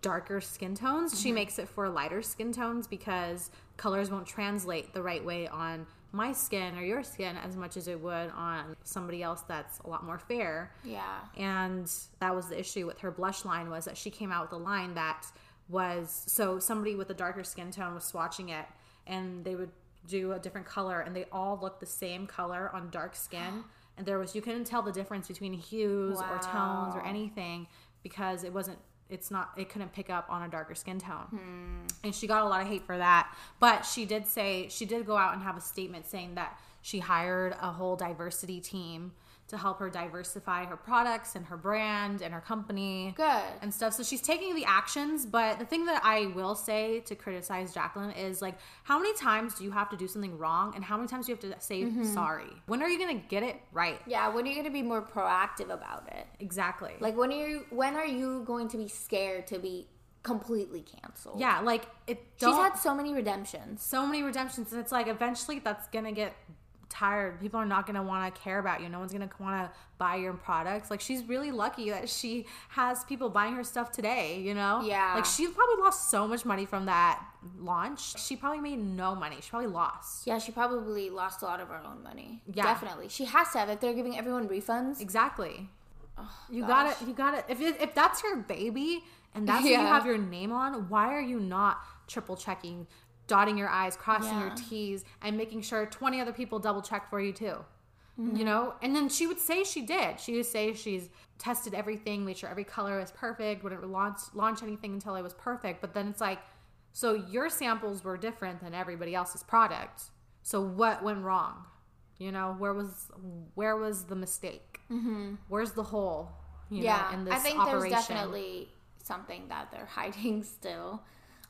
darker 0.00 0.40
skin 0.40 0.74
tones. 0.74 1.12
Mm-hmm. 1.12 1.22
She 1.22 1.32
makes 1.32 1.58
it 1.58 1.68
for 1.68 1.88
lighter 1.88 2.22
skin 2.22 2.52
tones 2.52 2.86
because 2.86 3.50
colors 3.76 4.10
won't 4.10 4.26
translate 4.26 4.94
the 4.94 5.02
right 5.02 5.24
way 5.24 5.48
on 5.48 5.86
my 6.12 6.32
skin 6.32 6.76
or 6.76 6.82
your 6.82 7.02
skin 7.02 7.36
as 7.36 7.54
much 7.54 7.76
as 7.76 7.86
it 7.86 8.00
would 8.00 8.30
on 8.30 8.74
somebody 8.82 9.22
else 9.22 9.42
that's 9.42 9.78
a 9.80 9.88
lot 9.88 10.04
more 10.04 10.18
fair. 10.18 10.72
Yeah. 10.82 11.18
And 11.36 11.90
that 12.20 12.34
was 12.34 12.48
the 12.48 12.58
issue 12.58 12.86
with 12.86 12.98
her 13.00 13.10
blush 13.10 13.44
line 13.44 13.68
was 13.68 13.84
that 13.84 13.96
she 13.96 14.10
came 14.10 14.32
out 14.32 14.50
with 14.50 14.52
a 14.52 14.62
line 14.62 14.94
that 14.94 15.26
was 15.68 16.24
so 16.26 16.58
somebody 16.58 16.94
with 16.94 17.10
a 17.10 17.14
darker 17.14 17.44
skin 17.44 17.70
tone 17.70 17.94
was 17.94 18.10
swatching 18.10 18.48
it 18.48 18.64
and 19.06 19.44
they 19.44 19.54
would 19.54 19.70
do 20.08 20.32
a 20.32 20.38
different 20.38 20.66
color 20.66 21.00
and 21.00 21.14
they 21.14 21.26
all 21.30 21.58
look 21.60 21.80
the 21.80 21.86
same 21.86 22.26
color 22.26 22.70
on 22.74 22.90
dark 22.90 23.14
skin. 23.14 23.64
And 23.96 24.06
there 24.06 24.20
was 24.20 24.32
you 24.32 24.40
couldn't 24.40 24.62
tell 24.62 24.80
the 24.80 24.92
difference 24.92 25.26
between 25.26 25.52
hues 25.52 26.18
or 26.20 26.38
tones 26.38 26.94
or 26.94 27.04
anything 27.04 27.66
because 28.04 28.44
it 28.44 28.52
wasn't 28.52 28.78
it's 29.10 29.28
not 29.28 29.50
it 29.56 29.68
couldn't 29.70 29.92
pick 29.92 30.08
up 30.08 30.26
on 30.30 30.42
a 30.42 30.48
darker 30.48 30.76
skin 30.76 31.00
tone. 31.00 31.26
Hmm. 31.30 31.86
And 32.04 32.14
she 32.14 32.28
got 32.28 32.44
a 32.44 32.48
lot 32.48 32.62
of 32.62 32.68
hate 32.68 32.84
for 32.84 32.96
that. 32.96 33.34
But 33.58 33.82
she 33.82 34.04
did 34.04 34.28
say 34.28 34.68
she 34.70 34.86
did 34.86 35.04
go 35.04 35.16
out 35.16 35.34
and 35.34 35.42
have 35.42 35.56
a 35.56 35.60
statement 35.60 36.06
saying 36.06 36.36
that 36.36 36.60
she 36.80 37.00
hired 37.00 37.56
a 37.60 37.72
whole 37.72 37.96
diversity 37.96 38.60
team 38.60 39.10
to 39.48 39.56
help 39.56 39.78
her 39.78 39.88
diversify 39.90 40.64
her 40.66 40.76
products 40.76 41.34
and 41.34 41.46
her 41.46 41.56
brand 41.56 42.20
and 42.22 42.32
her 42.34 42.40
company 42.40 43.14
Good. 43.16 43.42
and 43.62 43.72
stuff. 43.72 43.94
So 43.94 44.02
she's 44.02 44.20
taking 44.20 44.54
the 44.54 44.64
actions, 44.64 45.24
but 45.26 45.58
the 45.58 45.64
thing 45.64 45.86
that 45.86 46.02
I 46.04 46.26
will 46.26 46.54
say 46.54 47.00
to 47.00 47.14
criticize 47.14 47.74
Jaclyn 47.74 48.16
is 48.16 48.40
like, 48.42 48.56
how 48.84 48.98
many 48.98 49.14
times 49.16 49.54
do 49.54 49.64
you 49.64 49.70
have 49.70 49.88
to 49.90 49.96
do 49.96 50.06
something 50.06 50.36
wrong, 50.38 50.74
and 50.74 50.84
how 50.84 50.96
many 50.96 51.08
times 51.08 51.26
do 51.26 51.32
you 51.32 51.36
have 51.36 51.58
to 51.58 51.60
say 51.64 51.82
Mm-hmm. 51.82 52.04
sorry? 52.12 52.52
When 52.66 52.82
are 52.82 52.88
you 52.88 52.98
gonna 52.98 53.22
get 53.28 53.42
it 53.42 53.56
right? 53.72 54.00
Yeah, 54.06 54.28
when 54.28 54.44
are 54.44 54.48
you 54.48 54.54
going 54.54 54.66
to 54.66 54.70
be 54.70 54.82
more 54.82 55.00
proactive 55.00 55.70
about 55.70 56.08
it? 56.12 56.26
Exactly. 56.40 56.92
Like 57.00 57.16
when 57.16 57.30
are 57.32 57.48
you 57.48 57.64
when 57.70 57.94
are 57.96 58.06
you 58.06 58.42
going 58.46 58.68
to 58.68 58.76
be 58.76 58.88
scared 58.88 59.46
to 59.48 59.58
be 59.58 59.86
completely 60.22 60.82
canceled? 60.82 61.40
yeah, 61.40 61.60
like 61.60 61.86
it. 62.06 62.22
She's 62.36 62.48
had 62.54 62.74
so 62.74 62.94
many 62.94 63.14
redemptions. 63.14 63.82
so 63.82 64.04
many 64.06 64.22
redemptions, 64.22 64.72
and 64.72 64.80
it's 64.80 64.92
like 64.92 65.06
eventually 65.08 65.58
that's 65.60 65.86
gonna 65.88 66.12
get 66.12 66.34
tired. 66.88 67.40
People 67.40 67.60
are 67.60 67.66
not 67.66 67.86
gonna 67.86 68.02
want 68.02 68.34
to 68.34 68.40
care 68.40 68.58
about 68.58 68.80
you. 68.80 68.88
No 68.88 68.98
one's 68.98 69.12
gonna 69.12 69.30
want 69.38 69.70
to 69.70 69.78
buy 69.98 70.16
your 70.16 70.32
products. 70.32 70.90
Like 70.90 71.00
she's 71.00 71.22
really 71.24 71.50
lucky 71.50 71.90
that 71.90 72.08
she 72.08 72.46
has 72.70 73.04
people 73.04 73.28
buying 73.28 73.54
her 73.54 73.64
stuff 73.64 73.92
today. 73.92 74.40
You 74.40 74.54
know? 74.54 74.82
Yeah. 74.84 75.14
Like 75.14 75.24
she 75.24 75.46
probably 75.48 75.82
lost 75.82 76.10
so 76.10 76.26
much 76.26 76.44
money 76.44 76.66
from 76.66 76.86
that 76.86 77.22
launch. 77.58 78.18
She 78.20 78.36
probably 78.36 78.60
made 78.60 78.78
no 78.78 79.14
money. 79.14 79.36
She 79.40 79.50
probably 79.50 79.68
lost. 79.68 80.26
Yeah, 80.26 80.38
she 80.38 80.52
probably 80.52 81.10
lost 81.10 81.42
a 81.42 81.44
lot 81.44 81.60
of 81.60 81.68
her 81.68 81.80
own 81.84 82.02
money. 82.02 82.42
Yeah. 82.52 82.64
Definitely. 82.64 83.08
She 83.08 83.24
has 83.26 83.50
to 83.52 83.58
have 83.58 83.68
if 83.68 83.80
they're 83.80 83.94
giving 83.94 84.18
everyone 84.18 84.48
refunds. 84.48 85.00
Exactly. 85.00 85.68
Oh, 86.16 86.30
you 86.50 86.62
gosh. 86.62 86.94
gotta, 86.94 87.04
you 87.06 87.14
gotta. 87.14 87.44
If 87.48 87.60
it, 87.60 87.80
if 87.80 87.94
that's 87.94 88.22
your 88.22 88.36
baby 88.36 89.04
and 89.34 89.46
that's 89.46 89.62
what 89.62 89.70
you 89.70 89.76
have 89.76 90.06
your 90.06 90.18
name 90.18 90.52
on, 90.52 90.88
why 90.88 91.14
are 91.14 91.20
you 91.20 91.38
not 91.38 91.78
triple 92.08 92.36
checking 92.36 92.86
dotting 93.28 93.56
your 93.56 93.68
I's, 93.68 93.96
crossing 93.96 94.40
your 94.40 94.50
T's, 94.56 95.04
and 95.22 95.36
making 95.36 95.62
sure 95.62 95.86
20 95.86 96.20
other 96.20 96.32
people 96.32 96.58
double 96.58 96.82
check 96.82 97.08
for 97.08 97.20
you 97.20 97.32
too. 97.32 97.64
Mm-hmm. 98.18 98.36
You 98.36 98.44
know? 98.44 98.74
And 98.82 98.96
then 98.96 99.08
she 99.08 99.28
would 99.28 99.38
say 99.38 99.62
she 99.62 99.82
did. 99.82 100.18
She 100.18 100.34
would 100.34 100.46
say 100.46 100.74
she's 100.74 101.08
tested 101.38 101.74
everything, 101.74 102.24
made 102.24 102.38
sure 102.38 102.50
every 102.50 102.64
color 102.64 102.98
was 102.98 103.12
perfect, 103.12 103.62
wouldn't 103.62 103.88
launch, 103.88 104.18
launch 104.34 104.62
anything 104.62 104.94
until 104.94 105.14
it 105.14 105.22
was 105.22 105.34
perfect. 105.34 105.80
But 105.80 105.94
then 105.94 106.08
it's 106.08 106.20
like, 106.20 106.40
so 106.92 107.14
your 107.14 107.48
samples 107.48 108.02
were 108.02 108.16
different 108.16 108.60
than 108.60 108.74
everybody 108.74 109.14
else's 109.14 109.44
product. 109.44 110.02
So 110.42 110.60
what 110.60 111.04
went 111.04 111.22
wrong? 111.22 111.64
You 112.18 112.32
know, 112.32 112.56
where 112.58 112.74
was 112.74 113.10
where 113.54 113.76
was 113.76 114.04
the 114.04 114.16
mistake? 114.16 114.80
Mm-hmm. 114.90 115.34
Where's 115.48 115.72
the 115.72 115.84
hole? 115.84 116.32
You 116.68 116.82
yeah, 116.82 117.08
know, 117.10 117.18
in 117.18 117.24
this 117.24 117.34
I 117.34 117.38
think 117.38 117.60
operation? 117.60 117.90
there's 117.90 118.06
definitely 118.08 118.68
something 119.04 119.48
that 119.48 119.70
they're 119.70 119.86
hiding 119.90 120.42
still. 120.42 121.02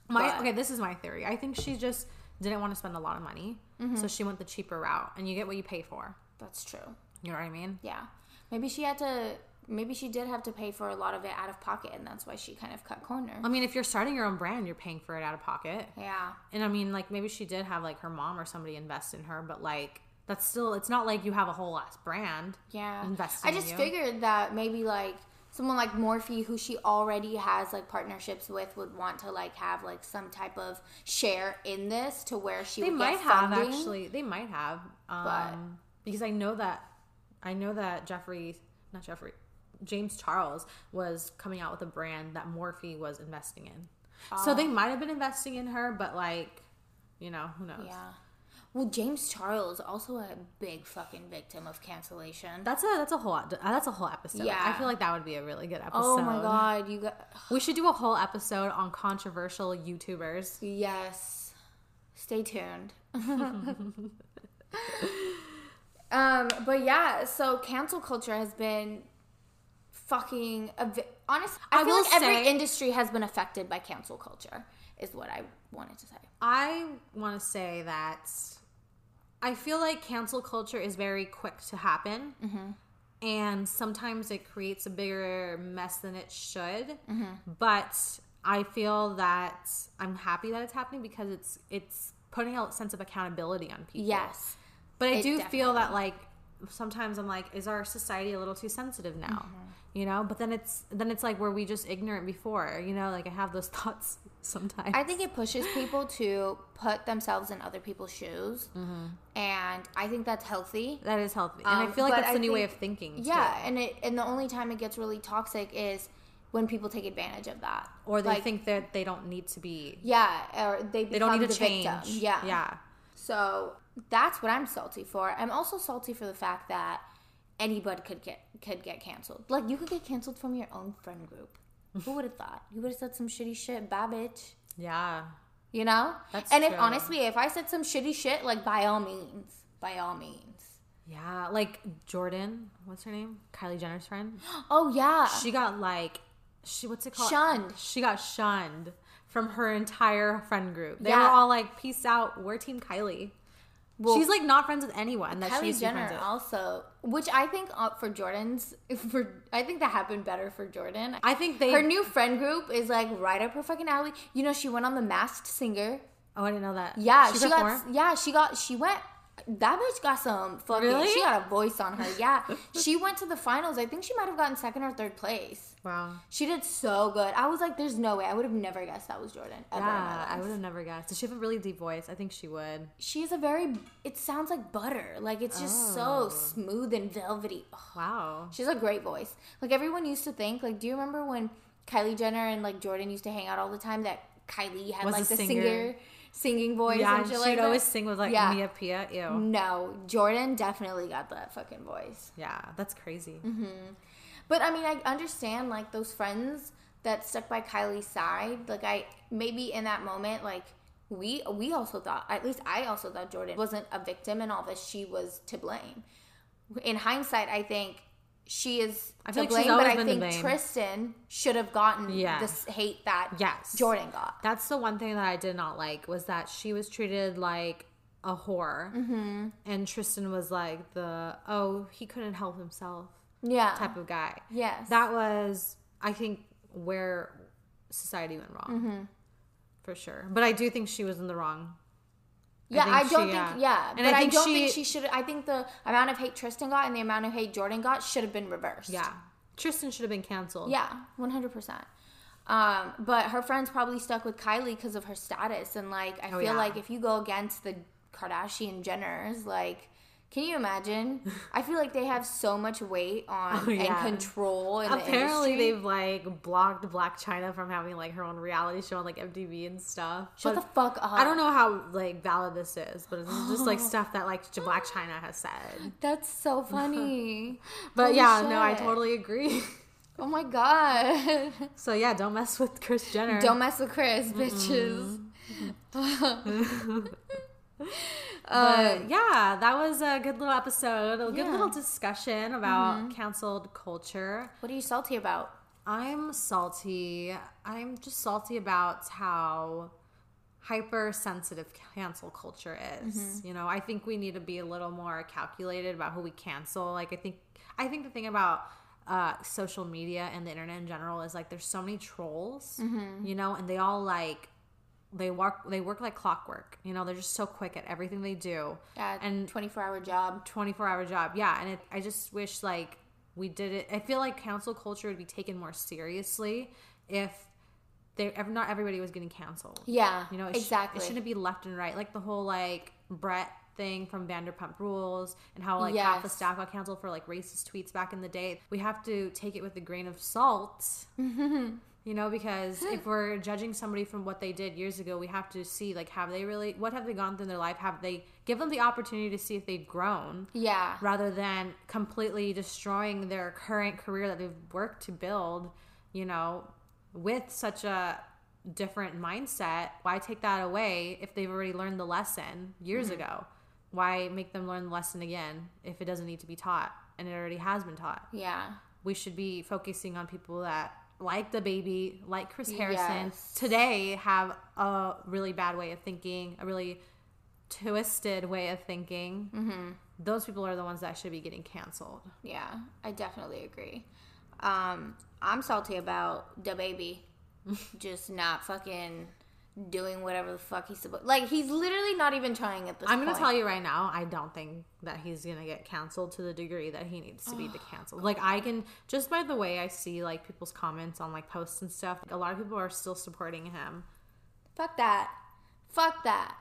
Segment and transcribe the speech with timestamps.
[0.09, 1.25] My But- okay, this is my theory.
[1.27, 2.07] I think she just
[2.41, 3.97] didn't want to spend a lot of money, Mm-hmm.
[3.97, 6.17] so she went the cheaper route, and you get what you pay for.
[6.39, 6.81] That's true.
[7.23, 7.79] You know what I mean?
[7.83, 8.07] Yeah.
[8.51, 9.33] Maybe she had to
[9.71, 12.07] maybe she did have to pay for a lot of it out of pocket and
[12.07, 13.35] that's why she kind of cut corner.
[13.45, 15.85] I mean, if you're starting your own brand, you're paying for it out of pocket.
[15.95, 16.31] yeah.
[16.55, 19.25] And I mean, like maybe she did have like her mom or somebody invest in
[19.25, 22.57] her, but like that's still it's not like you have a whole ass brand.
[22.71, 23.05] Yeah.
[23.05, 25.17] investing I just figured that maybe like
[25.59, 29.83] someone like Morphe who she already has like partnerships with would want to like have
[29.83, 33.75] like some type of share in this to where she They would might have funding.
[33.75, 34.07] actually.
[34.07, 34.79] They might have,
[35.09, 35.55] um, But-
[36.05, 36.85] because I know that
[37.43, 38.55] I know that Jeffrey,
[38.93, 39.33] not Jeffrey,
[39.83, 43.89] James Charles was coming out with a brand that Morphe was investing in.
[44.45, 44.71] So they Ah.
[44.71, 46.63] might have been investing in her, but like,
[47.19, 47.87] you know, who knows?
[47.87, 48.13] Yeah.
[48.79, 52.63] Well, James Charles also a big fucking victim of cancellation.
[52.63, 54.45] That's a that's a whole that's a whole episode.
[54.45, 55.99] Yeah, I feel like that would be a really good episode.
[56.01, 60.59] oh my god, you got We should do a whole episode on controversial YouTubers.
[60.61, 61.55] Yes.
[62.15, 62.93] Stay tuned.
[63.15, 64.13] um,
[66.65, 69.03] but yeah, so cancel culture has been
[69.91, 71.59] fucking a vi- honest.
[71.73, 74.65] I, I feel like every say- industry has been affected by cancel culture.
[75.01, 76.17] Is what I wanted to say.
[76.41, 78.31] I want to say that
[79.43, 82.35] I feel like cancel culture is very quick to happen.
[83.21, 86.99] And sometimes it creates a bigger mess than it should.
[87.59, 87.97] But
[88.45, 93.01] I feel that I'm happy that it's happening because it's it's putting a sense of
[93.01, 94.09] accountability on people.
[94.09, 94.57] Yes.
[94.99, 96.15] But I do feel that like
[96.69, 99.47] sometimes I'm like, is our society a little too sensitive now?
[99.47, 99.99] Mm-hmm.
[99.99, 100.25] You know?
[100.27, 102.83] But then it's then it's like were we just ignorant before?
[102.85, 104.91] You know, like I have those thoughts sometimes.
[104.95, 108.69] I think it pushes people to put themselves in other people's shoes,
[109.35, 111.01] and I think that's healthy.
[111.05, 111.65] that is healthy.
[111.65, 113.15] And I Um, feel like but that's I the new way of thinking.
[113.19, 113.61] Yeah, too.
[113.67, 116.09] and it and the only time it gets really toxic is
[116.51, 119.61] when people take advantage of that, Or they Like, think that they don't need to
[119.61, 121.85] be yeah, or they they don't need to change.
[121.85, 122.03] victim.
[122.21, 122.75] Yeah, Yeah.
[123.15, 123.73] So
[124.09, 125.33] that's what I'm salty for.
[125.33, 127.03] I'm also salty for the fact that
[127.61, 129.45] anybody could get could get canceled.
[129.49, 131.58] Like you could get canceled from your own friend group.
[132.05, 132.63] Who would have thought?
[132.75, 134.53] You would have said some shitty shit, bad bitch.
[134.77, 135.23] Yeah.
[135.73, 136.15] You know?
[136.33, 139.99] That's and if honestly, if I said some shitty shit, like by all means, by
[139.99, 140.45] all means.
[141.07, 141.49] Yeah.
[141.49, 143.39] Like Jordyn, what's her name?
[143.53, 144.39] Kylie Jenner's friend.
[144.71, 145.27] Oh yeah.
[145.27, 146.21] She got like
[146.65, 147.31] she what's it called?
[147.31, 147.73] Shunned.
[147.79, 148.93] She got shunned
[149.27, 150.99] from her entire friend group.
[151.01, 151.23] They Yeah.
[151.25, 153.31] were all like, Peace out, we're team Kylie.
[154.01, 157.69] Well, She's like not friends with anyone that Kylie she's Jenner also, which I think
[157.75, 158.75] uh, for Jordyn's,
[159.11, 161.19] for I think that happened better for Jordyn.
[161.25, 164.13] I think they her new friend group is like right up her fucking alley.
[164.35, 166.01] You know, she went on the Masked Singer.
[166.37, 166.97] Oh, I didn't know that.
[166.97, 167.65] Yeah, she, she, got.
[167.65, 167.95] performed?
[167.95, 168.57] Yeah, she got.
[168.57, 168.99] She went.
[169.49, 170.87] That bitch got some fucking.
[170.87, 171.09] Really?
[171.09, 172.07] She got a voice on her.
[172.21, 172.43] Yeah,
[172.81, 173.79] she went to the finals.
[173.79, 175.68] I think she might have gotten second or third place.
[175.85, 176.15] Wow.
[176.29, 177.33] She did so good.
[177.37, 179.79] I was like, "There's no way." I would have never guessed that was Jordyn ever
[179.79, 181.09] in my Yeah, I would have never guessed.
[181.09, 182.09] Does she have a really deep voice?
[182.09, 182.89] I think she would.
[182.99, 183.75] She has a very.
[184.05, 185.17] It sounds like butter.
[185.21, 186.29] Like it's just Oh.
[186.29, 187.65] so smooth and velvety.
[187.73, 187.79] Ugh.
[187.97, 188.49] Wow.
[188.53, 189.35] She's a great voice.
[189.63, 190.63] Like everyone used to think.
[190.63, 191.49] Like, do you remember when
[191.87, 194.03] Kylie Jenner and like Jordyn used to hang out all the time?
[194.03, 195.63] That Kylie had Was like the singer.
[195.63, 195.97] singer,
[196.33, 198.53] singing voice Yeah, and she'd like always sing with like Yeah.
[198.53, 199.09] Mia Pia.
[199.13, 199.31] Ew.
[199.39, 202.33] No, Jordan definitely got that fucking voice.
[202.37, 203.41] Yeah, that's crazy.
[203.47, 203.65] Mm-hmm.
[204.49, 206.73] But I mean, I understand like those friends
[207.03, 208.69] that stuck by Kylie's side.
[208.69, 210.65] Like I maybe in that moment, like
[211.11, 214.63] we we also thought at least I also thought Jordyn wasn't a victim in all
[214.63, 214.85] this.
[214.87, 216.03] She was to blame.
[216.83, 217.97] In hindsight, I think
[218.47, 220.41] she is I to like blame, but I think.
[220.41, 222.41] Tristan should have gotten Yeah.
[222.41, 223.77] this hate that Yes.
[223.79, 224.43] Jordyn got.
[224.43, 227.87] That's the one thing that I did not like was that she was treated like
[228.25, 229.49] a whore, mm-hmm.
[229.65, 233.07] and Tristan was like the oh he couldn't help himself
[233.43, 233.75] Yeah.
[233.77, 234.39] type of guy.
[234.51, 234.89] yes.
[234.89, 236.41] That was I think
[236.73, 237.31] where
[237.91, 239.01] society went wrong Mm-hmm.
[239.83, 240.27] for sure.
[240.31, 241.75] But I do think she was in the wrong.
[242.71, 243.49] Yeah, think I, don't she, think.
[243.63, 245.07] Yeah, and but I I, don't she- think she should.
[245.07, 248.03] I think the amount of hate Tristan got and the amount of hate Jordyn got
[248.03, 248.91] should have been reversed.
[248.91, 249.09] Yeah,
[249.57, 250.71] Tristan should have been canceled.
[250.71, 251.83] Yeah, one hundred percent.
[252.47, 256.29] Um, but her friends probably stuck with Kylie because of her status, and like I
[256.29, 256.53] Oh, feel yeah.
[256.53, 257.75] like if you go against the
[258.13, 259.89] Kardashian Jenners, like
[260.31, 261.21] Can you imagine?
[261.55, 264.05] I feel like they have so much weight on Oh, yeah.
[264.07, 268.37] and control in Apparently, the they've like blocked Blac Chyna from having like her own
[268.37, 270.29] reality show on like MTV and stuff.
[270.37, 271.13] Shut But the fuck up.
[271.13, 274.45] I don't know how like valid this is, but it's just like stuff that like
[274.53, 275.93] Blac Chyna has said.
[276.03, 277.59] That's so funny.
[277.97, 279.63] But Holy yeah, no, I totally agree.
[280.19, 281.53] Oh my god.
[281.77, 283.41] so yeah, don't mess with Kris Jenner.
[283.41, 285.21] Don't mess with Kris, bitches.
[288.49, 291.43] But yeah, that was a good little episode, a good Yeah.
[291.45, 291.53] Mm-hmm.
[291.53, 294.51] little discussion about canceled culture.
[294.61, 295.55] What are you salty about?
[295.87, 297.35] I'm salty.
[297.65, 299.91] I'm just salty about how
[300.61, 303.17] hypersensitive cancel culture is.
[303.17, 303.47] Mm-hmm.
[303.49, 306.31] You know, I think we need to be a little more calculated about who we
[306.31, 306.93] cancel.
[306.93, 307.37] Like I think
[307.79, 308.63] I think the thing about
[309.07, 313.25] uh, social media and the internet in general is like there's so many trolls, Mm-hmm.
[313.25, 314.49] you know, and they all like
[315.13, 316.79] they work they work like clockwork.
[316.83, 318.77] You know, they're just so quick at everything they do.
[318.97, 320.45] Yeah, And 24 hour job.
[320.45, 321.33] 24 hour job.
[321.35, 321.59] Yeah.
[321.61, 322.99] And it, I just wish like
[323.37, 323.89] we did it.
[323.93, 326.71] I feel like cancel culture would be taken more seriously
[327.09, 327.33] if
[328.17, 329.81] they, not everybody was getting canceled.
[329.87, 331.01] Yeah, You know, it sh- exactly.
[331.01, 331.97] it shouldn't be left and right.
[331.97, 336.57] Like the whole like Brett thing from Vanderpump Rules and how like half the staff
[336.57, 338.61] got canceled for like racist tweets back in the day.
[338.71, 340.85] We have to take it with a grain of salt.
[342.05, 345.51] You know, because if we're judging somebody from what they did years ago, we have
[345.51, 347.77] to see like have they really what have they gone through in their life?
[347.77, 350.49] Have they give them the opportunity to see if they've grown?
[350.55, 350.97] yeah.
[351.03, 355.71] rather than completely destroying their current career that they've worked to build,
[356.13, 356.65] you know,
[357.13, 358.19] with such a
[358.75, 359.91] different mindset.
[360.03, 363.21] Why take that away if they've already learned the lesson years mm-hmm.
[363.21, 363.47] ago?
[363.91, 367.27] Why make them learn the lesson again if it doesn't need to be taught and
[367.27, 368.27] it already has been taught?
[368.33, 368.73] Yeah.
[369.05, 373.55] We should be focusing on people that like DaBaby, like Chris Harrison, Yes.
[373.55, 377.01] today have a really bad way of thinking, a really
[377.71, 379.51] twisted way of thinking.
[379.55, 379.91] Mm-hmm.
[380.21, 382.21] Those people are the ones that should be getting canceled.
[382.43, 382.67] Yeah,
[383.05, 384.05] I definitely agree.
[384.61, 387.19] Um, I'm salty about DaBaby
[387.99, 389.29] just not fucking
[389.91, 391.25] doing whatever the fuck he's supposed.
[391.25, 393.09] Like he's literally not even trying at this.
[393.09, 393.39] I'm gonna point.
[393.43, 396.91] tell you right now, I don't think that he's gonna get canceled to the degree
[396.91, 398.23] that he needs to be to canceled.
[398.23, 401.83] Like I can just by the way I see like people's comments on like posts
[401.83, 404.05] and stuff, a lot of people are still supporting him.
[404.77, 405.31] Fuck that.
[405.91, 406.57] Fuck that.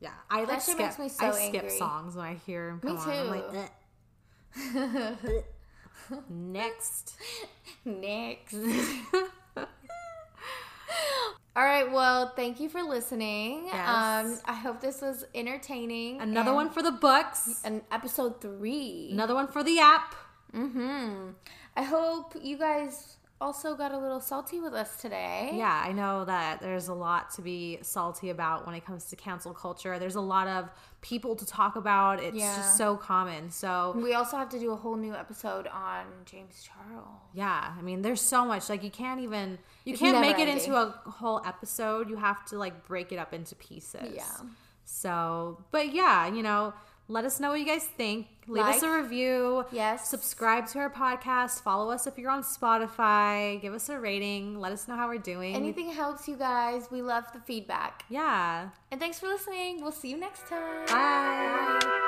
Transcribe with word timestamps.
Yeah, 0.00 0.10
I 0.30 0.44
like 0.44 0.60
shit 0.62 0.74
skip. 0.74 0.78
makes 0.78 0.98
me 0.98 1.08
so 1.08 1.26
I 1.26 1.30
skip 1.32 1.54
angry. 1.62 1.70
songs 1.78 2.16
when 2.16 2.24
I 2.26 2.34
hear 2.46 2.70
him 2.70 2.80
come 2.80 2.94
Me 2.94 3.00
on. 3.00 3.10
I'm 3.10 3.26
like, 3.28 3.52
too. 3.52 5.34
"Ugh." 5.36 5.44
next. 6.28 7.14
Next. 7.84 8.54
All 11.56 11.64
right. 11.64 11.90
Well, 11.90 12.32
thank 12.36 12.60
you 12.60 12.68
for 12.68 12.82
listening. 12.82 13.64
Yes. 13.66 13.74
Um, 13.88 14.38
I 14.44 14.54
hope 14.54 14.80
this 14.80 15.02
was 15.02 15.24
entertaining. 15.34 16.20
Another 16.20 16.50
and- 16.50 16.56
one 16.56 16.70
for 16.70 16.82
the 16.82 16.92
books. 16.92 17.60
An 17.64 17.82
episode 17.90 18.40
three. 18.40 19.08
Another 19.12 19.34
one 19.34 19.48
for 19.48 19.62
the 19.64 19.78
app. 19.80 20.14
Mm-hmm. 20.54 21.30
I 21.76 21.82
hope 21.82 22.34
you 22.40 22.56
guys 22.58 23.16
also 23.40 23.74
got 23.74 23.92
a 23.92 23.98
little 23.98 24.20
salty 24.20 24.60
with 24.60 24.74
us 24.74 24.96
today. 25.00 25.50
Yeah, 25.54 25.82
I 25.84 25.92
know 25.92 26.24
that 26.26 26.60
there's 26.60 26.88
a 26.88 26.94
lot 26.94 27.30
to 27.34 27.42
be 27.42 27.78
salty 27.82 28.30
about 28.30 28.66
when 28.66 28.74
it 28.74 28.84
comes 28.84 29.04
to 29.06 29.16
cancel 29.16 29.54
culture. 29.54 29.98
There's 29.98 30.14
a 30.16 30.20
lot 30.20 30.46
of 30.46 30.68
people 31.00 31.34
to 31.36 31.46
talk 31.46 31.76
about. 31.76 32.22
It's 32.22 32.36
Yeah. 32.36 32.54
just 32.56 32.76
so 32.76 32.96
common. 32.96 33.50
So, 33.50 33.94
We 33.96 34.12
also 34.14 34.36
have 34.36 34.50
to 34.50 34.58
do 34.58 34.72
a 34.72 34.76
whole 34.76 34.96
new 34.96 35.14
episode 35.14 35.66
on 35.68 36.04
James 36.26 36.62
Charles. 36.62 37.08
yeah, 37.32 37.74
I 37.78 37.80
mean, 37.80 38.02
there's 38.02 38.20
so 38.20 38.44
much. 38.44 38.68
Like, 38.68 38.82
you 38.82 38.90
can't 38.90 39.20
even, 39.20 39.58
you 39.84 39.92
It's 39.94 40.00
can't 40.02 40.20
make 40.20 40.38
it 40.38 40.48
ending. 40.48 40.58
into 40.58 40.76
a 40.76 40.90
whole 41.10 41.40
episode. 41.46 42.10
You 42.10 42.16
have 42.16 42.44
to, 42.46 42.58
like, 42.58 42.86
break 42.86 43.10
it 43.12 43.16
up 43.18 43.32
into 43.32 43.54
pieces. 43.54 44.12
Yeah. 44.14 44.24
So, 44.84 45.64
but 45.70 45.92
yeah, 45.92 46.26
you 46.26 46.42
know, 46.42 46.74
let 47.10 47.24
us 47.24 47.40
know 47.40 47.50
what 47.50 47.58
you 47.58 47.66
guys 47.66 47.84
think. 47.84 48.28
Leave 48.46 48.64
us 48.64 48.82
a 48.82 48.90
review. 48.90 49.64
Yes. 49.72 50.08
Subscribe 50.08 50.66
to 50.68 50.78
our 50.78 50.90
podcast. 50.90 51.62
Follow 51.62 51.90
us 51.90 52.06
if 52.06 52.16
you're 52.16 52.30
on 52.30 52.42
Spotify. 52.42 53.60
Give 53.60 53.74
us 53.74 53.88
a 53.88 53.98
rating. 53.98 54.58
Let 54.60 54.72
us 54.72 54.86
know 54.88 54.96
how 54.96 55.08
we're 55.08 55.18
doing. 55.18 55.54
Anything 55.54 55.90
helps 55.90 56.28
you 56.28 56.36
guys. 56.36 56.88
We 56.90 57.02
love 57.02 57.24
the 57.32 57.40
feedback. 57.40 58.04
Yeah. 58.08 58.70
And 58.90 59.00
thanks 59.00 59.18
for 59.18 59.26
listening. 59.26 59.82
We'll 59.82 59.92
see 59.92 60.10
you 60.10 60.16
next 60.16 60.46
time. 60.46 60.86
Bye. 60.86 62.06